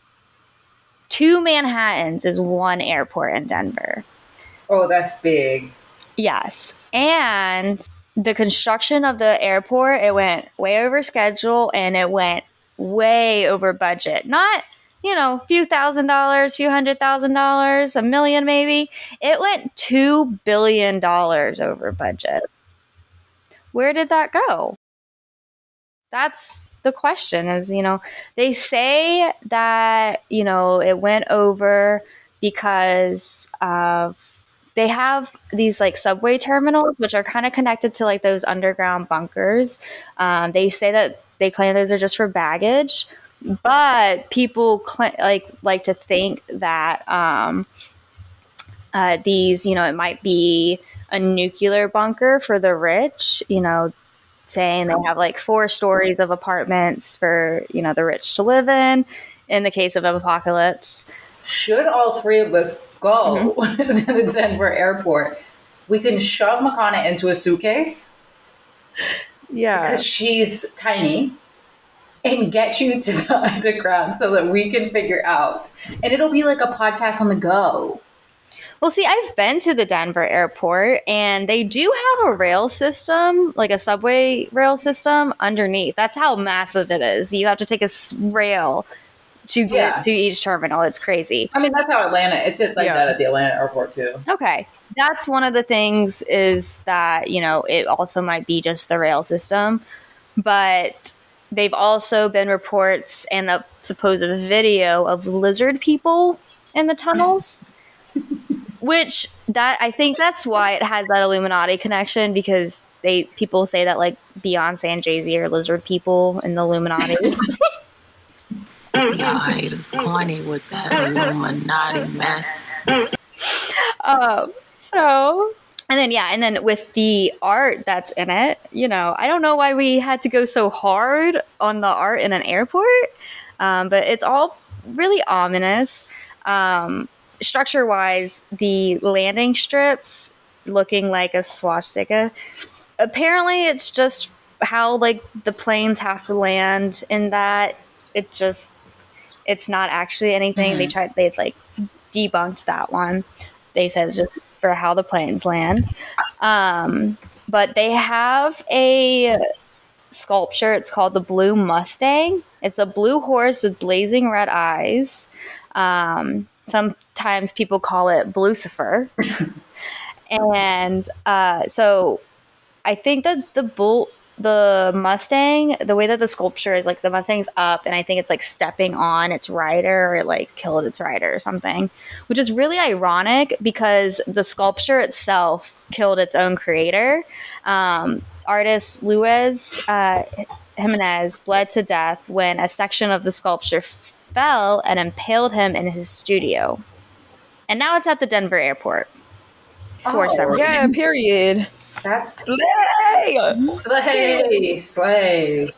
Two 1.08 1.40
Manhattans 1.42 2.24
is 2.24 2.40
one 2.40 2.80
airport 2.80 3.34
in 3.34 3.46
Denver. 3.46 4.04
Oh, 4.70 4.86
that's 4.88 5.16
big. 5.16 5.70
Yes. 6.16 6.74
And 6.92 7.86
the 8.16 8.34
construction 8.34 9.04
of 9.04 9.18
the 9.18 9.42
airport, 9.42 10.02
it 10.02 10.14
went 10.14 10.48
way 10.58 10.84
over 10.84 11.02
schedule 11.02 11.70
and 11.74 11.96
it 11.96 12.10
went 12.10 12.44
way 12.76 13.48
over 13.48 13.72
budget. 13.72 14.26
Not, 14.26 14.64
you 15.02 15.14
know, 15.14 15.40
a 15.42 15.46
few 15.46 15.64
thousand 15.64 16.06
dollars, 16.06 16.56
few 16.56 16.70
hundred 16.70 16.98
thousand 16.98 17.32
dollars, 17.32 17.96
a 17.96 18.02
million 18.02 18.44
maybe. 18.44 18.90
It 19.20 19.40
went 19.40 19.74
two 19.76 20.38
billion 20.44 21.00
dollars 21.00 21.60
over 21.60 21.92
budget. 21.92 22.44
Where 23.72 23.92
did 23.92 24.08
that 24.08 24.32
go? 24.32 24.76
That's 26.10 26.68
the 26.82 26.92
question 26.92 27.48
is, 27.48 27.70
you 27.70 27.82
know, 27.82 28.00
they 28.36 28.54
say 28.54 29.32
that, 29.46 30.22
you 30.28 30.44
know, 30.44 30.80
it 30.80 30.98
went 30.98 31.26
over 31.30 32.02
because 32.40 33.48
of 33.60 34.16
they 34.74 34.88
have 34.88 35.34
these 35.52 35.80
like 35.80 35.96
subway 35.96 36.38
terminals 36.38 36.98
which 36.98 37.14
are 37.14 37.24
kind 37.24 37.44
of 37.44 37.52
connected 37.52 37.94
to 37.94 38.04
like 38.04 38.22
those 38.22 38.44
underground 38.44 39.08
bunkers. 39.08 39.78
Um, 40.16 40.52
they 40.52 40.70
say 40.70 40.92
that 40.92 41.22
they 41.38 41.50
claim 41.50 41.74
those 41.74 41.90
are 41.90 41.98
just 41.98 42.16
for 42.16 42.28
baggage 42.28 43.06
but 43.62 44.30
people 44.30 44.84
cl- 44.86 45.14
like 45.18 45.48
like 45.62 45.84
to 45.84 45.94
think 45.94 46.42
that 46.48 47.08
um, 47.08 47.66
uh, 48.92 49.18
these 49.18 49.64
you 49.64 49.74
know 49.74 49.84
it 49.84 49.94
might 49.94 50.22
be 50.22 50.80
a 51.10 51.18
nuclear 51.18 51.88
bunker 51.88 52.40
for 52.40 52.58
the 52.58 52.74
rich 52.74 53.42
you 53.48 53.60
know 53.60 53.92
saying 54.48 54.86
they 54.88 54.94
have 55.06 55.16
like 55.16 55.38
four 55.38 55.68
stories 55.68 56.18
of 56.18 56.30
apartments 56.30 57.16
for 57.16 57.62
you 57.72 57.82
know 57.82 57.92
the 57.94 58.04
rich 58.04 58.34
to 58.34 58.42
live 58.42 58.68
in 58.68 59.04
in 59.48 59.62
the 59.62 59.70
case 59.70 59.94
of 59.96 60.04
an 60.04 60.14
apocalypse 60.14 61.04
Should 61.44 61.86
all 61.86 62.20
three 62.20 62.40
of 62.40 62.52
us 62.54 62.80
go 63.00 63.54
Mm-hmm. 63.56 64.06
to 64.06 64.12
the 64.24 64.32
Denver 64.32 64.72
airport, 64.72 65.38
we 65.88 65.98
can 66.00 66.18
shove 66.18 66.62
Makana 66.62 67.08
into 67.10 67.28
a 67.28 67.36
suitcase 67.36 68.10
Yeah. 69.50 69.82
because 69.82 70.04
she's 70.04 70.70
tiny 70.74 71.32
and 72.24 72.50
get 72.52 72.80
you 72.80 73.00
to 73.00 73.12
the 73.12 73.38
underground 73.54 74.16
so 74.16 74.30
that 74.32 74.48
we 74.48 74.70
can 74.70 74.90
figure 74.90 75.24
out. 75.24 75.70
And 76.02 76.12
it'll 76.12 76.30
be 76.32 76.42
like 76.44 76.60
a 76.60 76.66
podcast 76.72 77.20
on 77.20 77.28
the 77.28 77.36
go. 77.36 78.00
Well, 78.80 78.90
see, 78.92 79.04
I've 79.04 79.34
been 79.34 79.58
to 79.60 79.74
the 79.74 79.84
Denver 79.84 80.26
airport 80.26 81.00
and 81.08 81.48
they 81.48 81.64
do 81.64 81.92
have 82.20 82.28
a 82.28 82.36
rail 82.36 82.68
system, 82.68 83.52
like 83.56 83.70
a 83.72 83.78
subway 83.78 84.48
rail 84.52 84.76
system 84.76 85.34
underneath. 85.40 85.96
That's 85.96 86.16
how 86.16 86.36
massive 86.36 86.90
it 86.92 87.00
is. 87.02 87.32
You 87.32 87.46
have 87.48 87.58
to 87.58 87.66
take 87.66 87.82
a 87.82 87.88
rail 88.18 88.86
to 89.48 89.64
get 89.64 89.72
Yeah. 89.96 90.02
to 90.02 90.10
each 90.12 90.42
terminal. 90.42 90.82
It's 90.82 91.00
crazy. 91.00 91.50
I 91.54 91.58
mean, 91.58 91.72
that's 91.72 91.90
how 91.90 92.06
Atlanta. 92.06 92.36
It's 92.36 92.60
like 92.60 92.84
Yeah. 92.86 92.94
that 92.94 93.08
at 93.08 93.18
the 93.18 93.24
Atlanta 93.24 93.54
airport 93.54 93.94
too. 93.94 94.14
Okay. 94.28 94.68
That's 94.96 95.26
one 95.26 95.42
of 95.42 95.54
the 95.54 95.62
things 95.64 96.22
is 96.22 96.78
that, 96.84 97.30
you 97.30 97.40
know, 97.40 97.62
it 97.62 97.86
also 97.86 98.20
might 98.22 98.46
be 98.46 98.60
just 98.60 98.88
the 98.88 98.98
rail 98.98 99.24
system. 99.24 99.80
But 100.36 101.12
they've 101.50 101.74
also 101.74 102.28
been 102.28 102.48
reports 102.48 103.26
and 103.32 103.50
a 103.50 103.64
supposed 103.82 104.22
video 104.24 105.04
of 105.04 105.26
lizard 105.26 105.80
people 105.80 106.38
in 106.74 106.86
the 106.86 106.94
tunnels. 106.94 107.64
Which 108.80 109.26
that 109.48 109.78
I 109.80 109.90
think 109.90 110.18
that's 110.18 110.46
why 110.46 110.72
it 110.72 110.82
has 110.82 111.06
that 111.08 111.22
Illuminati 111.22 111.76
connection 111.76 112.32
because 112.32 112.80
they 113.02 113.24
people 113.36 113.66
say 113.66 113.84
that 113.84 113.98
like 113.98 114.16
Beyonce 114.40 114.84
and 114.84 115.02
Jay 115.02 115.20
Z 115.22 115.36
are 115.38 115.48
lizard 115.48 115.84
people 115.84 116.40
in 116.40 116.54
the 116.54 116.62
Illuminati. 116.62 117.16
Y'all 118.94 119.38
haters 119.38 119.90
corny 119.90 120.40
with 120.42 120.68
that 120.70 120.92
Illuminati 120.92 122.08
mess. 122.16 122.46
um, 124.04 124.52
so 124.80 125.52
and 125.88 125.98
then 125.98 126.10
yeah 126.10 126.28
and 126.32 126.42
then 126.42 126.62
with 126.62 126.92
the 126.94 127.32
art 127.40 127.84
that's 127.86 128.12
in 128.12 128.30
it 128.30 128.58
you 128.70 128.86
know 128.86 129.14
i 129.18 129.26
don't 129.26 129.42
know 129.42 129.56
why 129.56 129.74
we 129.74 129.98
had 129.98 130.20
to 130.22 130.28
go 130.28 130.44
so 130.44 130.68
hard 130.68 131.40
on 131.60 131.80
the 131.80 131.86
art 131.86 132.20
in 132.20 132.32
an 132.32 132.42
airport 132.42 132.86
um, 133.60 133.88
but 133.88 134.04
it's 134.04 134.22
all 134.22 134.58
really 134.94 135.22
ominous 135.24 136.06
um, 136.46 137.08
structure 137.42 137.86
wise 137.86 138.40
the 138.52 138.98
landing 138.98 139.54
strips 139.54 140.32
looking 140.66 141.10
like 141.10 141.34
a 141.34 141.42
swastika 141.42 142.30
apparently 142.98 143.66
it's 143.66 143.90
just 143.90 144.30
how 144.60 144.96
like 144.96 145.22
the 145.44 145.52
planes 145.52 145.98
have 146.00 146.22
to 146.22 146.34
land 146.34 147.04
in 147.08 147.30
that 147.30 147.76
it 148.14 148.30
just 148.32 148.72
it's 149.46 149.68
not 149.68 149.88
actually 149.90 150.34
anything 150.34 150.76
they 150.76 150.86
tried 150.86 151.14
they 151.14 151.32
like 151.38 151.54
debunked 152.12 152.64
that 152.64 152.92
one 152.92 153.24
they 153.74 153.88
said 153.88 154.08
it's 154.08 154.16
just 154.16 154.38
for 154.60 154.74
how 154.74 154.94
the 154.94 155.02
planes 155.02 155.44
land. 155.44 155.88
Um, 156.40 157.16
but 157.48 157.74
they 157.74 157.92
have 157.92 158.62
a 158.70 159.38
sculpture. 160.10 160.74
It's 160.74 160.90
called 160.90 161.14
the 161.14 161.20
Blue 161.20 161.56
Mustang. 161.56 162.42
It's 162.62 162.78
a 162.78 162.86
blue 162.86 163.20
horse 163.20 163.62
with 163.62 163.78
blazing 163.78 164.30
red 164.30 164.48
eyes. 164.48 165.28
Um, 165.74 166.48
sometimes 166.68 167.52
people 167.52 167.80
call 167.80 168.08
it 168.08 168.36
Lucifer. 168.36 169.08
and 170.30 171.08
uh, 171.26 171.66
so 171.66 172.20
I 172.84 172.94
think 172.94 173.24
that 173.24 173.54
the 173.54 173.62
bull, 173.62 174.08
the 174.38 174.92
Mustang, 174.94 175.76
the 175.80 175.96
way 175.96 176.06
that 176.06 176.20
the 176.20 176.28
sculpture 176.28 176.74
is 176.74 176.86
like 176.86 177.02
the 177.02 177.10
Mustang's 177.10 177.48
up, 177.56 177.86
and 177.86 177.94
I 177.94 178.02
think 178.02 178.20
it's 178.20 178.30
like 178.30 178.42
stepping 178.42 178.94
on 178.94 179.32
its 179.32 179.50
rider 179.50 180.10
or 180.10 180.16
it 180.16 180.26
like 180.26 180.54
killed 180.56 180.84
its 180.84 181.00
rider 181.00 181.34
or 181.34 181.38
something, 181.38 181.90
which 182.28 182.38
is 182.38 182.52
really 182.52 182.78
ironic 182.78 183.56
because 183.60 184.20
the 184.26 184.44
sculpture 184.44 185.00
itself 185.00 185.74
killed 185.92 186.18
its 186.18 186.34
own 186.34 186.56
creator. 186.56 187.24
Um, 187.64 188.22
artist 188.46 189.02
Luis 189.02 189.86
uh, 189.88 190.24
Jimenez 190.76 191.40
bled 191.40 191.70
to 191.70 191.82
death 191.82 192.22
when 192.28 192.58
a 192.58 192.68
section 192.68 193.10
of 193.10 193.24
the 193.24 193.32
sculpture 193.32 193.82
fell 194.38 194.80
and 194.84 195.00
impaled 195.00 195.52
him 195.52 195.74
in 195.74 195.88
his 195.88 196.08
studio. 196.08 196.78
And 197.68 197.76
now 197.76 197.96
it's 197.96 198.06
at 198.06 198.20
the 198.20 198.26
Denver 198.26 198.56
airport 198.56 199.08
for 200.04 200.26
Oh, 200.26 200.28
some 200.28 200.46
reason. 200.46 200.60
yeah, 200.60 200.86
period. 200.86 201.66
That's 202.04 202.44
Slay! 202.44 203.38
slay, 203.74 204.78
slay. 204.78 205.72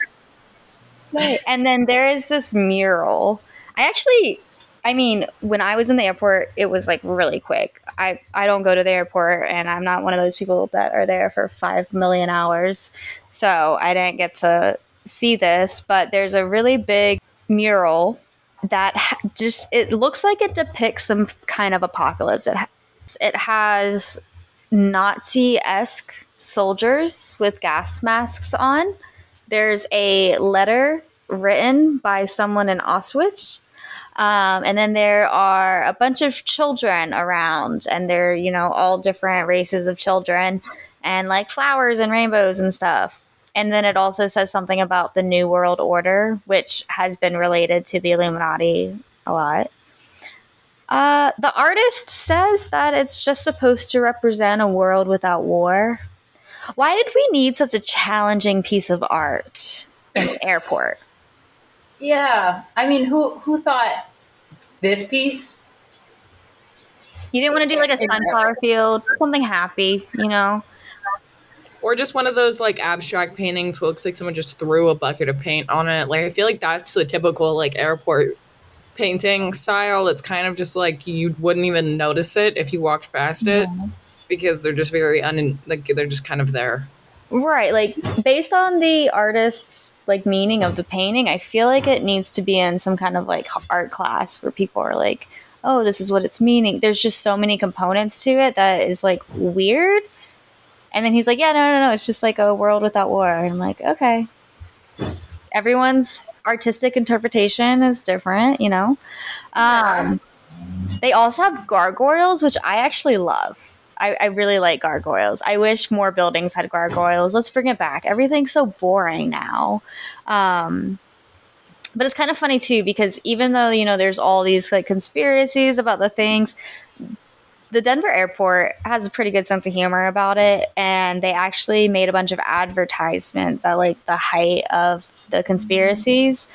Right. 1.12 1.40
And 1.46 1.64
then 1.64 1.86
there 1.86 2.06
is 2.08 2.28
this 2.28 2.52
mural. 2.52 3.40
I 3.78 3.88
actually, 3.88 4.40
I 4.84 4.92
mean, 4.92 5.24
when 5.40 5.62
I 5.62 5.74
was 5.76 5.88
in 5.88 5.96
the 5.96 6.04
airport, 6.04 6.52
it 6.54 6.66
was 6.66 6.86
like 6.86 7.00
really 7.02 7.40
quick. 7.40 7.80
I, 7.96 8.20
I 8.34 8.46
don't 8.46 8.62
go 8.62 8.74
to 8.74 8.84
the 8.84 8.90
airport 8.90 9.48
and 9.48 9.70
I'm 9.70 9.84
not 9.84 10.04
one 10.04 10.12
of 10.12 10.20
those 10.20 10.36
people 10.36 10.66
that 10.74 10.92
are 10.92 11.06
there 11.06 11.30
for 11.30 11.48
five 11.48 11.90
million 11.94 12.28
hours. 12.28 12.92
So 13.32 13.78
I 13.80 13.94
didn't 13.94 14.18
get 14.18 14.34
to 14.36 14.78
see 15.06 15.36
this, 15.36 15.80
but 15.80 16.10
there's 16.10 16.34
a 16.34 16.46
really 16.46 16.76
big 16.76 17.22
mural 17.48 18.20
that 18.68 18.94
just, 19.34 19.68
it 19.72 19.92
looks 19.92 20.22
like 20.22 20.42
it 20.42 20.54
depicts 20.54 21.06
some 21.06 21.26
kind 21.46 21.74
of 21.74 21.82
apocalypse. 21.82 22.46
It, 22.46 22.56
ha- 22.56 22.68
It 23.20 23.34
has 23.36 24.20
Nazi 24.70 25.58
esque 25.58 26.14
soldiers 26.38 27.36
with 27.38 27.60
gas 27.60 28.02
masks 28.02 28.54
on. 28.54 28.94
There's 29.48 29.86
a 29.90 30.38
letter 30.38 31.02
written 31.28 31.98
by 31.98 32.26
someone 32.26 32.68
in 32.68 32.78
Auschwitz. 32.78 33.60
Um, 34.16 34.64
and 34.64 34.76
then 34.76 34.92
there 34.92 35.28
are 35.28 35.84
a 35.84 35.92
bunch 35.92 36.20
of 36.20 36.44
children 36.44 37.14
around, 37.14 37.86
and 37.90 38.08
they're, 38.08 38.34
you 38.34 38.50
know, 38.50 38.70
all 38.70 38.98
different 38.98 39.48
races 39.48 39.86
of 39.86 39.96
children, 39.96 40.60
and 41.02 41.28
like 41.28 41.50
flowers 41.50 41.98
and 41.98 42.12
rainbows 42.12 42.60
and 42.60 42.74
stuff. 42.74 43.20
And 43.54 43.72
then 43.72 43.84
it 43.84 43.96
also 43.96 44.26
says 44.26 44.50
something 44.50 44.80
about 44.80 45.14
the 45.14 45.22
New 45.22 45.48
World 45.48 45.80
Order, 45.80 46.38
which 46.46 46.84
has 46.88 47.16
been 47.16 47.36
related 47.36 47.86
to 47.86 48.00
the 48.00 48.12
Illuminati 48.12 48.98
a 49.26 49.32
lot. 49.32 49.70
Uh, 50.88 51.30
the 51.38 51.54
artist 51.54 52.10
says 52.10 52.68
that 52.70 52.94
it's 52.94 53.24
just 53.24 53.44
supposed 53.44 53.92
to 53.92 54.00
represent 54.00 54.60
a 54.60 54.66
world 54.66 55.06
without 55.06 55.44
war. 55.44 56.00
Why 56.74 56.94
did 56.96 57.12
we 57.14 57.28
need 57.30 57.56
such 57.56 57.74
a 57.74 57.80
challenging 57.80 58.62
piece 58.62 58.90
of 58.90 59.04
art 59.08 59.86
in 60.14 60.28
an 60.28 60.38
airport? 60.42 60.98
Yeah, 62.00 62.62
I 62.76 62.88
mean, 62.88 63.04
who 63.04 63.38
who 63.40 63.58
thought 63.58 64.06
this 64.80 65.06
piece? 65.06 65.58
You 67.32 67.40
didn't 67.40 67.54
want 67.54 67.68
to 67.68 67.74
do 67.74 67.80
like 67.80 67.90
a 67.90 67.98
sunflower 67.98 68.56
field, 68.60 69.02
something 69.18 69.42
happy, 69.42 70.08
you 70.14 70.26
know? 70.26 70.64
Or 71.82 71.94
just 71.94 72.14
one 72.14 72.26
of 72.26 72.34
those 72.34 72.60
like 72.60 72.78
abstract 72.78 73.36
paintings 73.36 73.80
where 73.80 73.88
looks 73.88 74.04
like 74.04 74.16
someone 74.16 74.34
just 74.34 74.58
threw 74.58 74.90
a 74.90 74.94
bucket 74.94 75.28
of 75.28 75.38
paint 75.40 75.70
on 75.70 75.88
it. 75.88 76.08
Like 76.08 76.20
I 76.20 76.30
feel 76.30 76.46
like 76.46 76.60
that's 76.60 76.94
the 76.94 77.04
typical 77.04 77.56
like 77.56 77.76
airport 77.76 78.36
painting 78.94 79.54
style. 79.54 80.08
It's 80.08 80.20
kind 80.20 80.46
of 80.46 80.56
just 80.56 80.76
like 80.76 81.06
you 81.06 81.34
wouldn't 81.38 81.64
even 81.64 81.96
notice 81.96 82.36
it 82.36 82.56
if 82.56 82.72
you 82.72 82.80
walked 82.80 83.10
past 83.12 83.46
it 83.46 83.68
because 84.28 84.60
they're 84.60 84.72
just 84.72 84.92
very 84.92 85.22
un 85.22 85.58
like 85.66 85.86
they're 85.86 86.06
just 86.06 86.24
kind 86.24 86.40
of 86.40 86.52
there. 86.52 86.88
Right, 87.30 87.72
like 87.72 87.96
based 88.24 88.52
on 88.52 88.80
the 88.80 89.08
artist's 89.10 89.92
like 90.06 90.26
meaning 90.26 90.64
of 90.64 90.76
the 90.76 90.84
painting, 90.84 91.28
I 91.28 91.38
feel 91.38 91.66
like 91.66 91.86
it 91.86 92.02
needs 92.02 92.32
to 92.32 92.42
be 92.42 92.58
in 92.58 92.78
some 92.78 92.96
kind 92.96 93.16
of 93.16 93.26
like 93.26 93.46
art 93.70 93.90
class 93.90 94.42
where 94.42 94.52
people 94.52 94.82
are 94.82 94.96
like, 94.96 95.28
"Oh, 95.62 95.84
this 95.84 96.00
is 96.00 96.10
what 96.10 96.24
it's 96.24 96.40
meaning." 96.40 96.80
There's 96.80 97.00
just 97.00 97.20
so 97.20 97.36
many 97.36 97.56
components 97.56 98.22
to 98.24 98.30
it 98.30 98.56
that 98.56 98.82
is 98.82 99.04
like 99.04 99.22
weird. 99.34 100.02
And 100.92 101.04
then 101.04 101.12
he's 101.12 101.26
like, 101.26 101.38
"Yeah, 101.38 101.52
no, 101.52 101.72
no, 101.72 101.86
no, 101.86 101.92
it's 101.92 102.06
just 102.06 102.22
like 102.22 102.38
a 102.38 102.54
world 102.54 102.82
without 102.82 103.10
war." 103.10 103.28
And 103.28 103.52
I'm 103.52 103.58
like, 103.58 103.80
"Okay." 103.80 104.26
Everyone's 105.52 106.28
artistic 106.46 106.96
interpretation 106.96 107.82
is 107.82 108.00
different, 108.00 108.60
you 108.60 108.68
know. 108.68 108.96
Um, 109.54 110.20
they 111.00 111.12
also 111.12 111.42
have 111.42 111.66
gargoyles, 111.66 112.42
which 112.42 112.56
I 112.62 112.76
actually 112.76 113.16
love. 113.16 113.58
I, 113.98 114.16
I 114.20 114.24
really 114.26 114.58
like 114.58 114.80
gargoyles. 114.80 115.42
I 115.44 115.58
wish 115.58 115.90
more 115.90 116.10
buildings 116.10 116.54
had 116.54 116.68
gargoyles. 116.70 117.34
Let's 117.34 117.50
bring 117.50 117.66
it 117.66 117.78
back. 117.78 118.06
Everything's 118.06 118.52
so 118.52 118.66
boring 118.66 119.28
now. 119.30 119.82
Um, 120.26 120.98
but 121.94 122.06
it's 122.06 122.14
kind 122.14 122.30
of 122.30 122.38
funny 122.38 122.58
too 122.58 122.84
because 122.84 123.20
even 123.24 123.52
though 123.52 123.70
you 123.70 123.84
know 123.84 123.96
there's 123.96 124.18
all 124.18 124.42
these 124.42 124.72
like 124.72 124.86
conspiracies 124.86 125.76
about 125.76 125.98
the 125.98 126.08
things, 126.08 126.54
the 127.70 127.80
Denver 127.80 128.10
airport 128.10 128.74
has 128.84 129.06
a 129.06 129.10
pretty 129.10 129.30
good 129.30 129.46
sense 129.46 129.66
of 129.66 129.72
humor 129.72 130.06
about 130.06 130.38
it, 130.38 130.68
and 130.76 131.22
they 131.22 131.32
actually 131.32 131.88
made 131.88 132.08
a 132.08 132.12
bunch 132.12 132.32
of 132.32 132.40
advertisements 132.44 133.64
at 133.64 133.74
like 133.74 134.04
the 134.06 134.16
height 134.16 134.64
of 134.70 135.04
the 135.30 135.42
conspiracies 135.42 136.48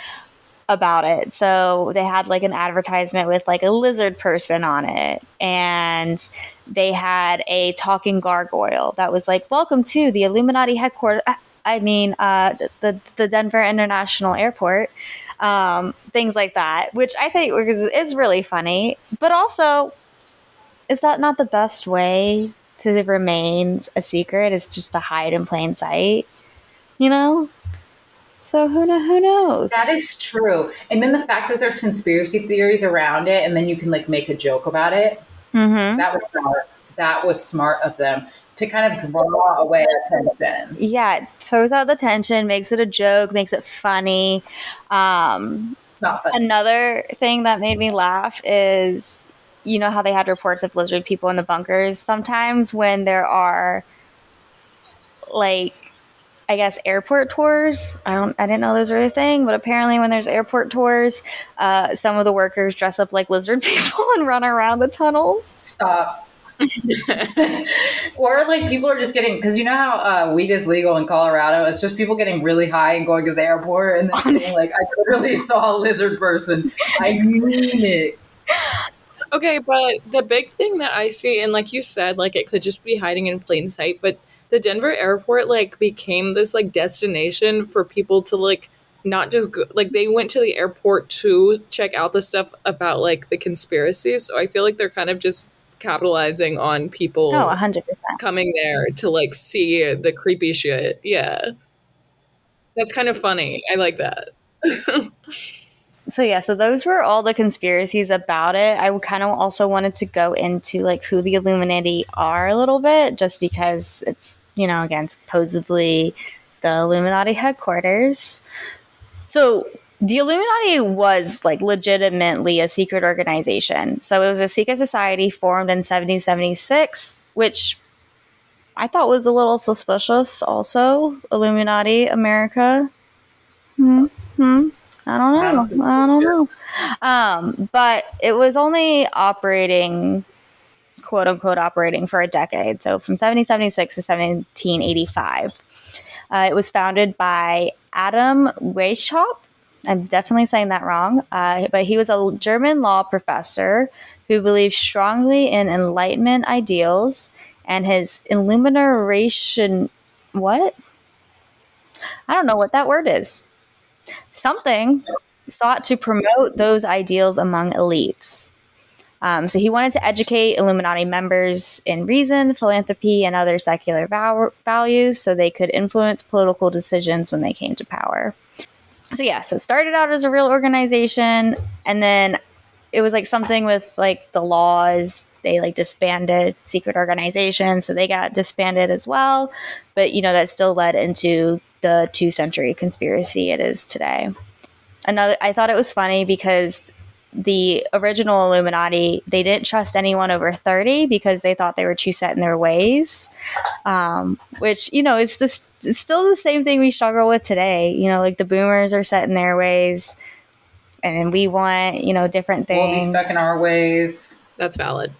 about 0.67 1.05
it. 1.05 1.33
So 1.33 1.91
they 1.93 2.03
had 2.03 2.27
like 2.27 2.43
an 2.43 2.53
advertisement 2.53 3.27
with 3.27 3.43
like 3.47 3.63
a 3.63 3.71
lizard 3.71 4.17
person 4.17 4.63
on 4.63 4.85
it, 4.85 5.21
and 5.39 6.27
they 6.67 6.91
had 6.91 7.43
a 7.47 7.73
talking 7.73 8.19
gargoyle 8.19 8.93
that 8.97 9.11
was 9.11 9.27
like, 9.27 9.49
"Welcome 9.49 9.83
to 9.85 10.11
the 10.11 10.23
Illuminati 10.23 10.75
headquarters." 10.75 11.21
I 11.65 11.79
mean, 11.79 12.15
uh, 12.19 12.55
the 12.81 12.99
the 13.15 13.27
Denver 13.27 13.63
International 13.63 14.35
Airport, 14.35 14.91
um, 15.39 15.93
things 16.11 16.35
like 16.35 16.55
that, 16.55 16.93
which 16.93 17.13
I 17.19 17.29
think 17.29 17.53
is, 17.67 17.81
is 17.81 18.15
really 18.15 18.41
funny. 18.41 18.97
But 19.19 19.31
also, 19.31 19.93
is 20.89 21.01
that 21.01 21.19
not 21.19 21.37
the 21.37 21.45
best 21.45 21.87
way 21.87 22.51
to 22.79 23.03
remain 23.03 23.81
a 23.95 24.01
secret? 24.01 24.53
Is 24.53 24.73
just 24.73 24.91
to 24.93 24.99
hide 24.99 25.33
in 25.33 25.45
plain 25.45 25.75
sight, 25.75 26.27
you 26.97 27.09
know? 27.09 27.49
So 28.41 28.67
who 28.67 28.85
know, 28.85 28.99
who 28.99 29.19
knows? 29.19 29.71
That 29.71 29.89
is 29.89 30.13
true. 30.15 30.71
And 30.91 31.01
then 31.01 31.11
the 31.11 31.19
fact 31.19 31.49
that 31.49 31.59
there's 31.59 31.79
conspiracy 31.79 32.45
theories 32.47 32.83
around 32.83 33.27
it, 33.27 33.43
and 33.43 33.57
then 33.57 33.67
you 33.67 33.75
can 33.75 33.89
like 33.89 34.07
make 34.07 34.29
a 34.29 34.35
joke 34.35 34.67
about 34.67 34.93
it. 34.93 35.19
hmm 35.51 35.97
That 35.97 36.13
was 36.13 36.23
smart. 36.31 36.69
That 36.97 37.25
was 37.25 37.43
smart 37.43 37.81
of 37.83 37.97
them 37.97 38.27
to 38.57 38.67
kind 38.67 38.93
of 38.93 39.11
draw 39.11 39.57
away 39.57 39.85
attention. 40.05 40.77
Yeah, 40.79 41.17
it 41.17 41.27
throws 41.39 41.71
out 41.71 41.87
the 41.87 41.95
tension, 41.95 42.47
makes 42.47 42.71
it 42.71 42.79
a 42.79 42.85
joke, 42.85 43.31
makes 43.33 43.51
it 43.51 43.65
funny. 43.65 44.43
Um, 44.91 45.75
not. 46.01 46.21
Another 46.25 47.03
thing 47.19 47.43
that 47.43 47.59
made 47.59 47.77
me 47.77 47.91
laugh 47.91 48.39
is 48.45 49.21
you 49.65 49.79
know 49.79 49.91
how 49.91 50.01
they 50.01 50.13
had 50.13 50.27
reports 50.27 50.63
of 50.63 50.75
lizard 50.75 51.05
people 51.05 51.29
in 51.29 51.35
the 51.35 51.43
bunkers? 51.43 51.99
Sometimes 51.99 52.73
when 52.73 53.05
there 53.05 53.25
are 53.25 53.83
like 55.33 55.75
I 56.47 56.57
guess 56.57 56.77
airport 56.85 57.31
tours. 57.31 57.97
I 58.05 58.13
don't 58.13 58.35
I 58.39 58.45
didn't 58.45 58.61
know 58.61 58.73
those 58.73 58.91
were 58.91 59.03
a 59.03 59.09
thing, 59.09 59.45
but 59.45 59.55
apparently 59.55 59.99
when 59.99 60.09
there's 60.09 60.27
airport 60.27 60.71
tours, 60.71 61.23
uh, 61.57 61.95
some 61.95 62.17
of 62.17 62.25
the 62.25 62.33
workers 62.33 62.75
dress 62.75 62.99
up 62.99 63.11
like 63.11 63.29
lizard 63.29 63.61
people 63.63 64.05
and 64.15 64.27
run 64.27 64.43
around 64.43 64.79
the 64.79 64.87
tunnels. 64.87 65.59
Stop. 65.63 66.21
or 68.15 68.45
like 68.47 68.69
people 68.69 68.89
are 68.89 68.97
just 68.97 69.13
getting 69.13 69.35
because 69.35 69.57
you 69.57 69.63
know 69.65 69.75
how 69.75 69.97
uh, 69.97 70.33
weed 70.33 70.49
is 70.49 70.67
legal 70.67 70.95
in 70.95 71.05
Colorado. 71.05 71.65
It's 71.69 71.81
just 71.81 71.97
people 71.97 72.15
getting 72.15 72.43
really 72.43 72.69
high 72.69 72.93
and 72.93 73.05
going 73.05 73.25
to 73.25 73.33
the 73.33 73.41
airport 73.41 73.99
and 73.99 74.09
then 74.09 74.37
being 74.37 74.53
like, 74.55 74.71
"I 74.71 74.85
literally 74.97 75.35
saw 75.35 75.75
a 75.75 75.77
lizard 75.77 76.17
person." 76.17 76.71
I 77.01 77.13
mean 77.19 77.43
it. 77.51 78.19
Okay, 79.35 79.59
but 79.59 80.11
the 80.11 80.21
big 80.21 80.49
thing 80.51 80.77
that 80.77 80.93
I 80.93 81.09
see, 81.09 81.41
and 81.41 81.51
like 81.51 81.73
you 81.73 81.83
said, 81.83 82.17
like 82.17 82.35
it 82.35 82.47
could 82.47 82.61
just 82.61 82.83
be 82.83 82.95
hiding 82.97 83.27
in 83.27 83.39
plain 83.39 83.69
sight, 83.69 83.99
but 84.01 84.19
the 84.49 84.59
Denver 84.59 84.95
airport 84.95 85.47
like 85.47 85.77
became 85.79 86.33
this 86.33 86.53
like 86.53 86.71
destination 86.71 87.65
for 87.65 87.83
people 87.83 88.21
to 88.23 88.35
like 88.35 88.69
not 89.03 89.31
just 89.31 89.51
go, 89.51 89.63
like 89.73 89.91
they 89.91 90.07
went 90.07 90.29
to 90.31 90.39
the 90.39 90.55
airport 90.57 91.09
to 91.09 91.59
check 91.69 91.93
out 91.95 92.13
the 92.13 92.21
stuff 92.21 92.53
about 92.65 93.01
like 93.01 93.29
the 93.29 93.37
conspiracies. 93.37 94.25
So 94.25 94.37
I 94.37 94.47
feel 94.47 94.63
like 94.63 94.77
they're 94.77 94.89
kind 94.89 95.09
of 95.09 95.19
just 95.19 95.47
capitalizing 95.79 96.57
on 96.57 96.89
people 96.89 97.35
Oh, 97.35 97.47
100%. 97.53 97.81
coming 98.19 98.53
there 98.63 98.87
to 98.97 99.09
like 99.09 99.33
see 99.33 99.93
the 99.95 100.11
creepy 100.11 100.53
shit. 100.53 100.99
Yeah. 101.03 101.41
That's 102.75 102.91
kind 102.91 103.07
of 103.07 103.17
funny. 103.17 103.63
I 103.71 103.75
like 103.75 103.97
that. 103.97 104.29
So 106.09 106.21
yeah, 106.21 106.39
so 106.39 106.53
those 106.53 106.85
were 106.85 107.01
all 107.01 107.23
the 107.23 107.33
conspiracies 107.33 108.09
about 108.09 108.55
it. 108.55 108.79
I 108.79 108.97
kind 108.99 109.23
of 109.23 109.37
also 109.37 109.67
wanted 109.67 109.95
to 109.95 110.05
go 110.05 110.33
into 110.33 110.81
like 110.81 111.03
who 111.03 111.21
the 111.21 111.33
Illuminati 111.33 112.05
are 112.13 112.47
a 112.47 112.55
little 112.55 112.79
bit, 112.79 113.15
just 113.15 113.39
because 113.39 114.03
it's 114.05 114.39
you 114.55 114.67
know 114.67 114.83
again 114.83 115.09
supposedly 115.09 116.13
the 116.61 116.69
Illuminati 116.69 117.33
headquarters. 117.33 118.41
So 119.27 119.67
the 119.99 120.17
Illuminati 120.17 120.79
was 120.81 121.43
like 121.43 121.61
legitimately 121.61 122.59
a 122.59 122.69
secret 122.69 123.03
organization. 123.03 124.01
So 124.01 124.21
it 124.21 124.29
was 124.29 124.39
a 124.39 124.47
secret 124.47 124.77
society 124.77 125.29
formed 125.29 125.69
in 125.69 125.79
1776, 125.79 127.23
which 127.33 127.79
I 128.77 128.87
thought 128.87 129.07
was 129.07 129.25
a 129.25 129.31
little 129.31 129.57
suspicious. 129.57 130.41
Also, 130.41 131.17
Illuminati 131.31 132.07
America. 132.07 132.89
Hmm. 133.77 134.05
Hmm. 134.35 134.69
I 135.05 135.17
don't 135.17 135.77
know. 135.77 135.85
I 135.85 136.07
don't 136.07 136.23
know. 136.23 136.47
Um, 137.01 137.69
but 137.71 138.05
it 138.21 138.33
was 138.33 138.57
only 138.57 139.07
operating, 139.07 140.25
quote 141.03 141.27
unquote, 141.27 141.57
operating 141.57 142.07
for 142.07 142.21
a 142.21 142.27
decade. 142.27 142.81
So 142.81 142.99
from 142.99 143.13
1776 143.13 143.95
to 143.95 143.99
1785. 144.01 145.51
Uh, 146.31 146.47
it 146.49 146.55
was 146.55 146.69
founded 146.69 147.15
by 147.17 147.71
Adam 147.93 148.47
Weishaupt. 148.59 149.39
I'm 149.87 150.05
definitely 150.05 150.47
saying 150.47 150.69
that 150.69 150.83
wrong. 150.83 151.23
Uh, 151.31 151.67
but 151.71 151.85
he 151.85 151.97
was 151.97 152.09
a 152.09 152.35
German 152.39 152.81
law 152.81 153.03
professor 153.03 153.89
who 154.27 154.41
believed 154.41 154.73
strongly 154.73 155.51
in 155.51 155.69
Enlightenment 155.69 156.45
ideals 156.45 157.31
and 157.65 157.85
his 157.85 158.19
illumination. 158.25 159.89
What? 160.31 160.75
I 162.27 162.33
don't 162.33 162.45
know 162.45 162.55
what 162.55 162.71
that 162.71 162.87
word 162.87 163.07
is. 163.07 163.43
Something 164.33 165.03
sought 165.49 165.83
to 165.85 165.97
promote 165.97 166.57
those 166.57 166.83
ideals 166.85 167.37
among 167.37 167.71
elites. 167.73 168.51
Um, 169.21 169.47
so 169.47 169.57
he 169.57 169.69
wanted 169.69 169.93
to 169.93 170.05
educate 170.05 170.57
Illuminati 170.57 171.05
members 171.05 171.81
in 171.85 172.05
reason, 172.05 172.53
philanthropy, 172.53 173.25
and 173.25 173.35
other 173.35 173.57
secular 173.57 174.07
val- 174.07 174.53
values 174.65 175.19
so 175.19 175.33
they 175.33 175.49
could 175.49 175.71
influence 175.71 176.21
political 176.21 176.69
decisions 176.69 177.31
when 177.31 177.41
they 177.41 177.53
came 177.53 177.75
to 177.75 177.85
power. 177.85 178.35
So, 179.13 179.23
yeah, 179.23 179.41
so 179.41 179.55
it 179.55 179.61
started 179.61 179.93
out 179.93 180.11
as 180.11 180.23
a 180.23 180.29
real 180.29 180.47
organization, 180.47 181.55
and 181.85 182.03
then 182.03 182.39
it 182.91 183.01
was 183.01 183.13
like 183.13 183.27
something 183.27 183.65
with 183.65 183.93
like 183.97 184.31
the 184.31 184.41
laws. 184.41 185.25
They 185.45 185.61
like 185.61 185.75
disbanded 185.75 186.55
secret 186.65 186.97
organizations, 186.97 187.85
so 187.85 187.93
they 187.93 188.07
got 188.07 188.33
disbanded 188.33 188.89
as 188.89 189.07
well. 189.07 189.53
But 189.93 190.11
you 190.11 190.21
know 190.21 190.33
that 190.33 190.49
still 190.49 190.73
led 190.73 190.95
into 190.95 191.61
the 191.81 192.09
two 192.11 192.31
century 192.31 192.73
conspiracy 192.73 193.51
it 193.51 193.61
is 193.61 193.85
today. 193.85 194.29
Another, 195.07 195.37
I 195.39 195.53
thought 195.53 195.69
it 195.69 195.75
was 195.75 195.93
funny 195.93 196.25
because 196.25 196.81
the 197.31 197.85
original 197.93 198.45
Illuminati 198.45 199.21
they 199.27 199.43
didn't 199.43 199.67
trust 199.67 199.95
anyone 199.95 200.31
over 200.31 200.53
thirty 200.53 201.05
because 201.05 201.41
they 201.41 201.53
thought 201.53 201.75
they 201.75 201.85
were 201.85 201.95
too 201.95 202.11
set 202.11 202.35
in 202.35 202.41
their 202.41 202.57
ways. 202.57 203.29
Um, 203.85 204.39
which 204.59 204.91
you 204.91 205.03
know 205.03 205.17
it's 205.17 205.37
this 205.37 205.67
it's 205.83 205.99
still 205.99 206.27
the 206.27 206.37
same 206.37 206.63
thing 206.63 206.79
we 206.79 206.91
struggle 206.91 207.27
with 207.27 207.43
today. 207.43 207.91
You 207.91 208.09
know, 208.09 208.19
like 208.19 208.37
the 208.37 208.45
boomers 208.45 208.93
are 208.93 209.03
set 209.03 209.25
in 209.25 209.35
their 209.35 209.55
ways, 209.55 210.15
and 211.03 211.31
we 211.31 211.47
want 211.47 212.03
you 212.03 212.13
know 212.13 212.27
different 212.27 212.67
things. 212.67 213.03
We'll 213.03 213.11
be 213.13 213.19
stuck 213.19 213.29
in 213.29 213.37
our 213.37 213.59
ways. 213.59 214.35
That's 214.57 214.77
valid. 214.77 215.11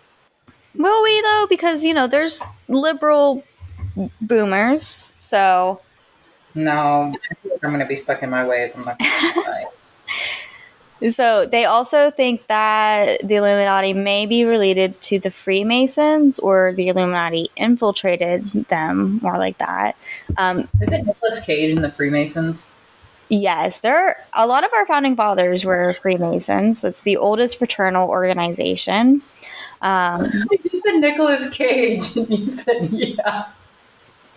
Will 0.78 1.03
we 1.03 1.21
though? 1.21 1.47
Because 1.49 1.84
you 1.84 1.93
know, 1.93 2.07
there's 2.07 2.41
liberal 2.67 3.43
boomers. 4.21 5.15
So 5.19 5.82
No, 6.53 7.13
I 7.32 7.36
feel 7.36 7.51
like 7.51 7.63
I'm 7.63 7.71
gonna 7.71 7.86
be 7.86 7.95
stuck 7.95 8.23
in 8.23 8.30
my 8.30 8.45
ways. 8.45 8.76
I'm 8.76 8.86
not 8.86 8.99
so 11.11 11.45
they 11.45 11.65
also 11.65 12.11
think 12.11 12.47
that 12.47 13.26
the 13.28 13.36
Illuminati 13.36 13.93
may 13.93 14.26
be 14.26 14.45
related 14.45 14.99
to 15.01 15.19
the 15.19 15.32
Freemasons 15.32 16.39
or 16.39 16.73
the 16.73 16.88
Illuminati 16.88 17.51
infiltrated 17.55 18.45
them, 18.69 19.19
more 19.21 19.38
like 19.38 19.57
that. 19.57 19.95
Um, 20.38 20.67
Is 20.82 20.91
it 20.91 21.05
Nicolas 21.05 21.39
Cage 21.39 21.76
in 21.76 21.82
the 21.82 21.89
Freemasons? 21.89 22.69
yes, 23.30 23.80
there 23.80 23.97
are, 23.97 24.17
a 24.34 24.47
lot 24.47 24.63
of 24.63 24.73
our 24.73 24.86
founding 24.86 25.15
fathers 25.15 25.65
were 25.65 25.93
Freemasons. 25.93 26.84
It's 26.84 27.01
the 27.01 27.17
oldest 27.17 27.57
fraternal 27.57 28.09
organization. 28.09 29.21
Um, 29.86 30.25
You 30.63 30.81
said 30.81 30.95
Nicolas 30.95 31.49
Cage, 31.55 32.17
and 32.17 32.29
you 32.29 32.49
said 32.49 32.89
yeah. 32.91 33.45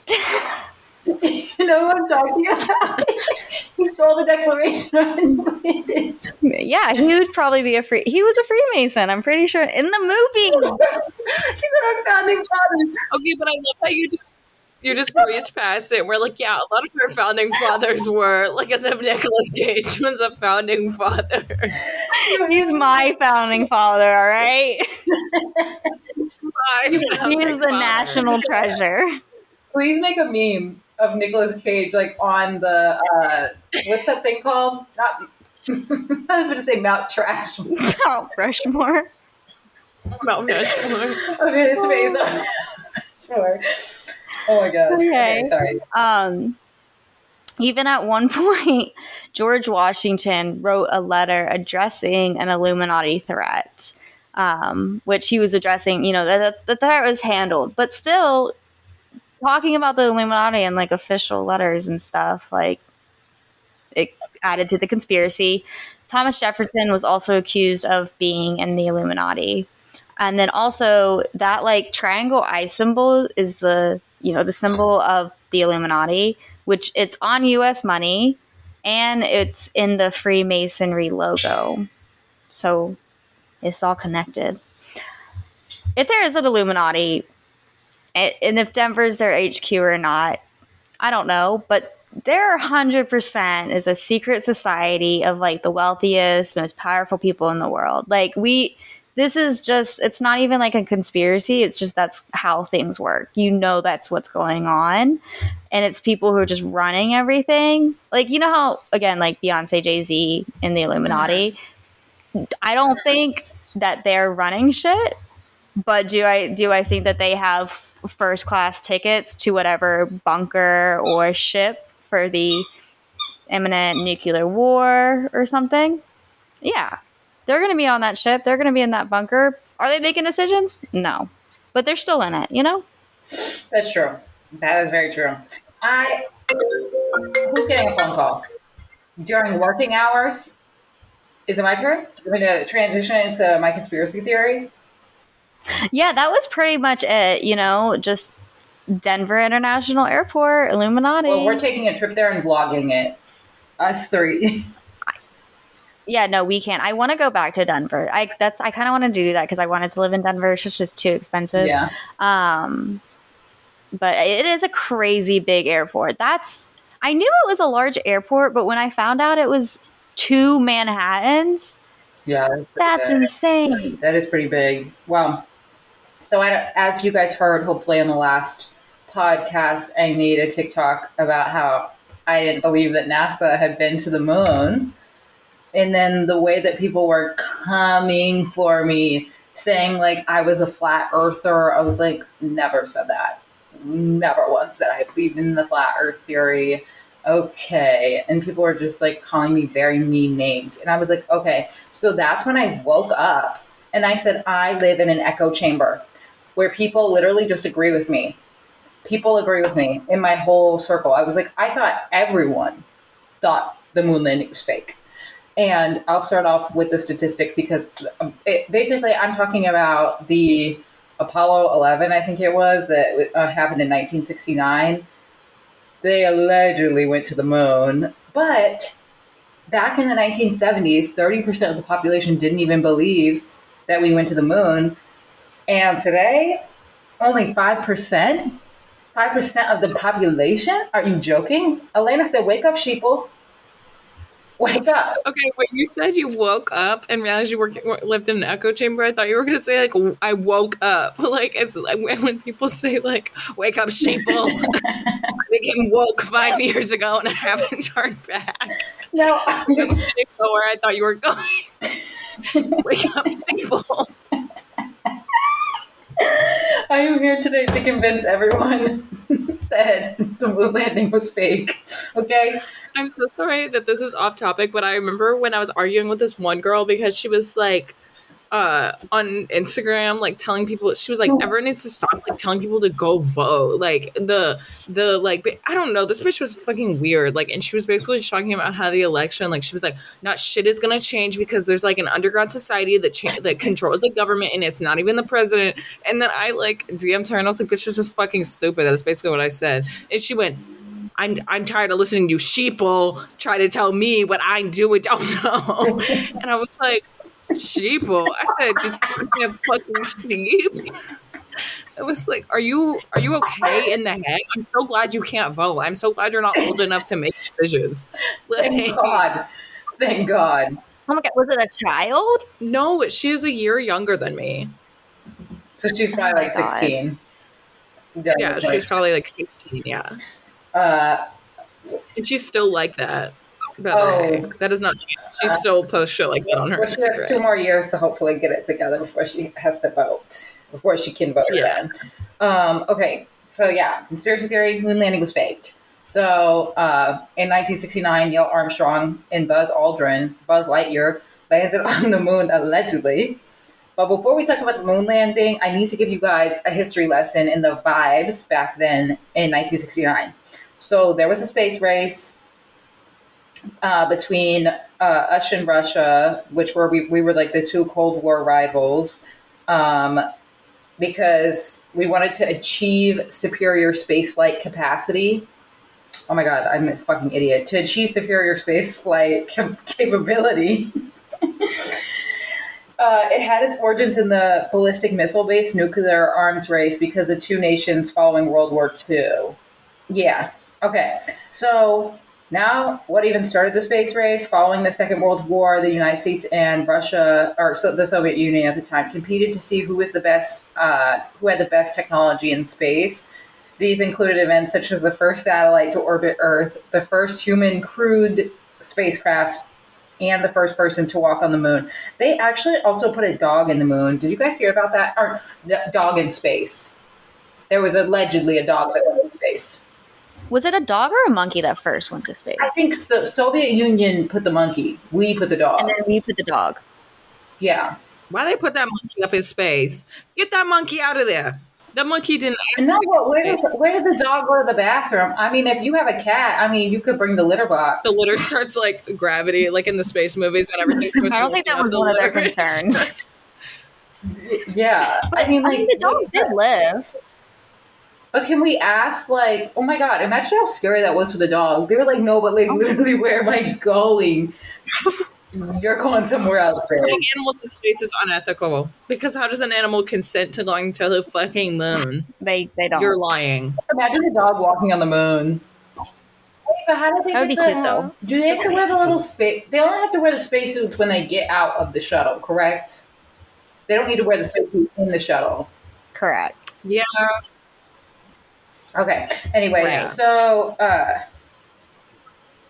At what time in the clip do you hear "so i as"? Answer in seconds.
176.23-177.05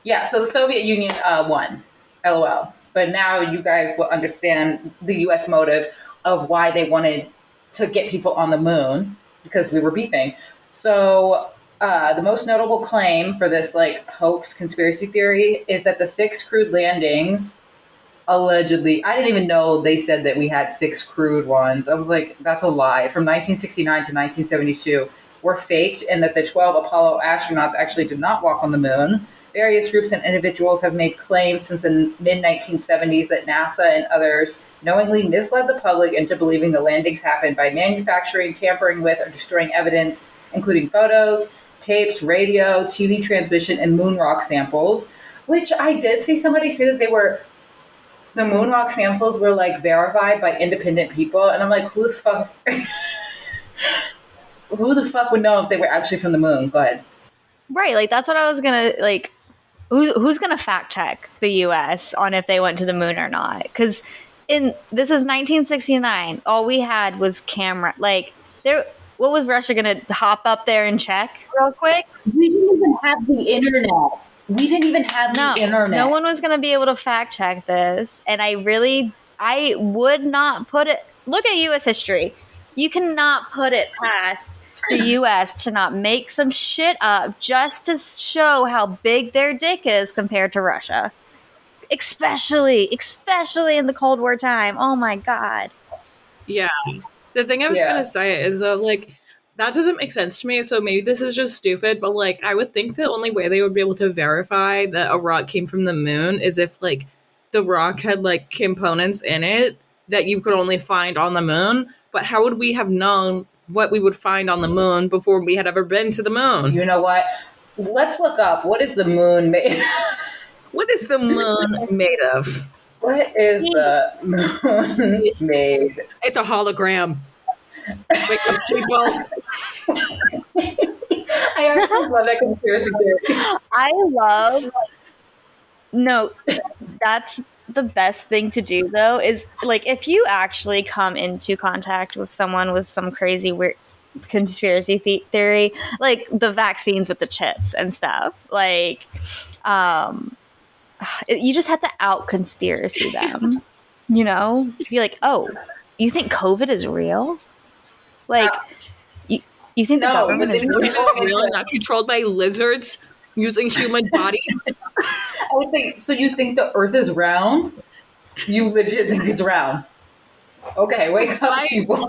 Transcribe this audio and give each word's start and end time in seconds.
yeah, 0.05 0.23
so 0.25 0.41
the 0.41 0.47
Soviet 0.51 0.85
Union 0.85 1.12
uh, 1.25 1.47
won, 1.49 1.83
lol. 2.25 2.73
But 2.95 3.11
now 3.11 3.41
you 3.41 3.62
guys 3.62 3.91
will 3.99 4.07
understand 4.09 4.91
the 5.03 5.14
U.S. 5.21 5.49
motive 5.49 5.87
of 6.25 6.49
why 6.49 6.71
they 6.71 6.89
wanted 6.89 7.29
to 7.75 7.87
get 7.87 8.11
people 8.11 8.33
on 8.35 8.51
the 8.51 8.59
moon 8.59 9.16
because 9.45 9.71
we 9.71 9.81
were 9.81 9.91
beefing. 9.91 10.35
So 10.73 11.51
uh, 11.81 12.14
the 12.14 12.23
most 12.23 12.47
notable 12.47 12.81
claim 12.81 13.37
for 13.37 13.49
this 13.49 13.75
like 13.75 14.09
hoax 14.11 14.53
conspiracy 14.55 15.07
theory 15.07 15.64
is 15.69 15.85
that 15.85 15.99
the 15.99 16.07
six 16.07 16.43
crewed 16.43 16.73
landings 16.73 17.59
allegedly 18.27 19.03
i 19.05 19.14
didn't 19.16 19.31
even 19.31 19.47
know 19.47 19.81
they 19.81 19.97
said 19.97 20.23
that 20.25 20.37
we 20.37 20.49
had 20.49 20.71
six 20.71 21.03
crewed 21.03 21.47
ones 21.47 21.89
i 21.89 21.95
was 21.95 22.09
like 22.09 22.37
that's 22.41 22.62
a 22.62 22.69
lie 22.69 23.09
from 23.09 23.25
1969 23.25 23.87
to 24.05 24.12
1972 24.12 25.09
were 25.43 25.57
faked 25.57 26.05
and 26.11 26.22
that 26.22 26.34
the 26.34 26.45
12 26.45 26.84
apollo 26.84 27.20
astronauts 27.24 27.74
actually 27.74 28.07
did 28.07 28.18
not 28.18 28.43
walk 28.43 28.62
on 28.62 28.72
the 28.72 28.78
moon 28.78 29.26
various 29.53 29.91
groups 29.91 30.12
and 30.12 30.24
individuals 30.24 30.80
have 30.80 30.95
made 30.95 31.16
claims 31.16 31.62
since 31.62 31.82
the 31.82 32.12
mid 32.20 32.43
1970s 32.43 33.28
that 33.28 33.47
nasa 33.47 33.97
and 33.97 34.07
others 34.07 34.61
knowingly 34.82 35.26
misled 35.26 35.68
the 35.68 35.80
public 35.80 36.12
into 36.12 36.36
believing 36.36 36.70
the 36.70 36.80
landings 36.80 37.20
happened 37.20 37.57
by 37.57 37.70
manufacturing 37.70 38.53
tampering 38.53 39.01
with 39.01 39.18
or 39.20 39.30
destroying 39.30 39.72
evidence 39.72 40.30
including 40.53 40.89
photos 40.89 41.55
tapes 41.80 42.22
radio 42.22 42.84
tv 42.86 43.22
transmission 43.22 43.78
and 43.78 43.97
moon 43.97 44.16
rock 44.16 44.43
samples 44.43 45.12
which 45.47 45.72
i 45.80 45.95
did 45.99 46.20
see 46.20 46.36
somebody 46.36 46.70
say 46.70 46.84
that 46.84 46.99
they 46.99 47.07
were 47.07 47.41
the 48.39 48.45
moon 48.45 48.70
rock 48.70 48.91
samples 48.91 49.41
were 49.41 49.51
like 49.51 49.82
verified 49.82 50.41
by 50.41 50.57
independent 50.59 51.11
people, 51.11 51.49
and 51.49 51.61
I'm 51.62 51.68
like, 51.68 51.89
who 51.89 52.07
the 52.07 52.12
fuck? 52.12 52.55
who 54.69 54.95
the 54.95 55.07
fuck 55.07 55.31
would 55.31 55.43
know 55.43 55.61
if 55.61 55.69
they 55.69 55.77
were 55.77 55.91
actually 55.91 56.19
from 56.19 56.33
the 56.33 56.39
moon? 56.39 56.69
Go 56.69 56.79
ahead. 56.81 57.05
Right, 57.71 57.95
like 57.95 58.11
that's 58.11 58.29
what 58.29 58.37
I 58.37 58.51
was 58.51 58.61
gonna 58.61 58.93
like. 58.99 59.31
Who's 59.91 60.12
who's 60.12 60.39
gonna 60.39 60.59
fact 60.59 60.93
check 60.93 61.29
the 61.41 61.49
U.S. 61.64 62.12
on 62.14 62.35
if 62.35 62.47
they 62.47 62.61
went 62.61 62.79
to 62.79 62.85
the 62.87 62.93
moon 62.93 63.19
or 63.19 63.29
not? 63.29 63.62
Because 63.62 64.03
in 64.49 64.75
this 64.91 65.11
is 65.11 65.25
1969, 65.25 66.43
all 66.47 66.66
we 66.66 66.81
had 66.81 67.19
was 67.19 67.41
camera. 67.43 67.95
Like 67.99 68.33
there, 68.64 68.85
what 69.19 69.31
was 69.33 69.47
Russia 69.47 69.75
gonna 69.75 70.01
hop 70.11 70.43
up 70.45 70.66
there 70.66 70.87
and 70.87 70.99
check 70.99 71.31
real 71.59 71.73
quick? 71.73 72.07
We 72.35 72.49
didn't 72.49 72.77
even 72.77 72.97
have 73.03 73.27
the 73.27 73.43
internet. 73.43 74.12
We 74.49 74.66
didn't 74.69 74.85
even 74.89 75.05
have 75.05 75.37
No, 75.37 75.55
the 75.55 75.62
internet. 75.62 75.91
no 75.91 76.09
one 76.09 76.23
was 76.23 76.41
gonna 76.41 76.59
be 76.59 76.73
able 76.73 76.87
to 76.87 76.97
fact 76.97 77.35
check 77.35 77.66
this, 77.66 78.23
and 78.27 78.41
I 78.41 78.53
really, 78.53 79.12
I 79.39 79.75
would 79.77 80.25
not 80.25 80.69
put 80.69 80.87
it. 80.87 81.05
Look 81.27 81.45
at 81.45 81.57
U.S. 81.57 81.85
history. 81.85 82.35
You 82.79 82.89
cannot 82.89 83.51
put 83.51 83.72
it 83.72 83.89
past 84.01 84.62
the 84.89 84.99
U.S. 84.99 85.64
to 85.64 85.72
not 85.72 85.97
make 85.97 86.31
some 86.31 86.49
shit 86.49 86.97
up 87.01 87.41
just 87.41 87.87
to 87.87 87.99
show 87.99 88.66
how 88.66 88.99
big 89.03 89.33
their 89.33 89.53
dick 89.53 89.81
is 89.85 90.12
compared 90.12 90.53
to 90.53 90.61
Russia. 90.61 91.11
Especially, 91.91 92.89
especially 92.97 93.79
in 93.79 93.87
the 93.87 93.93
Cold 93.93 94.20
War 94.20 94.37
time. 94.37 94.76
Oh 94.79 94.95
my 94.95 95.16
god. 95.16 95.72
Yeah. 96.47 96.68
The 97.35 97.43
thing 97.43 97.64
I 97.64 97.68
was 97.68 97.79
Yeah. 97.79 97.89
gonna 97.89 98.05
say 98.05 98.41
is 98.41 98.61
that 98.61 98.76
like 98.76 99.11
that 99.57 99.74
doesn't 99.74 99.97
make 99.97 100.12
sense 100.12 100.41
to 100.43 100.47
me. 100.47 100.62
So 100.62 100.81
maybe 100.81 101.01
this 101.01 101.20
is 101.20 101.35
just 101.35 101.57
stupid, 101.57 102.01
but 102.01 102.14
like 102.14 102.39
I 102.45 102.55
would 102.55 102.72
think 102.72 102.95
the 102.95 103.11
only 103.11 103.33
way 103.33 103.49
they 103.49 103.61
would 103.61 103.74
be 103.74 103.81
able 103.81 103.97
to 103.97 104.12
verify 104.12 104.87
that 104.87 105.11
a 105.11 105.18
rock 105.18 105.49
came 105.49 105.66
from 105.66 105.85
the 105.85 105.93
moon 105.95 106.41
is 106.41 106.59
if 106.59 106.81
like 106.81 107.09
the 107.51 107.64
rock 107.64 107.99
had 107.99 108.22
like 108.22 108.51
components 108.51 109.20
in 109.22 109.43
it 109.43 109.76
that 110.07 110.26
you 110.26 110.41
could 110.41 110.55
only 110.55 110.79
find 110.79 111.18
on 111.18 111.35
the 111.35 111.43
moon. 111.43 111.93
But 112.13 112.25
how 112.25 112.43
would 112.43 112.59
we 112.59 112.73
have 112.75 112.89
known 112.89 113.47
what 113.67 113.91
we 113.91 114.01
would 114.01 114.17
find 114.17 114.49
on 114.49 114.63
the 114.63 114.69
moon 114.69 115.09
before 115.09 115.45
we 115.45 115.57
had 115.57 115.67
ever 115.67 115.85
been 115.85 116.11
to 116.13 116.23
the 116.23 116.31
moon? 116.31 116.73
You 116.73 116.85
know 116.85 117.01
what? 117.01 117.25
Let's 117.77 118.19
look 118.19 118.39
up 118.39 118.65
what 118.65 118.81
is 118.81 118.95
the 118.95 119.05
moon 119.05 119.51
made. 119.51 119.83
What 120.73 120.91
is 120.91 121.09
the 121.09 121.19
moon 121.19 121.97
made 121.97 122.19
of? 122.35 122.47
what 123.01 123.35
is 123.37 123.63
the 123.63 124.13
moon 124.23 125.23
made? 125.47 125.97
It's 126.23 126.37
a 126.37 126.43
hologram. 126.43 127.17
Wake 127.89 128.41
up, 128.47 128.57
sheeple. 128.71 129.25
I 131.57 131.67
actually 131.67 132.09
love 132.09 132.27
that 132.27 132.39
conspiracy 132.39 132.91
theory. 132.99 133.41
I 133.73 133.91
love. 133.95 134.71
No, 135.93 136.33
that's 137.01 137.41
the 137.69 137.83
best 137.83 138.27
thing 138.29 138.51
to 138.51 138.62
do 138.62 138.89
though. 138.89 139.19
Is 139.19 139.47
like 139.62 139.87
if 139.87 140.09
you 140.09 140.25
actually 140.29 140.83
come 140.83 141.16
into 141.16 141.57
contact 141.57 142.16
with 142.16 142.33
someone 142.33 142.73
with 142.73 142.89
some 142.89 143.11
crazy 143.11 143.53
weird 143.53 143.75
conspiracy 144.29 144.99
the- 145.05 145.25
theory, 145.31 145.73
like 146.01 146.27
the 146.33 146.53
vaccines 146.53 147.09
with 147.09 147.19
the 147.19 147.27
chips 147.27 147.75
and 147.75 147.93
stuff, 147.95 148.35
like, 148.51 149.07
um, 149.64 150.35
you 151.29 151.53
just 151.55 151.69
have 151.69 151.81
to 151.81 151.91
out 152.01 152.27
conspiracy 152.27 153.11
them. 153.12 153.62
You 154.09 154.25
know, 154.25 154.73
be 154.89 155.01
like, 155.01 155.19
oh, 155.23 155.51
you 155.99 156.11
think 156.11 156.33
COVID 156.33 156.71
is 156.71 156.87
real? 156.87 157.39
Like, 158.27 158.51
you 159.29 159.41
you 159.75 159.85
think 159.85 160.01
the 160.01 160.07
No, 160.12 160.27
government 160.27 160.53
is 160.53 160.66
real? 160.66 160.85
you 160.87 160.93
go 160.95 161.05
Really 161.21 161.43
into- 161.45 161.51
not 161.59 161.66
controlled 161.69 162.07
by 162.07 162.21
lizards 162.21 162.97
using 163.39 163.70
human 163.70 164.09
bodies? 164.12 164.59
I 164.68 165.49
would 165.53 165.70
think 165.70 166.01
so. 166.01 166.12
You 166.12 166.34
think 166.36 166.57
the 166.57 166.74
Earth 166.76 166.95
is 166.95 167.11
round? 167.11 167.72
You 168.47 168.68
legit 168.68 169.09
think 169.09 169.24
it's 169.24 169.41
round? 169.41 169.84
Okay, 170.76 171.12
wake 171.12 171.43
up, 171.43 171.61
sheeple. 171.61 172.07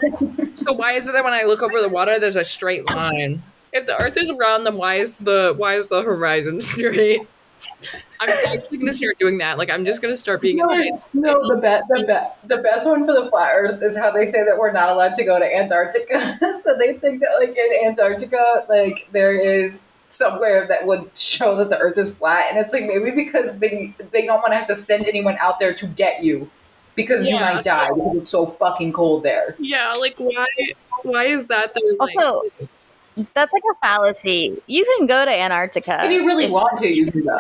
So 0.58 0.74
why 0.74 0.94
is 0.94 1.08
it 1.08 1.14
that 1.14 1.24
when 1.24 1.34
I 1.34 1.44
look 1.44 1.62
over 1.62 1.80
the 1.80 1.88
water, 1.88 2.20
there's 2.20 2.36
a 2.36 2.44
straight 2.44 2.86
line? 2.90 3.42
If 3.72 3.86
the 3.86 3.96
Earth 3.96 4.18
is 4.18 4.32
round, 4.34 4.66
then 4.66 4.76
why 4.76 4.96
is 4.96 5.20
the 5.20 5.54
why 5.56 5.76
is 5.76 5.86
the 5.88 6.02
horizon 6.02 6.60
straight? 6.74 7.22
I'm 8.20 8.30
actually 8.30 8.80
gonna 8.80 8.94
start 8.94 9.18
doing 9.20 9.38
that. 9.38 9.58
Like 9.58 9.70
I'm 9.70 9.86
just 9.86 10.02
gonna 10.02 10.16
start 10.16 10.42
being 10.42 10.60
insane. 10.60 11.00
No, 11.14 11.34
the 11.48 11.60
best, 11.62 11.86
the 11.88 12.04
best, 12.04 12.48
the 12.48 12.58
best 12.58 12.88
one 12.88 13.06
for 13.06 13.14
the 13.14 13.30
flat 13.30 13.54
Earth 13.56 13.82
is 13.82 13.96
how 13.98 14.12
they 14.12 14.26
say 14.26 14.44
that 14.44 14.58
we're 14.58 14.72
not 14.72 14.90
allowed 14.90 15.16
to 15.16 15.24
go 15.24 15.40
to 15.40 15.46
Antarctica. 15.46 16.38
so 16.64 16.76
they 16.78 16.94
think 16.94 17.22
that, 17.22 17.38
like 17.40 17.56
in 17.56 17.88
Antarctica, 17.88 18.66
like 18.68 19.08
there 19.12 19.38
is 19.38 19.86
somewhere 20.10 20.68
that 20.68 20.86
would 20.86 21.10
show 21.18 21.56
that 21.58 21.70
the 21.70 21.78
Earth 21.78 21.98
is 21.98 22.14
flat, 22.14 22.48
and 22.50 22.58
it's 22.58 22.74
like 22.74 22.86
maybe 22.86 23.12
because 23.12 23.58
they 23.60 23.94
they 24.12 24.26
don't 24.26 24.40
want 24.40 24.52
to 24.52 24.58
have 24.58 24.68
to 24.68 24.76
send 24.76 25.06
anyone 25.06 25.38
out 25.40 25.60
there 25.60 25.74
to 25.74 25.88
get 25.88 26.24
you 26.24 26.50
because 26.96 27.28
you 27.28 27.36
might 27.36 27.64
die 27.64 27.90
because 27.94 28.18
it's 28.18 28.30
so 28.30 28.46
fucking 28.46 28.94
cold 28.94 29.24
there. 29.24 29.56
Yeah, 29.60 29.94
like 30.00 30.16
why 30.18 30.48
why 31.04 31.26
is 31.26 31.46
that? 31.48 31.74
They're 31.74 31.94
like, 31.98 32.16
Also, 32.18 32.42
that's 33.34 33.54
like 33.54 33.64
a 33.72 33.76
fallacy. 33.86 34.62
You 34.68 34.86
can 34.98 35.08
go 35.08 35.26
to 35.26 35.32
Antarctica. 35.32 36.06
If 36.06 36.12
you 36.12 36.26
really 36.26 36.50
want 36.50 36.78
to, 36.80 36.88
you 36.88 37.12
can 37.12 37.24
go. 37.24 37.40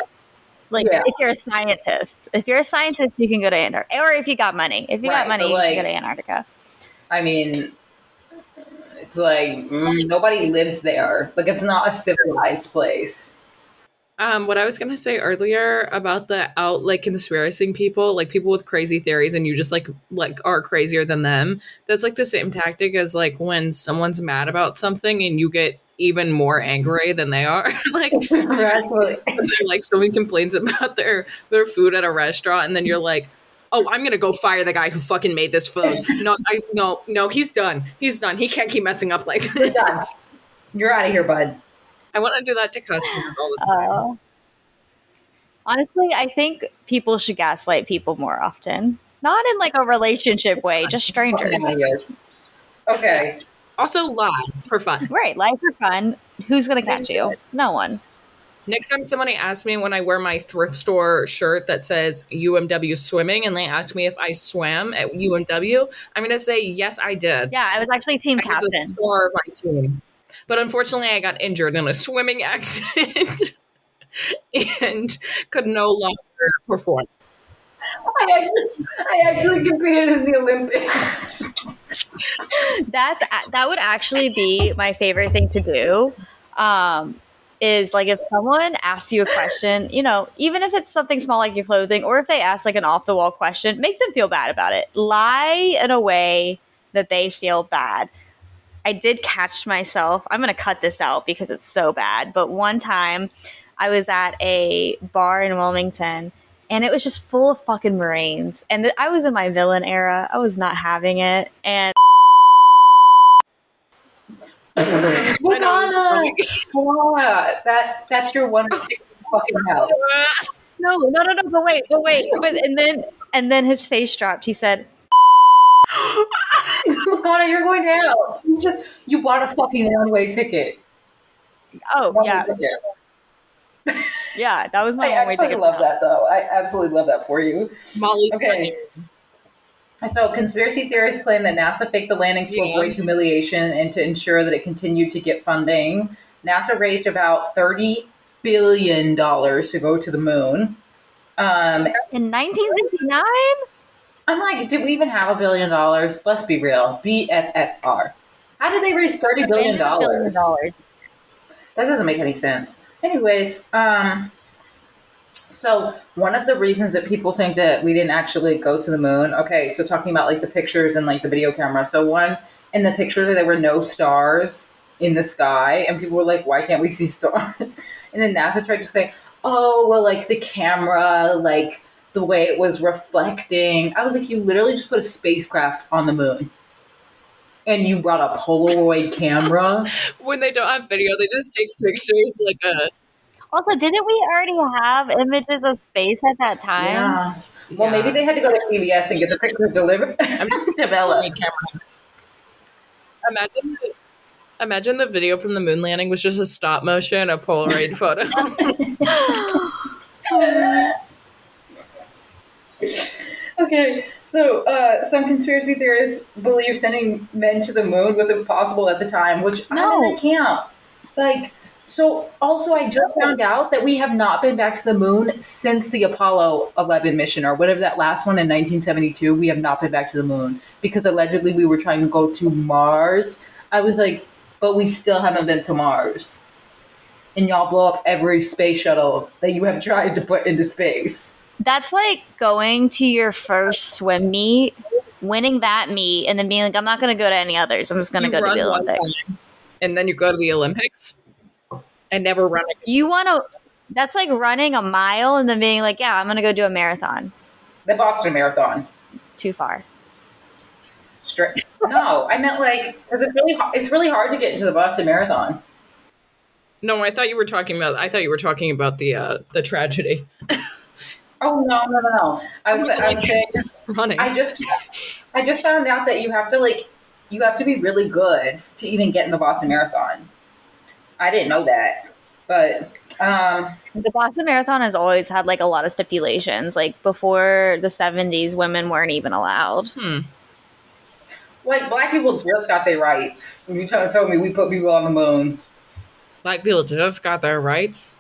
like 0.70 0.88
yeah. 0.92 1.04
if 1.06 1.14
you're 1.20 1.32
a 1.32 1.36
scientist. 1.36 2.30
If 2.34 2.48
you're 2.48 2.60
a 2.60 2.64
scientist, 2.64 3.14
you 3.18 3.28
can 3.28 3.42
go 3.42 3.50
to 3.50 3.56
Antarctica. 3.56 4.02
Or 4.02 4.12
if 4.12 4.28
you 4.28 4.36
got 4.36 4.56
money. 4.56 4.86
If 4.90 5.04
you 5.04 5.10
Right, 5.10 5.20
got 5.20 5.28
money, 5.28 5.52
but, 5.52 5.70
you 5.70 5.76
can 5.76 5.84
go 5.84 5.90
to 5.90 5.96
Antarctica. 5.96 6.46
I 7.12 7.22
mean, 7.22 7.72
it's 9.10 9.18
like 9.18 9.58
mm, 9.72 10.06
nobody 10.06 10.52
lives 10.52 10.82
there. 10.82 11.32
Like 11.36 11.48
it's 11.48 11.64
not 11.64 11.88
a 11.88 11.92
civilized 11.92 12.72
place. 12.72 13.38
Um, 14.20 14.46
what 14.46 14.60
I 14.60 14.66
was 14.66 14.78
gonna 14.78 14.98
say 14.98 15.18
earlier 15.18 15.90
about 15.92 16.28
the 16.28 16.52
out 16.58 16.84
like 16.84 17.02
conspiracy 17.02 17.74
people, 17.74 18.16
like 18.16 18.30
people 18.30 18.52
with 18.52 18.66
crazy 18.66 19.00
theories, 19.00 19.34
and 19.34 19.48
you 19.48 19.56
just 19.56 19.72
like 19.72 19.90
like 20.12 20.38
are 20.46 20.62
crazier 20.62 21.06
than 21.06 21.24
them. 21.24 21.60
That's 21.88 22.04
like 22.04 22.18
the 22.18 22.26
same 22.26 22.52
tactic 22.52 22.94
as 22.94 23.16
like 23.16 23.40
when 23.40 23.72
someone's 23.72 24.22
mad 24.22 24.48
about 24.48 24.78
something 24.78 25.24
and 25.24 25.40
you 25.40 25.50
get 25.50 25.80
even 25.98 26.32
more 26.32 26.62
angry 26.62 27.12
than 27.12 27.32
they 27.32 27.46
are. 27.46 27.74
like 27.92 28.14
like 29.66 29.84
someone 29.84 30.12
complains 30.12 30.54
about 30.54 30.98
their 30.98 31.26
their 31.50 31.66
food 31.66 31.96
at 31.96 32.04
a 32.04 32.12
restaurant, 32.12 32.68
and 32.68 32.76
then 32.76 32.86
you're 32.86 33.00
like, 33.00 33.28
"Oh, 33.72 33.88
I'm 33.90 34.04
gonna 34.04 34.18
go 34.18 34.32
fire 34.32 34.64
the 34.64 34.74
guy 34.74 34.90
who 34.90 35.00
fucking 35.00 35.34
made 35.36 35.52
this 35.52 35.68
food." 35.68 36.06
No, 36.10 36.38
I 36.48 36.60
no 36.74 37.02
no, 37.08 37.28
he's 37.30 37.52
done. 37.52 37.84
He's 38.00 38.20
done. 38.20 38.38
He 38.38 38.48
can't 38.48 38.70
keep 38.70 38.84
messing 38.84 39.12
up 39.12 39.26
like 39.26 39.44
You're 39.56 39.70
done. 39.70 39.96
this. 39.96 40.16
You're 40.74 40.94
out 40.94 41.06
of 41.06 41.12
here, 41.12 41.24
bud. 41.24 41.56
I 42.14 42.20
want 42.20 42.36
to 42.38 42.44
do 42.44 42.56
that 42.56 42.74
to 42.74 42.82
customers 42.82 43.36
all 43.40 43.50
the 43.58 43.66
time. 43.66 43.92
Uh, 43.92 44.16
honestly, 45.66 46.10
I 46.14 46.28
think 46.28 46.66
people 46.88 47.18
should 47.18 47.38
gaslight 47.38 47.88
people 47.88 48.16
more 48.18 48.42
often. 48.42 49.00
Not 49.22 49.46
in 49.46 49.58
like 49.58 49.74
a 49.76 49.84
relationship 49.86 50.64
way, 50.64 50.86
just 50.88 51.06
strangers. 51.08 51.54
Okay. 52.88 53.42
Also, 53.78 54.12
lie 54.12 54.44
for 54.68 54.80
fun. 54.80 55.08
Right, 55.10 55.38
lie 55.38 55.54
for 55.60 55.72
fun. 55.74 56.18
Who's 56.48 56.68
gonna 56.68 56.82
catch 56.82 57.10
you? 57.10 57.36
No 57.54 57.72
one. 57.72 58.00
Next 58.68 58.90
time 58.90 59.04
somebody 59.04 59.34
asks 59.36 59.66
me 59.66 59.78
when 59.78 59.94
I 59.94 60.02
wear 60.02 60.20
my 60.20 60.40
thrift 60.40 60.76
store 60.76 61.26
shirt 61.26 61.68
that 61.68 61.86
says 61.86 62.26
UMW 62.32 62.98
swimming 62.98 63.46
and 63.46 63.58
they 63.58 63.66
ask 63.66 63.96
me 63.96 64.06
if 64.06 64.18
I 64.20 64.34
swam 64.34 64.94
at 64.94 65.12
UMW, 65.12 65.88
I'm 66.16 66.24
going 66.24 66.36
to 66.36 66.40
say, 66.40 66.64
yes, 66.64 67.00
I 67.02 67.16
did. 67.16 67.52
Yeah, 67.52 67.70
I 67.74 67.80
was 67.80 67.88
actually 67.92 68.20
team 68.20 68.40
I 68.46 68.48
was 68.48 68.58
a 68.58 68.72
captain. 68.72 68.88
star 68.88 69.28
of 69.28 69.34
my 69.34 69.54
team. 69.54 70.02
But 70.48 70.60
unfortunately, 70.60 71.10
I 71.10 71.20
got 71.20 71.42
injured 71.42 71.76
in 71.76 71.88
a 71.88 71.94
swimming 71.94 72.44
accident 72.44 73.56
and 74.82 75.18
could 75.52 75.68
no 75.68 75.92
longer 75.92 76.22
perform. 76.68 77.06
I 77.82 78.42
actually, 78.42 78.86
I 79.00 79.30
actually 79.30 79.64
competed 79.70 80.10
in 80.10 80.26
the 80.26 80.38
Olympics. 80.38 81.42
That's 82.90 83.24
that 83.52 83.68
would 83.68 83.80
actually 83.80 84.30
be 84.36 84.74
my 84.76 84.94
favorite 84.94 85.32
thing 85.32 85.48
to 85.50 85.62
do. 85.62 86.14
Um, 86.62 87.16
is 87.62 87.94
like 87.94 88.08
if 88.08 88.20
someone 88.30 88.76
asks 88.82 89.12
you 89.12 89.22
a 89.22 89.26
question, 89.26 89.90
you 89.90 90.04
know, 90.04 90.30
even 90.38 90.64
if 90.64 90.74
it's 90.74 90.92
something 90.92 91.20
small 91.20 91.40
like 91.40 91.56
your 91.56 91.66
clothing, 91.66 92.04
or 92.04 92.20
if 92.20 92.28
they 92.28 92.42
ask 92.42 92.66
like 92.66 92.76
an 92.76 92.86
off 92.86 93.06
the 93.06 93.16
wall 93.16 93.32
question, 93.32 93.80
make 93.80 94.00
them 94.00 94.12
feel 94.14 94.28
bad 94.28 94.50
about 94.50 94.74
it. 94.74 94.90
Lie 94.94 95.78
in 95.82 95.92
a 95.92 96.00
way 96.00 96.60
that 96.94 97.10
they 97.10 97.30
feel 97.30 97.64
bad. 97.64 98.10
I 98.86 98.94
did 98.94 99.22
catch 99.22 99.68
myself. 99.68 100.26
I'm 100.32 100.40
going 100.40 100.54
to 100.54 100.60
cut 100.60 100.82
this 100.82 101.02
out 101.02 101.26
because 101.26 101.50
it's 101.50 101.66
so 101.66 101.92
bad. 101.92 102.34
But 102.34 102.48
one 102.48 102.80
time 102.80 103.30
I 103.78 103.90
was 103.90 104.10
at 104.10 104.36
a 104.42 104.96
bar 105.12 105.44
in 105.44 105.56
Wilmington 105.56 106.32
and 106.70 106.84
it 106.84 106.92
was 106.92 107.04
just 107.04 107.24
full 107.24 107.52
of 107.52 107.62
fucking 107.64 107.98
Marines. 107.98 108.66
And 108.70 108.92
I 108.98 109.10
was 109.10 109.26
in 109.26 109.34
my 109.34 109.50
villain 109.50 109.84
era. 109.84 110.30
I 110.32 110.38
was 110.38 110.58
not 110.58 110.76
having 110.76 111.20
it. 111.20 111.52
And 111.64 111.94
Madonna, 115.42 116.22
Madonna, 116.74 117.62
that 117.66 118.06
that's 118.10 118.34
your 118.34 118.48
one 118.48 118.70
ticket 118.88 119.00
fucking 119.32 119.58
hell. 119.68 119.90
no, 120.80 120.96
no, 120.98 121.24
no, 121.24 121.34
no, 121.34 121.50
but 121.50 121.64
wait, 121.64 121.84
but 121.90 122.02
wait. 122.04 122.30
But, 122.40 122.56
and 122.64 122.78
then 122.78 123.04
and 123.34 123.52
then 123.52 123.66
his 123.66 123.88
face 123.88 124.16
dropped. 124.16 124.46
He 124.46 124.54
said, 124.54 124.86
Madonna, 127.08 127.48
you're 127.48 127.62
going 127.64 127.84
down. 127.84 128.16
You 128.46 128.62
just 128.62 128.78
you 129.06 129.22
bought 129.22 129.44
a 129.44 129.48
fucking 129.56 129.92
one 129.94 130.12
way 130.12 130.32
ticket. 130.32 130.80
Oh, 131.94 132.12
One-way 132.12 132.30
yeah. 132.32 132.44
ticket. 132.44 134.06
Yeah, 134.38 134.68
that 134.68 134.84
was 134.84 134.96
my 134.96 135.08
I 135.08 135.10
one 135.10 135.28
way 135.28 135.34
actually 135.34 135.48
ticket. 135.48 135.60
love 135.60 135.80
that 135.80 136.00
though. 136.02 136.26
I 136.30 136.42
absolutely 136.52 136.96
love 136.96 137.08
that 137.08 137.28
for 137.28 137.40
you. 137.42 137.70
Molly's 137.98 138.34
Okay. 138.36 138.48
budget. 138.48 138.76
So, 140.08 140.32
conspiracy 140.32 140.88
theorists 140.88 141.24
claim 141.24 141.44
that 141.44 141.58
NASA 141.58 141.90
faked 141.92 142.08
the 142.10 142.16
landings 142.16 142.52
to 142.52 142.58
Yeah. 142.58 142.72
avoid 142.74 142.94
humiliation 142.94 143.72
and 143.72 143.92
to 143.94 144.02
ensure 144.04 144.44
that 144.46 144.54
it 144.54 144.64
continued 144.64 145.12
to 145.12 145.20
get 145.20 145.44
funding. 145.44 146.16
NASA 146.46 146.80
raised 146.80 147.06
about 147.06 147.54
$30 147.56 148.06
billion 148.42 149.16
to 149.16 149.80
go 149.80 149.98
to 149.98 150.10
the 150.12 150.18
moon. 150.18 150.78
Um, 151.38 151.88
In 152.12 152.32
1969? 152.32 153.22
I'm 154.28 154.40
like, 154.40 154.70
did 154.70 154.84
we 154.84 154.94
even 154.94 155.10
have 155.10 155.36
a 155.36 155.40
billion 155.40 155.70
dollars? 155.70 156.22
Let's 156.26 156.44
be 156.44 156.62
real. 156.62 157.02
BFFR. 157.04 158.14
How 158.60 158.70
did 158.70 158.84
they 158.84 158.94
raise 158.94 159.20
$30 159.20 159.48
billion? 159.48 159.78
Billion 159.78 160.34
dollars. 160.34 160.74
That 161.76 161.86
doesn't 161.86 162.06
make 162.06 162.20
any 162.20 162.36
sense. 162.36 162.82
Anyways, 163.04 163.66
um, 163.74 164.32
so 165.60 165.94
one 166.16 166.36
of 166.36 166.46
the 166.46 166.58
reasons 166.58 166.94
that 166.94 167.06
people 167.06 167.34
think 167.34 167.56
that 167.58 167.84
we 167.84 167.94
didn't 167.94 168.12
actually 168.12 168.58
go 168.58 168.82
to 168.82 168.92
the 168.92 168.98
moon. 168.98 169.34
Okay, 169.34 169.70
so 169.70 169.84
talking 169.86 170.12
about 170.12 170.28
like 170.28 170.42
the 170.42 170.48
pictures 170.48 170.96
and 170.96 171.06
like 171.06 171.22
the 171.22 171.30
video 171.30 171.52
camera. 171.52 171.86
So 171.86 172.06
one 172.06 172.38
in 172.74 172.84
the 172.84 172.92
picture 172.92 173.34
there 173.34 173.46
were 173.46 173.60
no 173.60 173.82
stars 173.82 174.72
in 175.00 175.16
the 175.16 175.24
sky, 175.24 175.86
and 175.88 176.00
people 176.00 176.18
were 176.18 176.24
like, 176.24 176.46
"Why 176.46 176.62
can't 176.66 176.82
we 176.82 176.90
see 176.90 177.08
stars?" 177.20 177.80
And 178.14 178.22
then 178.22 178.34
NASA 178.34 178.66
tried 178.66 178.78
to 178.78 178.88
say, 178.88 179.14
"Oh, 179.44 179.88
well, 179.90 180.04
like 180.04 180.28
the 180.28 180.38
camera, 180.38 181.34
like." 181.36 181.84
The 182.14 182.24
way 182.26 182.46
it 182.46 182.58
was 182.58 182.82
reflecting, 182.82 183.96
I 183.96 184.04
was 184.04 184.16
like, 184.16 184.32
you 184.32 184.42
literally 184.42 184.74
just 184.74 184.90
put 184.90 184.98
a 184.98 185.04
spacecraft 185.04 185.88
on 185.92 186.08
the 186.08 186.12
moon, 186.12 186.50
and 187.68 187.84
you 187.88 188.00
brought 188.00 188.20
a 188.22 188.38
Polaroid 188.40 189.14
camera. 189.14 189.86
When 190.20 190.40
they 190.40 190.52
don't 190.52 190.68
have 190.68 190.90
video, 190.90 191.12
they 191.18 191.28
just 191.32 191.54
take 191.54 191.70
pictures 191.82 192.40
like 192.46 192.60
a. 192.64 192.90
Also, 193.52 193.76
didn't 193.76 194.06
we 194.06 194.28
already 194.32 194.58
have 194.82 195.10
images 195.10 195.64
of 195.64 195.78
space 195.78 196.22
at 196.30 196.38
that 196.38 196.60
time? 196.60 196.86
Yeah. 196.86 197.36
Well, 197.78 197.92
maybe 197.92 198.12
they 198.12 198.24
had 198.24 198.36
to 198.36 198.42
go 198.42 198.50
to 198.52 198.60
CVS 198.72 199.12
and 199.12 199.20
get 199.20 199.30
the 199.30 199.38
picture 199.40 199.68
delivered. 199.68 200.16
I'm 200.20 200.50
just 200.50 200.66
developed. 200.78 201.24
Polaroid 201.24 201.36
camera. 201.36 201.82
Imagine. 203.30 203.78
The, 203.82 203.94
imagine 204.64 204.98
the 204.98 205.06
video 205.08 205.38
from 205.38 205.54
the 205.54 205.60
moon 205.60 205.82
landing 205.82 206.10
was 206.10 206.22
just 206.22 206.40
a 206.40 206.46
stop 206.46 206.84
motion, 206.84 207.30
a 207.30 207.38
Polaroid 207.38 207.96
photo. 207.98 208.26
Okay, 213.60 214.06
so 214.24 214.64
uh, 214.64 215.04
some 215.04 215.26
conspiracy 215.26 215.74
theorists 215.74 216.26
believe 216.42 216.78
sending 216.78 217.28
men 217.34 217.60
to 217.62 217.74
the 217.74 217.84
moon 217.84 218.16
was 218.16 218.30
impossible 218.30 218.90
at 218.90 219.00
the 219.00 219.10
time, 219.10 219.42
which 219.42 219.66
I'm 219.70 219.78
in 219.78 219.84
No. 219.84 220.16
the 220.16 220.22
camp. 220.22 220.62
Like, 221.18 221.54
so 221.90 222.30
also 222.42 222.74
I 222.74 222.88
just 222.88 223.14
found 223.20 223.42
out 223.42 223.72
that 223.72 223.84
we 223.84 223.98
have 223.98 224.14
not 224.14 224.42
been 224.42 224.56
back 224.56 224.78
to 224.78 224.84
the 224.86 224.94
moon 224.94 225.42
since 225.42 225.90
the 225.90 226.04
Apollo 226.04 226.72
11 226.78 227.18
mission 227.18 227.46
or 227.46 227.56
whatever 227.56 227.80
that 227.80 227.98
last 227.98 228.28
one 228.28 228.36
in 228.36 228.48
1972. 228.48 229.34
We 229.34 229.48
have 229.48 229.58
not 229.58 229.82
been 229.82 229.92
back 229.92 230.12
to 230.12 230.18
the 230.18 230.24
moon 230.24 230.62
because 230.82 231.06
allegedly 231.06 231.54
we 231.54 231.66
were 231.66 231.78
trying 231.78 232.02
to 232.02 232.08
go 232.08 232.32
to 232.32 232.50
Mars. 232.50 233.44
I 233.72 233.82
was 233.82 233.98
like, 233.98 234.26
but 234.60 234.76
we 234.76 234.88
still 234.88 235.20
haven't 235.20 235.48
been 235.48 235.64
to 235.64 235.74
Mars. 235.74 236.40
And 237.36 237.48
y'all 237.48 237.70
blow 237.70 237.88
up 237.88 238.04
every 238.06 238.42
space 238.42 238.82
shuttle 238.82 239.32
that 239.42 239.54
you 239.54 239.64
have 239.64 239.84
tried 239.84 240.16
to 240.16 240.22
put 240.22 240.46
into 240.46 240.64
space. 240.64 241.36
That's 241.60 241.92
like 241.92 242.22
going 242.40 242.90
to 242.90 243.06
your 243.06 243.32
first 243.34 243.96
swim 243.96 244.30
meet, 244.30 244.76
winning 245.22 245.60
that 245.60 245.90
meet, 245.90 246.28
and 246.28 246.40
then 246.40 246.48
being 246.48 246.64
like, 246.64 246.76
I'm 246.76 246.86
not 246.86 247.02
going 247.02 247.16
to 247.16 247.22
go 247.22 247.30
to 247.30 247.36
any 247.36 247.58
others. 247.58 247.92
I'm 247.92 247.98
just 247.98 248.14
going 248.14 248.24
to 248.24 248.32
go 248.32 248.40
to 248.40 248.54
the 248.54 248.66
Olympics. 248.66 249.24
time, 249.24 249.38
and 249.82 249.98
then 249.98 250.08
you 250.08 250.14
go 250.14 250.32
to 250.32 250.38
the 250.38 250.54
Olympics 250.54 251.16
and 252.12 252.24
never 252.24 252.48
run 252.48 252.66
again. 252.66 252.84
You 252.86 253.08
want 253.08 253.28
to, 253.28 253.44
that's 253.92 254.16
like 254.16 254.30
running 254.30 254.76
a 254.76 254.82
mile 254.82 255.36
and 255.36 255.48
then 255.48 255.60
being 255.60 255.82
like, 255.82 256.00
yeah, 256.00 256.16
I'm 256.16 256.26
going 256.28 256.36
to 256.36 256.42
go 256.42 256.54
do 256.54 256.64
a 256.64 256.70
marathon. 256.70 257.32
The 257.86 257.96
Boston 257.96 258.34
Marathon. 258.34 258.88
Too 259.38 259.54
far. 259.54 259.84
Straight. 261.24 261.66
No, 261.84 262.28
I 262.30 262.38
meant 262.38 262.60
like 262.60 263.02
because 263.04 263.22
it's 263.22 263.34
really 263.34 263.54
hard, 263.54 263.76
it's 263.76 263.92
really 263.92 264.10
hard 264.10 264.32
to 264.32 264.38
get 264.38 264.54
into 264.54 264.66
the 264.66 264.72
Boston 264.72 265.06
Marathon. 265.06 265.62
No, 266.82 267.04
I 267.04 267.12
thought 267.12 267.30
you 267.30 267.36
were 267.36 267.46
talking 267.46 267.78
about. 267.78 267.96
I 267.96 268.10
thought 268.10 268.22
you 268.22 268.30
were 268.30 268.38
talking 268.38 268.72
about 268.72 268.98
the 268.98 269.16
uh, 269.16 269.38
the 269.54 269.62
tragedy 269.62 270.26
Oh 271.42 271.62
no 271.62 271.86
no 271.86 272.00
no 272.02 272.10
no! 272.18 272.42
I 272.66 272.74
was 272.74 272.88
I 272.90 273.14
was 273.14 273.24
saying 273.26 273.46
running. 273.88 274.20
I 274.20 274.34
just 274.34 274.62
I 275.34 275.46
just 275.46 275.64
found 275.64 275.88
out 275.88 276.06
that 276.06 276.22
you 276.22 276.32
have 276.32 276.50
to 276.52 276.60
like 276.60 276.90
you 277.30 277.42
have 277.42 277.58
to 277.60 277.64
be 277.64 277.78
really 277.78 278.10
good 278.10 278.60
to 278.78 278.88
even 278.88 279.12
get 279.12 279.26
in 279.26 279.32
the 279.32 279.38
Boston 279.38 279.70
Marathon. 279.70 280.28
I 281.20 281.32
didn't 281.32 281.50
know 281.50 281.64
that, 281.66 282.08
but 282.48 282.98
um, 283.20 283.76
The 283.94 284.10
Boston 284.12 284.46
Marathon 284.46 284.82
has 284.82 284.96
always 284.96 285.28
had 285.30 285.46
like 285.46 285.60
a 285.60 285.66
lot 285.66 285.86
of 285.86 285.92
stipulations. 285.92 286.76
Like 286.76 287.02
before 287.04 287.78
the 287.82 287.90
70s, 287.90 288.56
women 288.56 288.90
weren't 288.90 289.12
even 289.12 289.34
allowed. 289.34 289.90
hmm. 289.90 290.20
like 291.66 291.90
black 291.90 292.12
people 292.12 292.40
just 292.40 292.68
got 292.68 292.86
their 292.86 292.98
rights. 293.00 293.64
You 293.68 293.88
trying 293.88 294.08
to 294.08 294.14
tell 294.14 294.28
me 294.28 294.38
we 294.38 294.52
put 294.54 294.70
people 294.70 294.90
on 294.92 295.04
the 295.04 295.10
moon? 295.10 295.60
Black 296.44 296.64
people 296.64 296.84
just 296.84 297.22
got 297.22 297.42
their 297.42 297.60
rights. 297.60 298.16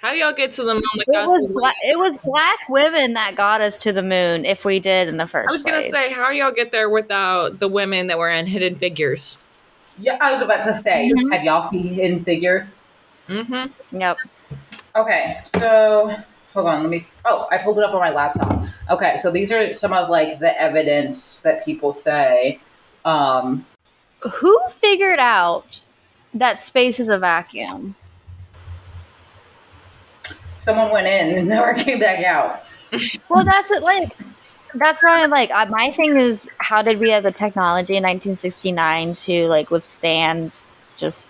How 0.00 0.10
do 0.12 0.18
y'all 0.18 0.32
get 0.32 0.52
to 0.52 0.62
the 0.64 0.74
moon? 0.74 0.82
It 1.08 1.26
was 1.28 1.48
the- 1.48 1.54
bla- 1.54 1.72
it 1.82 1.98
was 1.98 2.18
black 2.18 2.68
women 2.68 3.14
that 3.14 3.34
got 3.36 3.60
us 3.62 3.80
to 3.82 3.92
the 3.92 4.02
moon 4.02 4.44
if 4.44 4.64
we 4.64 4.78
did 4.78 5.08
in 5.08 5.16
the 5.16 5.26
first 5.26 5.48
I 5.48 5.52
was 5.52 5.62
gonna 5.62 5.78
place. 5.78 5.90
say, 5.90 6.12
how 6.12 6.30
y'all 6.30 6.52
get 6.52 6.70
there 6.72 6.88
without 6.90 7.58
the 7.58 7.68
women 7.68 8.06
that 8.08 8.18
were 8.18 8.28
in 8.28 8.46
Hidden 8.46 8.76
Figures? 8.76 9.38
Yeah, 9.98 10.18
I 10.20 10.32
was 10.32 10.42
about 10.42 10.64
to 10.64 10.74
say. 10.74 11.10
Mhm. 11.14 11.32
Have 11.32 11.44
y'all 11.44 11.62
seen 11.62 11.94
Hidden 11.94 12.24
Figures? 12.24 12.64
Mm-hmm. 13.28 14.00
Yep. 14.00 14.18
Okay, 14.96 15.36
so 15.44 16.14
hold 16.52 16.66
on, 16.66 16.82
let 16.82 16.90
me. 16.90 17.00
Oh, 17.24 17.48
I 17.50 17.58
pulled 17.58 17.78
it 17.78 17.84
up 17.84 17.94
on 17.94 18.00
my 18.00 18.10
laptop. 18.10 18.64
Okay, 18.90 19.16
so 19.16 19.30
these 19.30 19.50
are 19.50 19.72
some 19.72 19.92
of 19.92 20.08
like 20.08 20.38
the 20.38 20.60
evidence 20.60 21.40
that 21.42 21.64
people 21.64 21.92
say. 21.92 22.60
Um, 23.04 23.66
Who 24.20 24.58
figured 24.70 25.18
out 25.18 25.82
that 26.32 26.60
space 26.60 26.98
is 27.00 27.08
a 27.08 27.18
vacuum? 27.18 27.94
someone 30.64 30.90
went 30.90 31.06
in 31.06 31.36
and 31.38 31.48
never 31.56 31.74
came 31.74 32.00
back 32.00 32.24
out. 32.24 32.64
Well, 33.28 33.44
that's 33.44 33.70
it. 33.70 33.82
Like, 33.82 34.16
that's 34.74 35.02
why. 35.02 35.22
I'm 35.22 35.30
Like, 35.30 35.50
uh, 35.50 35.66
my 35.66 35.90
thing 35.92 36.18
is, 36.18 36.48
how 36.58 36.82
did 36.82 36.98
we 36.98 37.10
have 37.10 37.22
the 37.22 37.32
technology 37.32 37.96
in 37.96 38.02
1969 38.02 39.14
to 39.14 39.46
like 39.48 39.70
withstand 39.70 40.64
just, 40.96 41.26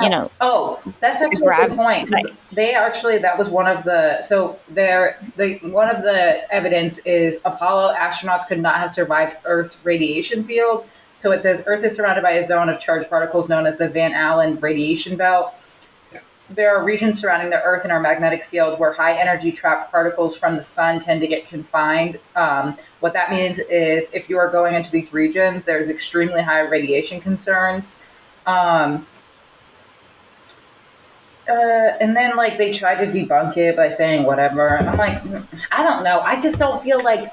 you 0.00 0.08
know, 0.10 0.30
Oh, 0.40 0.80
that's 1.00 1.22
actually 1.22 1.42
a 1.42 1.46
Grab- 1.46 1.68
good 1.70 1.76
point. 1.76 2.10
'cause 2.12 2.30
They 2.52 2.74
actually 2.74 3.18
that 3.18 3.38
was 3.38 3.48
one 3.48 3.66
of 3.66 3.82
the 3.84 4.20
so 4.22 4.58
there 4.68 5.16
the 5.36 5.58
one 5.62 5.88
of 5.88 6.02
the 6.02 6.52
evidence 6.52 6.98
is 7.06 7.40
Apollo 7.44 7.94
astronauts 7.98 8.46
could 8.46 8.60
not 8.60 8.76
have 8.76 8.92
survived 8.92 9.36
Earth's 9.44 9.76
radiation 9.84 10.44
field. 10.44 10.86
So 11.16 11.32
it 11.32 11.42
says 11.42 11.62
Earth 11.66 11.82
is 11.82 11.96
surrounded 11.96 12.22
by 12.22 12.32
a 12.32 12.46
zone 12.46 12.68
of 12.68 12.78
charged 12.78 13.08
particles 13.08 13.48
known 13.48 13.66
as 13.66 13.78
the 13.78 13.88
Van 13.88 14.12
Allen 14.12 14.58
radiation 14.60 15.16
belt. 15.16 15.54
There 16.48 16.76
are 16.76 16.84
regions 16.84 17.20
surrounding 17.20 17.50
the 17.50 17.60
Earth 17.62 17.84
in 17.84 17.90
our 17.90 18.00
magnetic 18.00 18.44
field 18.44 18.78
where 18.78 18.92
high 18.92 19.18
energy 19.18 19.50
trapped 19.50 19.90
particles 19.90 20.36
from 20.36 20.56
the 20.56 20.62
sun 20.62 21.00
tend 21.00 21.20
to 21.22 21.26
get 21.26 21.48
confined. 21.48 22.20
Um, 22.36 22.76
what 23.00 23.12
that 23.14 23.30
means 23.30 23.58
is 23.58 24.12
if 24.14 24.30
you 24.30 24.38
are 24.38 24.48
going 24.48 24.74
into 24.74 24.90
these 24.90 25.12
regions, 25.12 25.66
there's 25.66 25.88
extremely 25.88 26.42
high 26.42 26.60
radiation 26.60 27.20
concerns. 27.20 27.98
Um, 28.46 29.06
uh, 31.48 31.52
and 32.00 32.16
then 32.16 32.36
like 32.36 32.58
they 32.58 32.72
tried 32.72 33.04
to 33.04 33.06
debunk 33.06 33.56
it 33.56 33.76
by 33.76 33.90
saying 33.90 34.24
whatever. 34.24 34.68
And 34.68 34.88
I'm 34.88 34.96
like, 34.96 35.22
"Mm, 35.22 35.46
I 35.70 35.82
don't 35.82 36.04
know. 36.04 36.20
I 36.20 36.40
just 36.40 36.58
don't 36.58 36.82
feel 36.82 37.02
like 37.02 37.32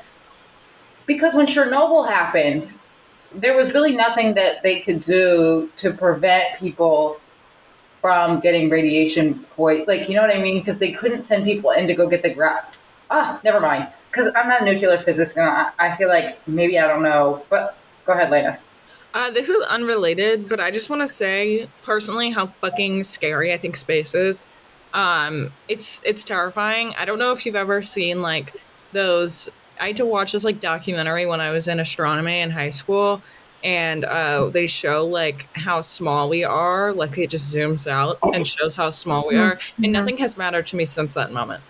because 1.06 1.36
when 1.36 1.46
Chernobyl 1.46 2.08
happened, 2.08 2.74
there 3.34 3.56
was 3.56 3.74
really 3.74 3.96
nothing 3.96 4.36
that 4.36 4.62
they 4.64 4.82
could 4.82 5.02
do 5.02 5.70
to 5.78 5.92
prevent 5.92 6.58
people 6.60 7.20
from 8.04 8.42
getting 8.42 8.70
radiation 8.70 9.40
poison. 9.56 9.86
Like, 9.88 10.10
you 10.10 10.16
know 10.16 10.22
what 10.22 10.36
I 10.36 10.42
mean? 10.42 10.60
Because 10.60 10.78
they 10.78 10.92
couldn't 10.92 11.22
send 11.22 11.46
people 11.46 11.72
in 11.72 11.88
to 11.88 11.96
go 11.96 12.10
get 12.10 12.22
the 12.22 12.34
gra 12.34 12.68
Ah, 13.10 13.40
never 13.46 13.62
mind. 13.62 13.88
Because 14.12 14.30
I'm 14.36 14.50
not 14.50 14.62
a 14.62 14.66
nuclear 14.66 14.98
physicist, 14.98 15.38
and 15.38 15.48
I, 15.48 15.70
I 15.80 15.96
feel 15.96 16.10
like 16.10 16.46
maybe 16.46 16.78
I 16.78 16.86
don't 16.86 17.02
know. 17.02 17.44
But 17.50 17.78
go 18.06 18.12
ahead, 18.12 18.30
Lena. 18.30 18.60
Uh, 19.14 19.32
this 19.32 19.48
is 19.48 19.66
unrelated, 19.68 20.50
but 20.50 20.60
I 20.60 20.70
just 20.70 20.90
want 20.90 21.02
to 21.02 21.08
say 21.08 21.70
personally 21.82 22.32
how 22.32 22.48
fucking 22.48 23.04
scary 23.04 23.54
I 23.54 23.58
think 23.58 23.78
space 23.78 24.14
is. 24.14 24.44
Um, 24.94 25.54
it's 25.70 26.02
it's 26.04 26.26
terrifying. 26.26 26.94
I 26.98 27.06
don't 27.06 27.20
know 27.20 27.32
if 27.32 27.46
you've 27.46 27.56
ever 27.56 27.82
seen 27.84 28.22
like 28.22 28.54
those. 28.92 29.50
I 29.80 29.88
had 29.88 29.98
to 29.98 30.06
watch 30.06 30.34
this 30.34 30.44
like 30.44 30.60
documentary 30.60 31.26
when 31.26 31.40
I 31.40 31.52
was 31.52 31.70
in 31.70 31.80
astronomy 31.80 32.42
in 32.42 32.52
high 32.52 32.70
school, 32.70 33.22
and 33.64 34.04
uh, 34.06 34.50
they 34.50 34.68
show 34.68 35.06
like 35.06 35.48
how 35.56 35.82
small 35.82 36.30
we 36.30 36.44
are. 36.44 36.94
Like 36.94 37.18
it 37.18 37.30
just 37.30 37.56
zooms 37.56 37.90
out 37.90 38.18
and 38.22 38.46
shows 38.46 38.76
how 38.76 38.90
small 38.90 39.28
we 39.28 39.38
are, 39.38 39.58
and 39.82 39.92
nothing 39.94 40.18
has 40.18 40.38
mattered 40.38 40.66
to 40.68 40.76
me 40.76 40.86
since 40.86 41.14
that 41.14 41.32
moment. 41.32 41.64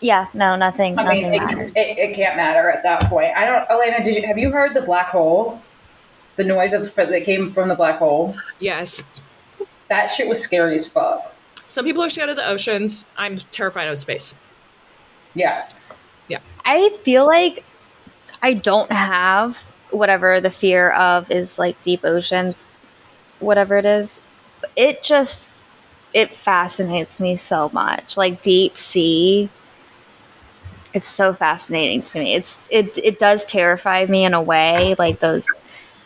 yeah, 0.00 0.26
no, 0.34 0.56
nothing, 0.56 0.98
I 0.98 1.04
nothing 1.04 1.30
mean, 1.30 1.42
it, 1.42 1.76
it, 1.76 1.98
it 1.98 2.16
can't 2.16 2.36
matter 2.36 2.70
at 2.70 2.82
that 2.82 3.08
point. 3.08 3.32
I 3.36 3.44
don't. 3.46 3.68
Elena, 3.70 4.04
did 4.04 4.16
you 4.16 4.26
have 4.26 4.38
you 4.38 4.50
heard 4.50 4.74
the 4.74 4.82
black 4.82 5.08
hole? 5.08 5.60
The 6.36 6.44
noise 6.44 6.74
of, 6.74 6.94
that 6.94 7.22
came 7.24 7.50
from 7.52 7.68
the 7.70 7.74
black 7.74 7.98
hole. 7.98 8.34
Yes, 8.60 9.02
That 9.88 10.08
shit 10.08 10.28
was 10.28 10.38
scary 10.38 10.74
as 10.74 10.86
fuck. 10.86 11.34
Some 11.68 11.84
people 11.86 12.02
are 12.02 12.10
scared 12.10 12.28
of 12.28 12.36
the 12.36 12.46
oceans. 12.46 13.06
I'm 13.16 13.36
terrified 13.36 13.88
of 13.88 13.96
space. 13.98 14.34
Yeah, 15.34 15.66
yeah. 16.28 16.40
I 16.64 16.90
feel 17.02 17.24
like 17.24 17.64
I 18.42 18.52
don't 18.52 18.90
have 18.90 19.58
whatever 19.90 20.40
the 20.40 20.50
fear 20.50 20.90
of 20.90 21.30
is 21.30 21.58
like 21.58 21.80
deep 21.82 22.04
oceans, 22.04 22.82
whatever 23.40 23.76
it 23.76 23.86
is. 23.86 24.20
It 24.76 25.02
just 25.02 25.48
it 26.14 26.34
fascinates 26.34 27.20
me 27.20 27.36
so 27.36 27.70
much. 27.72 28.16
Like 28.16 28.42
deep 28.42 28.76
sea. 28.76 29.50
It's 30.94 31.08
so 31.08 31.34
fascinating 31.34 32.02
to 32.02 32.18
me. 32.20 32.34
It's 32.34 32.64
it 32.70 32.98
it 33.04 33.18
does 33.18 33.44
terrify 33.44 34.06
me 34.06 34.24
in 34.24 34.32
a 34.32 34.40
way, 34.40 34.94
like 34.98 35.20
those 35.20 35.46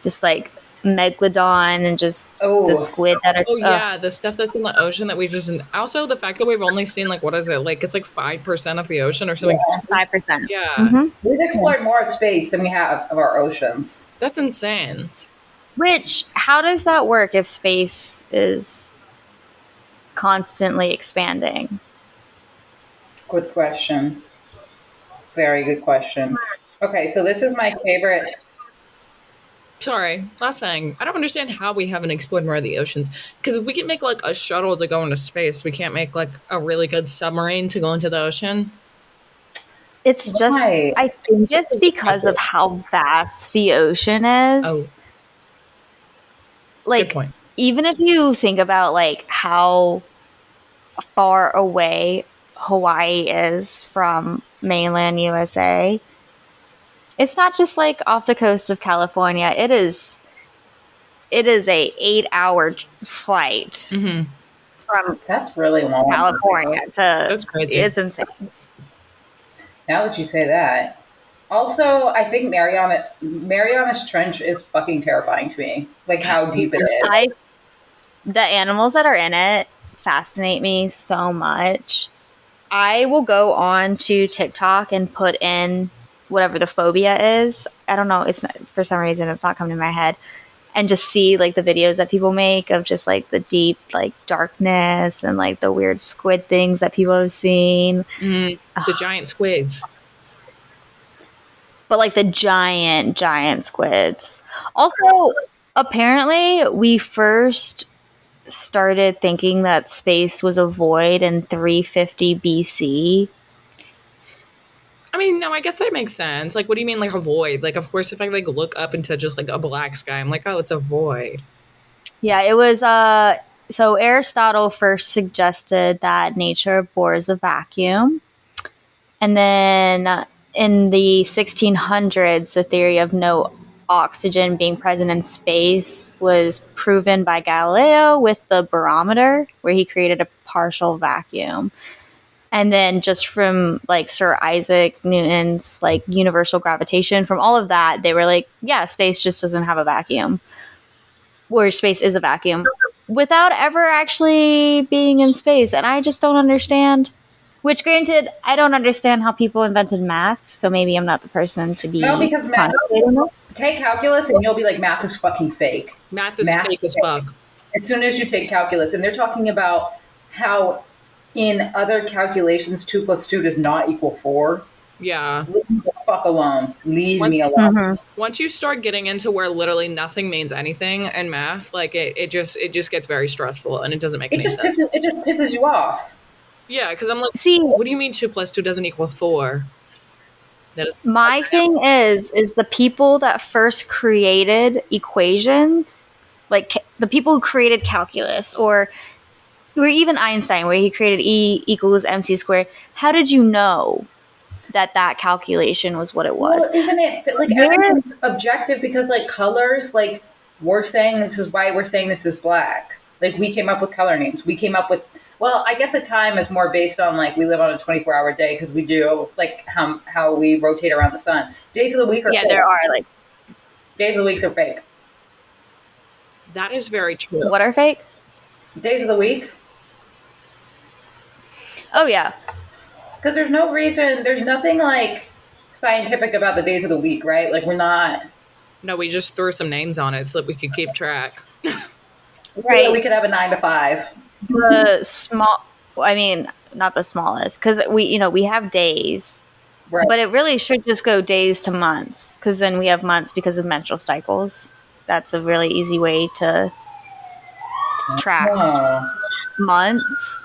just 0.02 0.22
like 0.22 0.50
megalodon 0.84 1.84
and 1.84 1.98
just 1.98 2.40
Oh. 2.42 2.66
the 2.68 2.76
squid 2.76 3.18
that 3.24 3.36
are 3.36 3.44
Oh 3.48 3.54
ugh. 3.56 3.60
yeah, 3.60 3.96
the 3.98 4.10
stuff 4.10 4.36
that's 4.36 4.54
in 4.54 4.62
the 4.62 4.78
ocean 4.78 5.08
that 5.08 5.16
we've 5.16 5.30
just 5.30 5.50
also 5.74 6.06
the 6.06 6.16
fact 6.16 6.38
that 6.38 6.46
we've 6.46 6.62
only 6.62 6.84
seen 6.86 7.08
like 7.08 7.22
what 7.22 7.34
is 7.34 7.48
it 7.48 7.58
like 7.58 7.84
it's 7.84 7.92
like 7.94 8.06
five 8.06 8.42
percent 8.42 8.78
of 8.78 8.88
the 8.88 9.00
ocean 9.02 9.28
or 9.28 9.36
something. 9.36 9.58
five 9.88 10.10
percent. 10.10 10.46
Yeah, 10.48 10.68
Mhm. 10.76 11.10
We've 11.22 11.40
explored 11.40 11.82
more 11.82 12.00
of 12.00 12.08
space 12.08 12.50
than 12.50 12.62
we 12.62 12.68
have 12.68 13.06
of 13.10 13.18
our 13.18 13.38
oceans. 13.38 14.06
that's 14.20 14.38
insane. 14.38 15.10
Which, 15.76 16.24
how 16.34 16.60
does 16.62 16.84
that 16.84 17.06
work 17.06 17.34
if 17.34 17.46
space 17.46 18.22
is 18.32 18.88
constantly 20.14 20.92
expanding? 20.92 21.78
Good 23.28 23.52
question. 23.52 24.22
Very 25.34 25.62
good 25.62 25.82
question. 25.82 26.36
Okay, 26.82 27.06
so 27.08 27.22
this 27.22 27.42
is 27.42 27.56
my 27.56 27.76
favorite. 27.84 28.42
Sorry, 29.80 30.24
last 30.42 30.60
thing. 30.60 30.94
I 31.00 31.06
don't 31.06 31.14
understand 31.14 31.50
how 31.50 31.72
we 31.72 31.86
haven't 31.86 32.10
explored 32.10 32.44
more 32.44 32.56
of 32.56 32.62
the 32.62 32.76
oceans 32.78 33.08
because 33.38 33.58
we 33.58 33.72
can 33.72 33.86
make 33.86 34.02
like 34.02 34.20
a 34.22 34.34
shuttle 34.34 34.76
to 34.76 34.86
go 34.86 35.02
into 35.02 35.16
space. 35.16 35.64
We 35.64 35.72
can't 35.72 35.94
make 35.94 36.14
like 36.14 36.28
a 36.50 36.58
really 36.60 36.86
good 36.86 37.08
submarine 37.08 37.70
to 37.70 37.80
go 37.80 37.94
into 37.94 38.10
the 38.10 38.20
ocean. 38.20 38.70
It's 40.04 40.32
just, 40.32 40.54
Why? 40.54 40.92
I 40.96 41.08
think 41.08 41.50
it's 41.50 41.78
because 41.78 42.24
of 42.24 42.36
how 42.36 42.68
vast 42.90 43.52
the 43.52 43.72
ocean 43.72 44.24
is. 44.26 44.64
Oh. 44.66 44.82
Good 46.84 46.90
like, 46.90 47.12
point. 47.12 47.32
even 47.56 47.86
if 47.86 47.98
you 47.98 48.34
think 48.34 48.58
about 48.58 48.92
like 48.92 49.24
how 49.28 50.02
far 51.14 51.54
away 51.56 52.24
Hawaii 52.54 53.28
is 53.28 53.84
from 53.84 54.42
mainland 54.60 55.20
USA, 55.20 56.00
it's 57.20 57.36
not 57.36 57.54
just 57.54 57.76
like 57.76 58.00
off 58.06 58.24
the 58.24 58.34
coast 58.34 58.70
of 58.70 58.80
California. 58.80 59.52
It 59.56 59.70
is 59.70 60.22
it 61.30 61.46
is 61.46 61.68
a 61.68 61.92
8-hour 62.02 62.74
flight 63.04 63.90
hmm 63.92 64.22
from 64.86 65.20
That's 65.28 65.56
really 65.56 65.82
long. 65.82 66.10
California 66.10 66.80
to 66.86 66.92
That's 66.96 67.44
crazy. 67.44 67.76
It's 67.76 67.98
insane. 67.98 68.26
Now 69.88 70.06
that 70.06 70.18
you 70.18 70.24
say 70.24 70.46
that. 70.46 71.04
Also, 71.50 72.08
I 72.08 72.24
think 72.24 72.48
Mariana 72.48 73.06
Mariana's 73.20 74.08
Trench 74.08 74.40
is 74.40 74.62
fucking 74.62 75.02
terrifying 75.02 75.50
to 75.50 75.60
me. 75.60 75.88
Like 76.06 76.22
how 76.22 76.50
deep 76.50 76.74
it 76.74 76.78
is. 76.78 77.08
I 77.10 77.28
the 78.24 78.40
animals 78.40 78.94
that 78.94 79.04
are 79.04 79.14
in 79.14 79.34
it 79.34 79.68
fascinate 79.98 80.62
me 80.62 80.88
so 80.88 81.32
much. 81.34 82.08
I 82.70 83.04
will 83.06 83.22
go 83.22 83.52
on 83.52 83.98
to 83.98 84.26
TikTok 84.26 84.92
and 84.92 85.12
put 85.12 85.36
in 85.42 85.90
whatever 86.30 86.58
the 86.58 86.66
phobia 86.66 87.42
is. 87.42 87.66
I 87.88 87.96
don't 87.96 88.08
know. 88.08 88.22
It's 88.22 88.42
not, 88.42 88.56
for 88.68 88.84
some 88.84 88.98
reason 89.00 89.28
it's 89.28 89.42
not 89.42 89.56
coming 89.56 89.76
to 89.76 89.80
my 89.80 89.90
head, 89.90 90.16
and 90.74 90.88
just 90.88 91.04
see 91.06 91.36
like 91.36 91.54
the 91.54 91.62
videos 91.62 91.96
that 91.96 92.10
people 92.10 92.32
make 92.32 92.70
of 92.70 92.84
just 92.84 93.06
like 93.06 93.28
the 93.30 93.40
deep 93.40 93.78
like 93.92 94.12
darkness 94.26 95.24
and 95.24 95.36
like 95.36 95.60
the 95.60 95.72
weird 95.72 96.00
squid 96.00 96.46
things 96.46 96.80
that 96.80 96.92
people 96.92 97.20
have 97.20 97.32
seen. 97.32 98.04
Mm, 98.18 98.58
the 98.86 98.94
giant 98.98 99.28
squids. 99.28 99.82
but 101.88 101.98
like 101.98 102.14
the 102.14 102.24
giant, 102.24 103.16
giant 103.16 103.64
squids. 103.64 104.46
Also, 104.76 105.32
apparently, 105.76 106.68
we 106.70 106.98
first 106.98 107.86
started 108.42 109.20
thinking 109.20 109.62
that 109.62 109.90
space 109.90 110.42
was 110.42 110.58
a 110.58 110.66
void 110.66 111.22
in 111.22 111.42
350 111.42 112.36
BC. 112.36 113.28
I 115.12 115.18
mean, 115.18 115.40
no, 115.40 115.52
I 115.52 115.60
guess 115.60 115.78
that 115.78 115.92
makes 115.92 116.12
sense. 116.12 116.54
Like, 116.54 116.68
what 116.68 116.76
do 116.76 116.80
you 116.80 116.86
mean, 116.86 117.00
like 117.00 117.14
a 117.14 117.20
void? 117.20 117.62
Like, 117.62 117.76
of 117.76 117.90
course, 117.90 118.12
if 118.12 118.20
I 118.20 118.28
like 118.28 118.46
look 118.46 118.78
up 118.78 118.94
into 118.94 119.16
just 119.16 119.36
like 119.36 119.48
a 119.48 119.58
black 119.58 119.96
sky, 119.96 120.20
I'm 120.20 120.30
like, 120.30 120.42
oh, 120.46 120.58
it's 120.58 120.70
a 120.70 120.78
void. 120.78 121.42
Yeah, 122.20 122.42
it 122.42 122.54
was. 122.54 122.82
Uh, 122.82 123.38
so 123.70 123.94
Aristotle 123.94 124.70
first 124.70 125.10
suggested 125.10 126.00
that 126.00 126.36
nature 126.36 126.78
abhors 126.78 127.28
a 127.28 127.36
vacuum, 127.36 128.20
and 129.20 129.36
then 129.36 130.26
in 130.54 130.90
the 130.90 131.24
1600s, 131.24 132.52
the 132.52 132.64
theory 132.64 132.98
of 132.98 133.12
no 133.12 133.52
oxygen 133.88 134.56
being 134.56 134.76
present 134.76 135.10
in 135.10 135.24
space 135.24 136.14
was 136.20 136.60
proven 136.74 137.24
by 137.24 137.40
Galileo 137.40 138.18
with 138.18 138.40
the 138.48 138.66
barometer, 138.70 139.48
where 139.62 139.74
he 139.74 139.84
created 139.84 140.20
a 140.20 140.28
partial 140.44 140.96
vacuum. 140.96 141.72
And 142.52 142.72
then 142.72 143.00
just 143.00 143.28
from 143.28 143.80
like 143.88 144.10
Sir 144.10 144.36
Isaac 144.42 145.02
Newton's 145.04 145.80
like 145.82 146.02
universal 146.08 146.58
gravitation, 146.58 147.24
from 147.24 147.38
all 147.38 147.56
of 147.56 147.68
that, 147.68 148.02
they 148.02 148.12
were 148.12 148.26
like, 148.26 148.48
yeah, 148.60 148.86
space 148.86 149.22
just 149.22 149.40
doesn't 149.40 149.64
have 149.64 149.78
a 149.78 149.84
vacuum 149.84 150.40
where 151.48 151.70
space 151.70 152.00
is 152.00 152.14
a 152.14 152.20
vacuum 152.20 152.64
without 153.08 153.52
ever 153.52 153.84
actually 153.84 154.82
being 154.90 155.20
in 155.20 155.34
space. 155.34 155.74
And 155.74 155.84
I 155.84 156.00
just 156.00 156.20
don't 156.20 156.36
understand. 156.36 157.10
Which, 157.62 157.84
granted, 157.84 158.30
I 158.42 158.56
don't 158.56 158.72
understand 158.72 159.22
how 159.22 159.32
people 159.32 159.64
invented 159.64 160.00
math, 160.00 160.48
so 160.48 160.70
maybe 160.70 160.96
I'm 160.96 161.04
not 161.04 161.20
the 161.20 161.28
person 161.28 161.74
to 161.74 161.88
be. 161.88 162.00
No, 162.00 162.18
because 162.18 162.48
math- 162.48 162.72
Take 163.52 163.76
calculus 163.76 164.30
and 164.30 164.42
you'll 164.42 164.54
be 164.54 164.64
like, 164.64 164.78
math 164.78 165.04
is 165.04 165.16
fucking 165.16 165.50
fake. 165.50 165.94
Math 166.10 166.38
is 166.40 166.46
Math 166.46 166.68
fake 166.68 166.82
as 166.84 166.96
fuck. 167.02 167.34
As 167.74 167.86
soon 167.86 168.02
as 168.02 168.18
you 168.18 168.24
take 168.24 168.48
calculus, 168.48 168.94
and 168.94 169.04
they're 169.04 169.12
talking 169.12 169.50
about 169.50 169.94
how 170.30 170.84
in 171.34 171.70
other 171.74 172.02
calculations, 172.04 172.84
two 172.84 173.04
plus 173.04 173.26
two 173.26 173.42
does 173.42 173.56
not 173.58 173.88
equal 173.88 174.16
four. 174.16 174.62
Yeah. 174.98 175.46
Leave 175.48 175.84
the 175.84 175.92
fuck 176.04 176.24
alone. 176.26 176.74
Leave 176.84 177.14
me 177.16 177.20
Once- 177.20 177.40
alone. 177.40 177.74
Mhm. 177.74 177.98
Once 178.16 178.38
you 178.40 178.48
start 178.50 178.82
getting 178.82 179.06
into 179.06 179.30
where 179.30 179.48
literally 179.48 179.88
nothing 179.88 180.28
means 180.28 180.52
anything 180.52 181.06
in 181.06 181.30
math, 181.30 181.72
like 181.72 181.94
it, 181.94 182.18
it 182.18 182.30
just 182.30 182.56
it 182.56 182.72
just 182.72 182.90
gets 182.90 183.06
very 183.08 183.28
stressful 183.28 183.80
and 183.80 183.94
it 183.94 184.00
doesn't 184.00 184.18
make 184.20 184.32
It 184.32 184.36
any 184.36 184.42
just 184.44 184.60
sense. 184.60 184.76
pisses, 184.76 184.88
it 184.92 185.02
just 185.02 185.16
pisses 185.26 185.52
you 185.54 185.64
off. 185.64 186.14
Yeah, 186.68 186.90
because 186.90 187.08
I'm 187.08 187.20
like, 187.20 187.30
See, 187.34 187.60
what 187.60 187.84
do 187.84 187.90
you 187.90 187.96
mean 187.96 188.12
two 188.12 188.28
plus 188.28 188.52
two 188.52 188.60
doesn't 188.62 188.84
equal 188.84 189.06
four? 189.06 189.64
That 190.76 190.86
is 190.86 191.00
my 191.04 191.42
thing 191.42 191.82
is, 191.82 192.30
is 192.32 192.52
the 192.54 192.62
people 192.64 193.18
that 193.20 193.40
first 193.42 193.88
created 193.88 194.82
equations, 194.90 196.04
like 196.50 196.70
ca- 196.74 196.84
the 196.98 197.06
people 197.08 197.34
who 197.34 197.40
created 197.40 197.82
calculus, 197.82 198.54
or 198.54 198.88
or 199.76 199.86
even 199.86 200.18
Einstein, 200.18 200.66
where 200.66 200.78
he 200.78 200.90
created 200.90 201.20
E 201.20 201.62
equals 201.66 202.04
mc 202.04 202.36
squared. 202.36 202.66
How 202.94 203.12
did 203.12 203.30
you 203.30 203.42
know 203.42 204.06
that 204.72 204.94
that 204.94 205.18
calculation 205.18 205.96
was 205.96 206.14
what 206.14 206.26
it 206.26 206.36
was? 206.36 206.60
Well, 206.60 206.74
isn't 206.74 206.98
it 206.98 207.38
like 207.38 207.50
Where- 207.50 207.72
everything's 207.72 208.14
objective 208.22 208.80
because 208.80 209.08
like 209.08 209.26
colors, 209.28 209.94
like 209.94 210.22
we're 210.60 210.82
saying 210.82 211.20
this 211.20 211.38
is 211.38 211.52
white, 211.52 211.74
we're 211.74 211.84
saying 211.84 212.08
this 212.08 212.26
is 212.26 212.38
black. 212.38 212.96
Like 213.20 213.36
we 213.36 213.52
came 213.52 213.68
up 213.68 213.80
with 213.80 213.92
color 213.92 214.18
names. 214.18 214.46
We 214.46 214.56
came 214.56 214.74
up 214.74 214.90
with 214.90 215.06
well, 215.38 215.64
I 215.66 215.74
guess 215.74 215.94
a 215.94 216.00
time 216.04 216.36
is 216.36 216.50
more 216.50 216.70
based 216.70 217.00
on 217.00 217.16
like 217.16 217.36
we 217.36 217.46
live 217.46 217.60
on 217.60 217.70
a 217.70 217.78
twenty 217.78 218.04
four 218.04 218.14
hour 218.14 218.32
day 218.32 218.54
because 218.54 218.70
we 218.70 218.84
do 218.84 219.28
like 219.36 219.64
how 219.66 219.98
how 220.06 220.34
we 220.34 220.58
rotate 220.58 220.92
around 220.92 221.12
the 221.12 221.18
sun. 221.18 221.54
Days 221.72 221.94
of 221.94 222.00
the 222.00 222.06
week 222.06 222.26
are 222.26 222.32
yeah, 222.32 222.40
fake. 222.42 222.50
there 222.50 222.66
are 222.66 222.80
like 222.88 223.06
days 223.98 224.16
of 224.16 224.24
the 224.24 224.26
weeks 224.30 224.44
are 224.44 224.50
fake. 224.50 224.80
that 226.54 226.72
is 226.72 226.88
very 226.88 227.16
true. 227.16 227.48
what 227.50 227.60
are 227.60 227.72
fake? 227.72 228.00
Days 228.80 229.02
of 229.02 229.08
the 229.08 229.16
week 229.16 229.50
Oh 231.92 232.06
yeah, 232.06 232.32
because 233.16 233.34
there's 233.34 233.50
no 233.50 233.72
reason. 233.72 234.22
There's 234.22 234.42
nothing 234.42 234.78
like 234.78 235.26
scientific 235.72 236.34
about 236.34 236.56
the 236.56 236.62
days 236.62 236.84
of 236.84 236.90
the 236.90 236.98
week, 236.98 237.24
right? 237.24 237.52
Like 237.52 237.64
we're 237.64 237.76
not. 237.76 238.24
No, 238.82 238.96
we 238.96 239.08
just 239.08 239.34
threw 239.36 239.52
some 239.52 239.68
names 239.68 239.98
on 239.98 240.14
it 240.14 240.26
so 240.26 240.40
that 240.40 240.46
we 240.46 240.54
could 240.54 240.72
keep 240.74 240.92
track. 240.94 241.42
Right. 242.68 242.90
We 242.90 243.00
could 243.00 243.12
have 243.12 243.22
a 243.22 243.28
nine 243.28 243.50
to 243.50 243.56
five. 243.56 244.12
the 244.48 245.04
small. 245.04 245.64
I 245.96 246.16
mean, 246.16 246.50
not 246.74 246.96
the 246.96 247.04
smallest, 247.04 247.60
because 247.60 247.80
we 247.88 248.02
you 248.02 248.18
know 248.18 248.28
we 248.28 248.42
have 248.42 248.72
days, 248.72 249.44
Right. 249.90 250.04
but 250.08 250.18
it 250.18 250.30
really 250.30 250.58
should 250.58 250.84
just 250.84 251.04
go 251.04 251.20
days 251.20 251.62
to 251.62 251.70
months, 251.70 252.36
because 252.38 252.58
then 252.58 252.78
we 252.78 252.88
have 252.88 253.04
months 253.04 253.32
because 253.32 253.56
of 253.56 253.66
menstrual 253.66 254.00
cycles. 254.00 254.72
That's 255.06 255.32
a 255.32 255.40
really 255.40 255.68
easy 255.68 255.98
way 256.00 256.28
to 256.38 256.72
track 258.18 258.48
Oh. 258.52 259.08
months. 259.60 260.39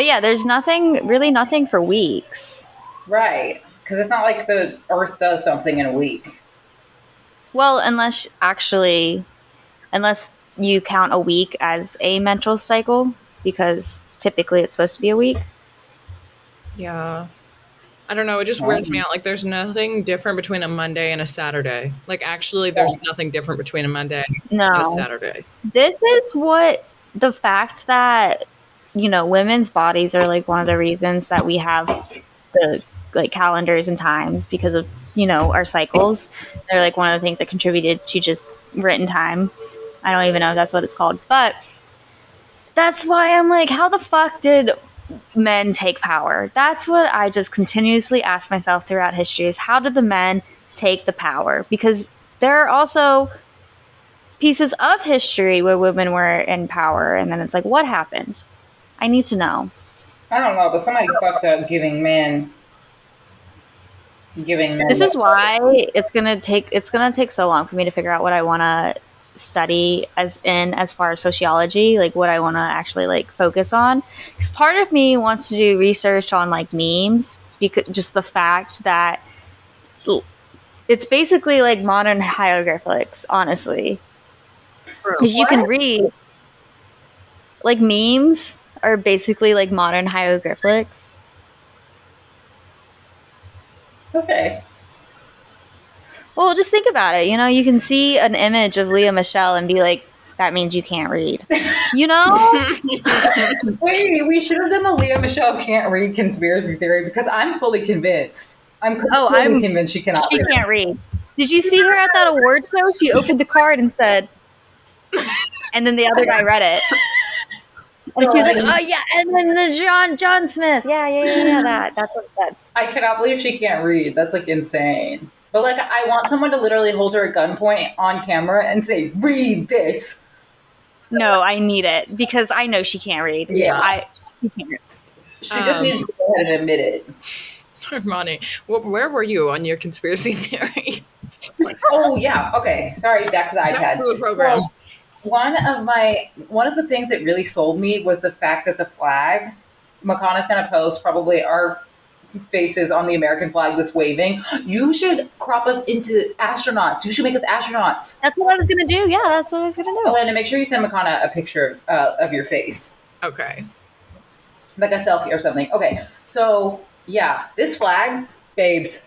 But 0.00 0.06
yeah, 0.06 0.20
there's 0.20 0.46
nothing 0.46 1.06
really 1.06 1.30
nothing 1.30 1.66
for 1.66 1.82
weeks. 1.82 2.66
Right. 3.06 3.62
Because 3.82 3.98
it's 3.98 4.08
not 4.08 4.22
like 4.22 4.46
the 4.46 4.78
Earth 4.88 5.18
does 5.18 5.44
something 5.44 5.78
in 5.78 5.84
a 5.84 5.92
week. 5.92 6.40
Well, 7.52 7.80
unless 7.80 8.26
actually, 8.40 9.22
unless 9.92 10.30
you 10.56 10.80
count 10.80 11.12
a 11.12 11.18
week 11.18 11.54
as 11.60 11.98
a 12.00 12.18
menstrual 12.18 12.56
cycle, 12.56 13.12
because 13.44 14.00
typically 14.18 14.62
it's 14.62 14.76
supposed 14.76 14.94
to 14.94 15.02
be 15.02 15.10
a 15.10 15.18
week. 15.18 15.36
Yeah. 16.78 17.26
I 18.08 18.14
don't 18.14 18.24
know. 18.24 18.38
It 18.38 18.46
just 18.46 18.62
weirds 18.62 18.88
me 18.88 19.00
um. 19.00 19.04
out. 19.04 19.10
Like, 19.10 19.22
there's 19.22 19.44
nothing 19.44 20.02
different 20.02 20.36
between 20.36 20.62
a 20.62 20.68
Monday 20.68 21.12
and 21.12 21.20
a 21.20 21.26
Saturday. 21.26 21.90
Like, 22.06 22.26
actually, 22.26 22.70
there's 22.70 22.96
nothing 23.02 23.30
different 23.30 23.58
between 23.58 23.84
a 23.84 23.88
Monday 23.88 24.24
and 24.50 24.62
a 24.62 24.84
Saturday. 24.86 25.44
this 25.74 26.02
is 26.02 26.34
what 26.34 26.86
the 27.14 27.34
fact 27.34 27.86
that 27.86 28.46
you 28.94 29.08
know 29.08 29.26
women's 29.26 29.70
bodies 29.70 30.14
are 30.14 30.26
like 30.26 30.48
one 30.48 30.60
of 30.60 30.66
the 30.66 30.76
reasons 30.76 31.28
that 31.28 31.46
we 31.46 31.58
have 31.58 31.86
the 32.52 32.82
like 33.14 33.32
calendars 33.32 33.88
and 33.88 33.98
times 33.98 34.48
because 34.48 34.74
of 34.74 34.86
you 35.14 35.26
know 35.26 35.52
our 35.52 35.64
cycles. 35.64 36.30
They're 36.68 36.80
like 36.80 36.96
one 36.96 37.12
of 37.12 37.20
the 37.20 37.24
things 37.24 37.38
that 37.38 37.48
contributed 37.48 38.06
to 38.08 38.20
just 38.20 38.46
written 38.74 39.06
time. 39.06 39.50
I 40.02 40.12
don't 40.12 40.28
even 40.28 40.40
know 40.40 40.50
if 40.50 40.54
that's 40.54 40.72
what 40.72 40.84
it's 40.84 40.94
called, 40.94 41.20
but 41.28 41.54
that's 42.74 43.04
why 43.04 43.38
I'm 43.38 43.48
like, 43.48 43.68
how 43.68 43.88
the 43.88 43.98
fuck 43.98 44.40
did 44.40 44.70
men 45.34 45.72
take 45.72 46.00
power? 46.00 46.50
That's 46.54 46.88
what 46.88 47.12
I 47.12 47.30
just 47.30 47.52
continuously 47.52 48.22
ask 48.22 48.50
myself 48.50 48.86
throughout 48.86 49.14
history 49.14 49.46
is 49.46 49.58
how 49.58 49.80
did 49.80 49.94
the 49.94 50.02
men 50.02 50.42
take 50.76 51.04
the 51.04 51.12
power? 51.12 51.66
Because 51.68 52.08
there 52.38 52.56
are 52.58 52.68
also 52.68 53.30
pieces 54.38 54.72
of 54.74 55.02
history 55.02 55.60
where 55.60 55.78
women 55.78 56.12
were 56.12 56.40
in 56.40 56.66
power 56.68 57.14
and 57.14 57.30
then 57.30 57.40
it's 57.40 57.52
like 57.52 57.64
what 57.64 57.84
happened? 57.84 58.42
I 59.00 59.08
need 59.08 59.26
to 59.26 59.36
know. 59.36 59.70
I 60.30 60.38
don't 60.38 60.56
know, 60.56 60.70
but 60.70 60.80
somebody 60.80 61.08
fucked 61.20 61.44
up 61.44 61.68
giving 61.68 62.02
men 62.02 62.52
giving 64.44 64.76
men. 64.76 64.88
This 64.88 65.00
is 65.00 65.16
why 65.16 65.58
it's 65.94 66.10
gonna 66.10 66.40
take 66.40 66.68
it's 66.70 66.90
gonna 66.90 67.12
take 67.12 67.30
so 67.30 67.48
long 67.48 67.66
for 67.66 67.76
me 67.76 67.84
to 67.84 67.90
figure 67.90 68.10
out 68.10 68.22
what 68.22 68.32
I 68.32 68.42
want 68.42 68.60
to 68.60 69.00
study 69.36 70.06
as 70.16 70.40
in 70.44 70.74
as 70.74 70.92
far 70.92 71.12
as 71.12 71.20
sociology, 71.20 71.98
like 71.98 72.14
what 72.14 72.28
I 72.28 72.40
want 72.40 72.56
to 72.56 72.60
actually 72.60 73.06
like 73.06 73.30
focus 73.32 73.72
on. 73.72 74.02
Because 74.34 74.50
part 74.50 74.76
of 74.76 74.92
me 74.92 75.16
wants 75.16 75.48
to 75.48 75.56
do 75.56 75.78
research 75.78 76.32
on 76.32 76.50
like 76.50 76.72
memes 76.72 77.38
because 77.58 77.88
just 77.88 78.14
the 78.14 78.22
fact 78.22 78.84
that 78.84 79.20
it's 80.88 81.06
basically 81.06 81.62
like 81.62 81.80
modern 81.80 82.20
hieroglyphics, 82.20 83.24
honestly. 83.28 83.98
Because 85.04 85.32
you 85.32 85.46
can 85.46 85.62
read 85.62 86.12
like 87.64 87.80
memes 87.80 88.58
are 88.82 88.96
basically 88.96 89.54
like 89.54 89.70
modern 89.70 90.06
hieroglyphics. 90.06 91.14
okay. 94.14 94.62
Well, 96.36 96.54
just 96.54 96.70
think 96.70 96.86
about 96.88 97.14
it. 97.16 97.26
You 97.28 97.36
know, 97.36 97.46
you 97.46 97.64
can 97.64 97.80
see 97.80 98.18
an 98.18 98.34
image 98.34 98.76
of 98.78 98.88
Lea 98.88 99.10
Michele 99.10 99.56
and 99.56 99.68
be 99.68 99.82
like, 99.82 100.06
that 100.38 100.54
means 100.54 100.74
you 100.74 100.82
can't 100.82 101.10
read. 101.10 101.44
You 101.92 102.06
know? 102.06 102.72
Wait, 103.80 104.26
we 104.26 104.40
should 104.40 104.56
have 104.58 104.70
done 104.70 104.82
the 104.84 104.94
Lea 104.94 105.16
Michele 105.18 105.60
can't 105.60 105.92
read 105.92 106.14
conspiracy 106.14 106.76
theory 106.76 107.04
because 107.04 107.28
I'm 107.30 107.58
fully 107.58 107.84
convinced. 107.84 108.56
I'm 108.80 109.04
Oh, 109.12 109.28
I'm- 109.34 109.60
convinced 109.60 109.92
she 109.92 110.00
cannot 110.00 110.24
read 110.32 110.38
she 110.38 110.44
read. 110.46 110.54
can't 110.54 110.68
read. 110.68 110.98
Did 111.36 111.50
you 111.50 111.62
see 111.62 111.82
her 111.82 111.92
at 111.94 112.10
that 112.14 112.26
award 112.28 112.64
show? 112.74 112.90
She 112.98 113.12
opened 113.12 113.38
the 113.40 113.44
card 113.44 113.78
and 113.78 113.92
said, 113.92 114.28
and 115.74 115.86
then 115.86 115.96
the 115.96 116.06
other 116.10 116.24
guy 116.24 116.42
read 116.42 116.62
it. 116.62 116.82
And 118.16 118.26
she 118.32 118.38
was 118.38 118.44
like, 118.46 118.56
"Oh 118.56 118.86
yeah," 118.86 119.00
and 119.16 119.34
then 119.34 119.54
the 119.54 119.76
John 119.76 120.16
John 120.16 120.48
Smith, 120.48 120.84
yeah, 120.86 121.08
yeah, 121.08 121.24
yeah, 121.24 121.44
yeah, 121.44 121.62
that 121.62 121.94
that's 121.96 122.14
what 122.14 122.24
it 122.24 122.30
said. 122.38 122.56
I 122.76 122.86
cannot 122.86 123.18
believe 123.18 123.40
she 123.40 123.58
can't 123.58 123.84
read. 123.84 124.14
That's 124.14 124.32
like 124.32 124.48
insane. 124.48 125.30
But 125.52 125.62
like, 125.62 125.78
I 125.78 126.04
want 126.06 126.28
someone 126.28 126.50
to 126.52 126.56
literally 126.56 126.92
hold 126.92 127.14
her 127.14 127.26
at 127.28 127.34
gunpoint 127.34 127.92
on 127.98 128.22
camera 128.22 128.64
and 128.66 128.84
say, 128.86 129.08
"Read 129.16 129.68
this." 129.68 130.22
No, 131.10 131.42
I 131.42 131.58
need 131.58 131.84
it 131.84 132.16
because 132.16 132.50
I 132.54 132.66
know 132.66 132.82
she 132.84 132.98
can't 133.00 133.24
read. 133.24 133.50
Yeah. 133.50 133.78
I 133.80 134.06
she 134.42 134.48
can't 134.50 134.70
read. 134.70 134.80
She 135.42 135.58
just 135.60 135.80
Um, 135.80 135.82
needs 135.82 136.04
to 136.04 136.12
go 136.16 136.34
ahead 136.34 136.46
and 136.46 136.60
admit 136.60 136.80
it. 136.80 137.10
Armani, 137.80 138.40
wh- 138.66 138.86
where 138.86 139.08
were 139.08 139.24
you 139.24 139.50
on 139.50 139.64
your 139.64 139.76
conspiracy 139.76 140.32
theory? 140.34 141.02
Oh 141.92 142.16
yeah. 142.16 142.52
Okay. 142.54 142.94
Sorry. 142.96 143.26
Back 143.28 143.48
to 143.48 143.54
the 143.56 143.60
Back 143.60 143.74
iPad. 143.98 144.02
to 144.02 144.12
the 144.12 144.18
program. 144.20 144.58
Well, 144.58 144.72
one 145.22 145.56
of 145.66 145.84
my 145.84 146.30
one 146.48 146.66
of 146.66 146.74
the 146.74 146.86
things 146.86 147.08
that 147.10 147.22
really 147.22 147.44
sold 147.44 147.78
me 147.78 148.02
was 148.02 148.20
the 148.20 148.32
fact 148.32 148.66
that 148.66 148.78
the 148.78 148.86
flag 148.86 149.52
Makana's 150.04 150.46
going 150.46 150.62
to 150.62 150.70
post 150.70 151.02
probably 151.02 151.42
our 151.44 151.80
faces 152.48 152.90
on 152.90 153.06
the 153.06 153.14
American 153.14 153.50
flag 153.50 153.76
that's 153.76 153.94
waving. 153.94 154.42
You 154.64 154.94
should 154.94 155.28
crop 155.38 155.66
us 155.66 155.82
into 155.84 156.32
astronauts. 156.38 157.04
You 157.04 157.12
should 157.12 157.24
make 157.24 157.34
us 157.34 157.44
astronauts. 157.44 158.18
That's 158.20 158.36
what 158.38 158.54
I 158.54 158.56
was 158.56 158.66
gonna 158.68 158.86
do. 158.86 159.10
Yeah, 159.10 159.18
that's 159.24 159.52
what 159.52 159.62
I 159.62 159.66
was 159.66 159.76
gonna 159.76 159.90
do. 159.90 160.04
Elena, 160.06 160.32
make 160.32 160.46
sure 160.46 160.58
you 160.58 160.64
send 160.64 160.84
Makana 160.86 161.24
a 161.24 161.28
picture 161.28 161.78
uh, 161.88 162.12
of 162.20 162.32
your 162.32 162.44
face, 162.44 162.94
Okay. 163.24 163.64
like 164.78 164.92
a 164.92 164.96
selfie 164.96 165.32
or 165.34 165.40
something. 165.40 165.70
Okay. 165.72 166.06
So 166.24 166.80
yeah, 167.06 167.46
this 167.56 167.76
flag, 167.76 168.26
babes, 168.56 169.04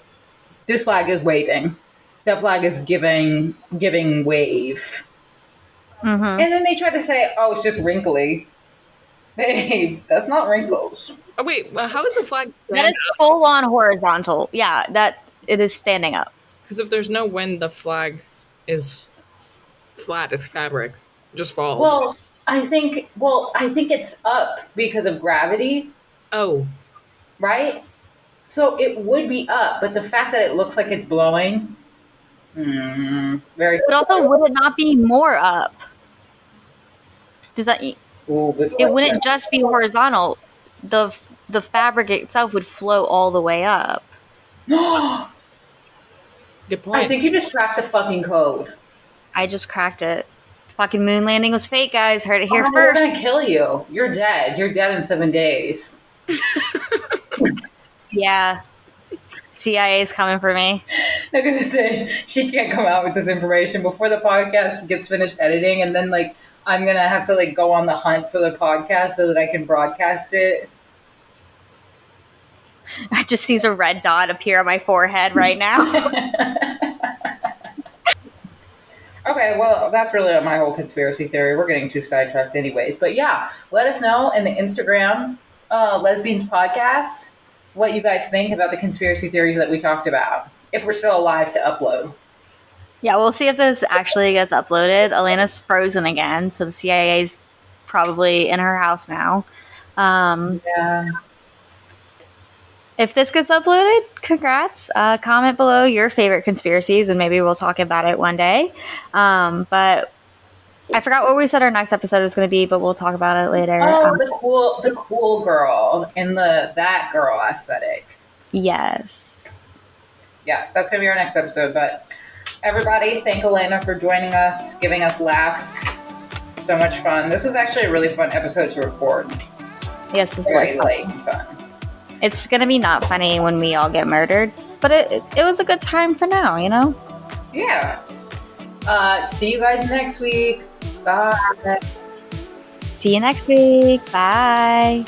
this 0.68 0.84
flag 0.84 1.10
is 1.10 1.24
waving. 1.24 1.76
That 2.26 2.42
flag 2.42 2.66
is 2.66 2.80
giving 2.80 3.56
giving 3.78 4.26
wave. 4.26 5.08
Hmm 6.04 6.24
And 6.24 6.52
then 6.52 6.64
they 6.64 6.76
try 6.76 6.90
to 6.90 7.02
say, 7.02 7.32
"Oh, 7.38 7.54
it's 7.54 7.64
just 7.64 7.82
wrinkly." 7.82 8.48
Hey, 9.36 10.00
that's 10.08 10.28
not 10.28 10.48
wrinkles. 10.48 11.18
Oh 11.40 11.44
wait, 11.44 11.66
well, 11.74 11.88
how 11.88 12.04
does 12.04 12.14
the 12.14 12.22
flag 12.22 12.50
That 12.50 12.54
stand 12.54 12.88
is 12.88 12.98
full 13.18 13.44
on 13.46 13.64
horizontal. 13.64 14.48
Yeah, 14.52 14.86
that 14.90 15.24
it 15.48 15.60
is 15.60 15.74
standing 15.74 16.14
up. 16.14 16.32
Because 16.62 16.78
if 16.78 16.92
there's 16.92 17.10
no 17.10 17.26
wind, 17.26 17.60
the 17.60 17.70
flag 17.70 18.22
is 18.68 19.10
flat. 19.72 20.32
It's 20.32 20.46
fabric. 20.46 20.92
It 21.34 21.38
just 21.38 21.56
falls. 21.56 21.82
Well, 21.82 22.16
I 22.46 22.66
think. 22.68 23.10
Well, 23.18 23.52
I 23.56 23.70
think 23.70 23.90
it's 23.90 24.22
up 24.24 24.60
because 24.76 25.08
of 25.08 25.20
gravity, 25.20 25.90
oh, 26.32 26.68
right? 27.40 27.84
So 28.50 28.80
it 28.80 29.00
would 29.00 29.28
be 29.28 29.48
up, 29.50 29.82
but 29.82 29.96
the 29.96 30.04
fact 30.04 30.32
that 30.34 30.42
it 30.44 30.54
looks 30.54 30.78
like 30.78 30.88
it's 30.88 31.06
blowing, 31.06 31.76
hmm, 32.54 33.38
very. 33.58 33.80
But 33.88 33.96
also, 33.96 34.28
would 34.30 34.52
it 34.52 34.54
not 34.54 34.78
be 34.78 34.96
more 34.96 35.34
up? 35.36 35.74
Does 37.56 37.66
that? 37.66 37.84
It 37.84 37.98
Ooh, 38.30 38.54
good 38.58 38.74
wouldn't 38.80 39.24
just 39.24 39.52
be 39.52 39.62
horizontal. 39.62 40.38
The 40.84 41.16
the 41.50 41.62
fabric 41.62 42.10
itself 42.10 42.54
would 42.54 42.66
flow 42.66 43.04
all 43.06 43.32
the 43.32 43.42
way 43.42 43.64
up. 43.66 44.04
good 44.68 45.28
point. 46.84 47.04
I 47.04 47.08
think 47.08 47.24
you 47.24 47.32
just 47.32 47.52
cracked 47.52 47.78
the 47.78 47.84
fucking 47.84 48.24
code. 48.24 48.74
I 49.36 49.48
just 49.48 49.68
cracked 49.70 50.02
it. 50.02 50.26
Fucking 50.78 51.04
moon 51.06 51.26
landing 51.26 51.52
was 51.52 51.66
fake, 51.68 51.92
guys. 51.92 52.24
Heard 52.24 52.42
it 52.42 52.50
here 52.50 52.66
Oh, 52.66 52.72
We're 52.74 52.94
gonna 52.94 53.08
first. 53.10 53.22
kill 53.22 53.42
you. 53.42 53.86
You're 53.92 54.12
dead. 54.12 54.58
You're 54.58 54.74
dead 54.74 54.96
in 54.96 55.04
seven 55.04 55.32
days. 55.32 55.98
Yeah. 58.16 58.62
CIA 59.56 60.02
is 60.02 60.12
coming 60.12 60.40
for 60.40 60.54
me. 60.54 60.84
I'm 61.34 61.44
gonna 61.44 61.64
say 61.64 62.12
she 62.28 62.52
can't 62.52 62.72
come 62.72 62.86
out 62.86 63.04
with 63.04 63.14
this 63.16 63.28
information 63.28 63.82
before 63.82 64.08
the 64.10 64.18
podcast 64.18 64.88
gets 64.88 65.08
finished 65.08 65.38
editing, 65.40 65.82
and 65.82 65.96
then 65.96 66.10
like 66.10 66.36
I'm 66.66 66.86
gonna 66.86 67.08
have 67.08 67.26
to 67.28 67.36
like 67.36 67.56
go 67.56 67.72
on 67.72 67.86
the 67.86 67.96
hunt 67.96 68.32
for 68.32 68.40
the 68.40 68.52
podcast 68.52 69.12
so 69.12 69.28
that 69.28 69.38
I 69.38 69.48
can 69.48 69.66
broadcast 69.66 70.34
it. 70.34 70.70
I 73.12 73.24
just 73.24 73.44
sees 73.44 73.64
a 73.64 73.74
red 73.74 74.02
dot 74.02 74.30
appear 74.30 74.60
on 74.60 74.66
my 74.66 74.80
forehead 74.80 75.36
right 75.36 75.58
now. 75.58 75.84
Okay, 79.26 79.58
well 79.58 79.90
that's 79.90 80.14
really 80.14 80.34
my 80.44 80.58
whole 80.58 80.74
conspiracy 80.74 81.28
theory. 81.28 81.56
We're 81.56 81.68
getting 81.68 81.88
too 81.88 82.04
sidetracked, 82.04 82.56
anyways. 82.56 82.98
But 82.98 83.16
yeah, 83.16 83.50
let 83.72 83.88
us 83.88 84.02
know 84.02 84.32
in 84.32 84.44
the 84.44 84.52
Instagram 84.52 85.38
uh, 85.72 85.98
Les 86.02 86.22
Beans 86.22 86.44
podcast 86.44 87.30
what 87.74 87.94
you 87.94 88.02
guys 88.02 88.28
think 88.30 88.54
about 88.54 88.70
the 88.70 88.78
conspiracy 88.78 89.30
theories 89.30 89.58
that 89.58 89.70
we 89.70 89.80
talked 89.80 90.08
about. 90.08 90.50
If 90.74 90.86
we're 90.86 90.94
still 90.94 91.18
alive 91.18 91.54
to 91.54 91.60
upload. 91.60 92.14
Yeah, 93.04 93.16
we'll 93.18 93.32
see 93.34 93.48
if 93.48 93.58
this 93.58 93.84
actually 93.90 94.34
gets 94.34 94.52
uploaded. 94.52 95.12
Elena's 95.12 95.60
frozen 95.60 96.06
again, 96.08 96.52
so 96.52 96.66
the 96.66 96.72
CIA's 96.74 97.38
probably 97.86 98.50
in 98.50 98.60
her 98.60 98.78
house 98.80 99.08
now. 99.08 99.46
Um, 99.98 100.60
Yeah. 100.66 101.10
if 102.98 103.14
this 103.14 103.30
gets 103.32 103.50
uploaded, 103.52 104.02
congrats. 104.16 104.90
Uh, 104.96 105.18
comment 105.18 105.58
below 105.58 105.84
your 105.84 106.10
favorite 106.10 106.44
conspiracies, 106.44 107.10
and 107.10 107.18
maybe 107.20 107.40
we'll 107.42 107.54
talk 107.56 107.78
about 107.80 108.06
it 108.06 108.18
one 108.18 108.36
day. 108.38 108.72
Um, 109.14 109.68
but 109.70 110.12
I 110.94 111.00
forgot 111.02 111.24
what 111.24 111.36
we 111.36 111.48
said 111.48 111.62
our 111.62 111.72
next 111.72 111.92
episode 111.94 112.22
was 112.24 112.36
going 112.36 112.48
to 112.48 112.50
be, 112.52 112.66
but 112.66 112.80
we'll 112.80 112.94
talk 112.94 113.16
about 113.16 113.38
it 113.46 113.50
later. 113.52 113.80
Oh, 113.82 114.06
Um, 114.12 114.18
the 114.18 114.28
cool, 114.34 114.80
the 114.84 114.92
cool 114.92 115.44
girl 115.44 116.12
in 116.16 116.36
the 116.36 116.72
that 116.76 117.10
girl 117.12 117.40
aesthetic. 117.50 118.06
yes. 118.52 119.48
yeah, 120.46 120.68
that's 120.74 120.90
gonna 120.90 121.00
be 121.02 121.08
our 121.08 121.16
next 121.16 121.36
episode. 121.36 121.74
But 121.74 122.06
everybody, 122.64 123.22
thank 123.22 123.44
Elena 123.44 123.82
for 123.82 123.94
joining 123.94 124.34
us, 124.34 124.78
giving 124.78 125.04
us 125.04 125.20
laughs. 125.20 125.86
So 126.58 126.78
much 126.78 126.98
fun. 127.00 127.30
This 127.30 127.44
was 127.44 127.56
actually 127.56 127.84
a 127.84 127.92
really 127.92 128.16
fun 128.16 128.32
episode 128.32 128.72
to 128.72 128.82
record. 128.82 129.30
Yes, 130.14 130.36
this 130.36 130.48
Very 130.48 130.78
was 130.78 131.02
fun. 131.02 131.20
fun. 131.22 131.46
It's 132.22 132.48
going 132.48 132.62
to 132.62 132.68
be 132.68 132.80
not 132.80 133.04
funny 133.04 133.40
when 133.42 133.60
we 133.60 133.76
all 133.76 133.90
get 133.90 134.08
murdered, 134.08 134.52
but 134.80 134.92
it, 134.92 135.12
it, 135.12 135.24
it 135.38 135.44
was 135.44 135.60
a 135.60 135.66
good 135.66 135.82
time 135.82 136.16
for 136.16 136.26
now, 136.26 136.56
you 136.56 136.70
know? 136.70 136.96
Yeah. 137.54 138.00
Uh, 138.88 139.26
see 139.26 139.52
you 139.52 139.60
guys 139.60 139.90
next 139.90 140.22
week. 140.22 140.64
Bye. 141.04 141.80
See 142.98 143.14
you 143.14 143.20
next 143.20 143.46
week. 143.48 144.10
Bye. 144.12 145.06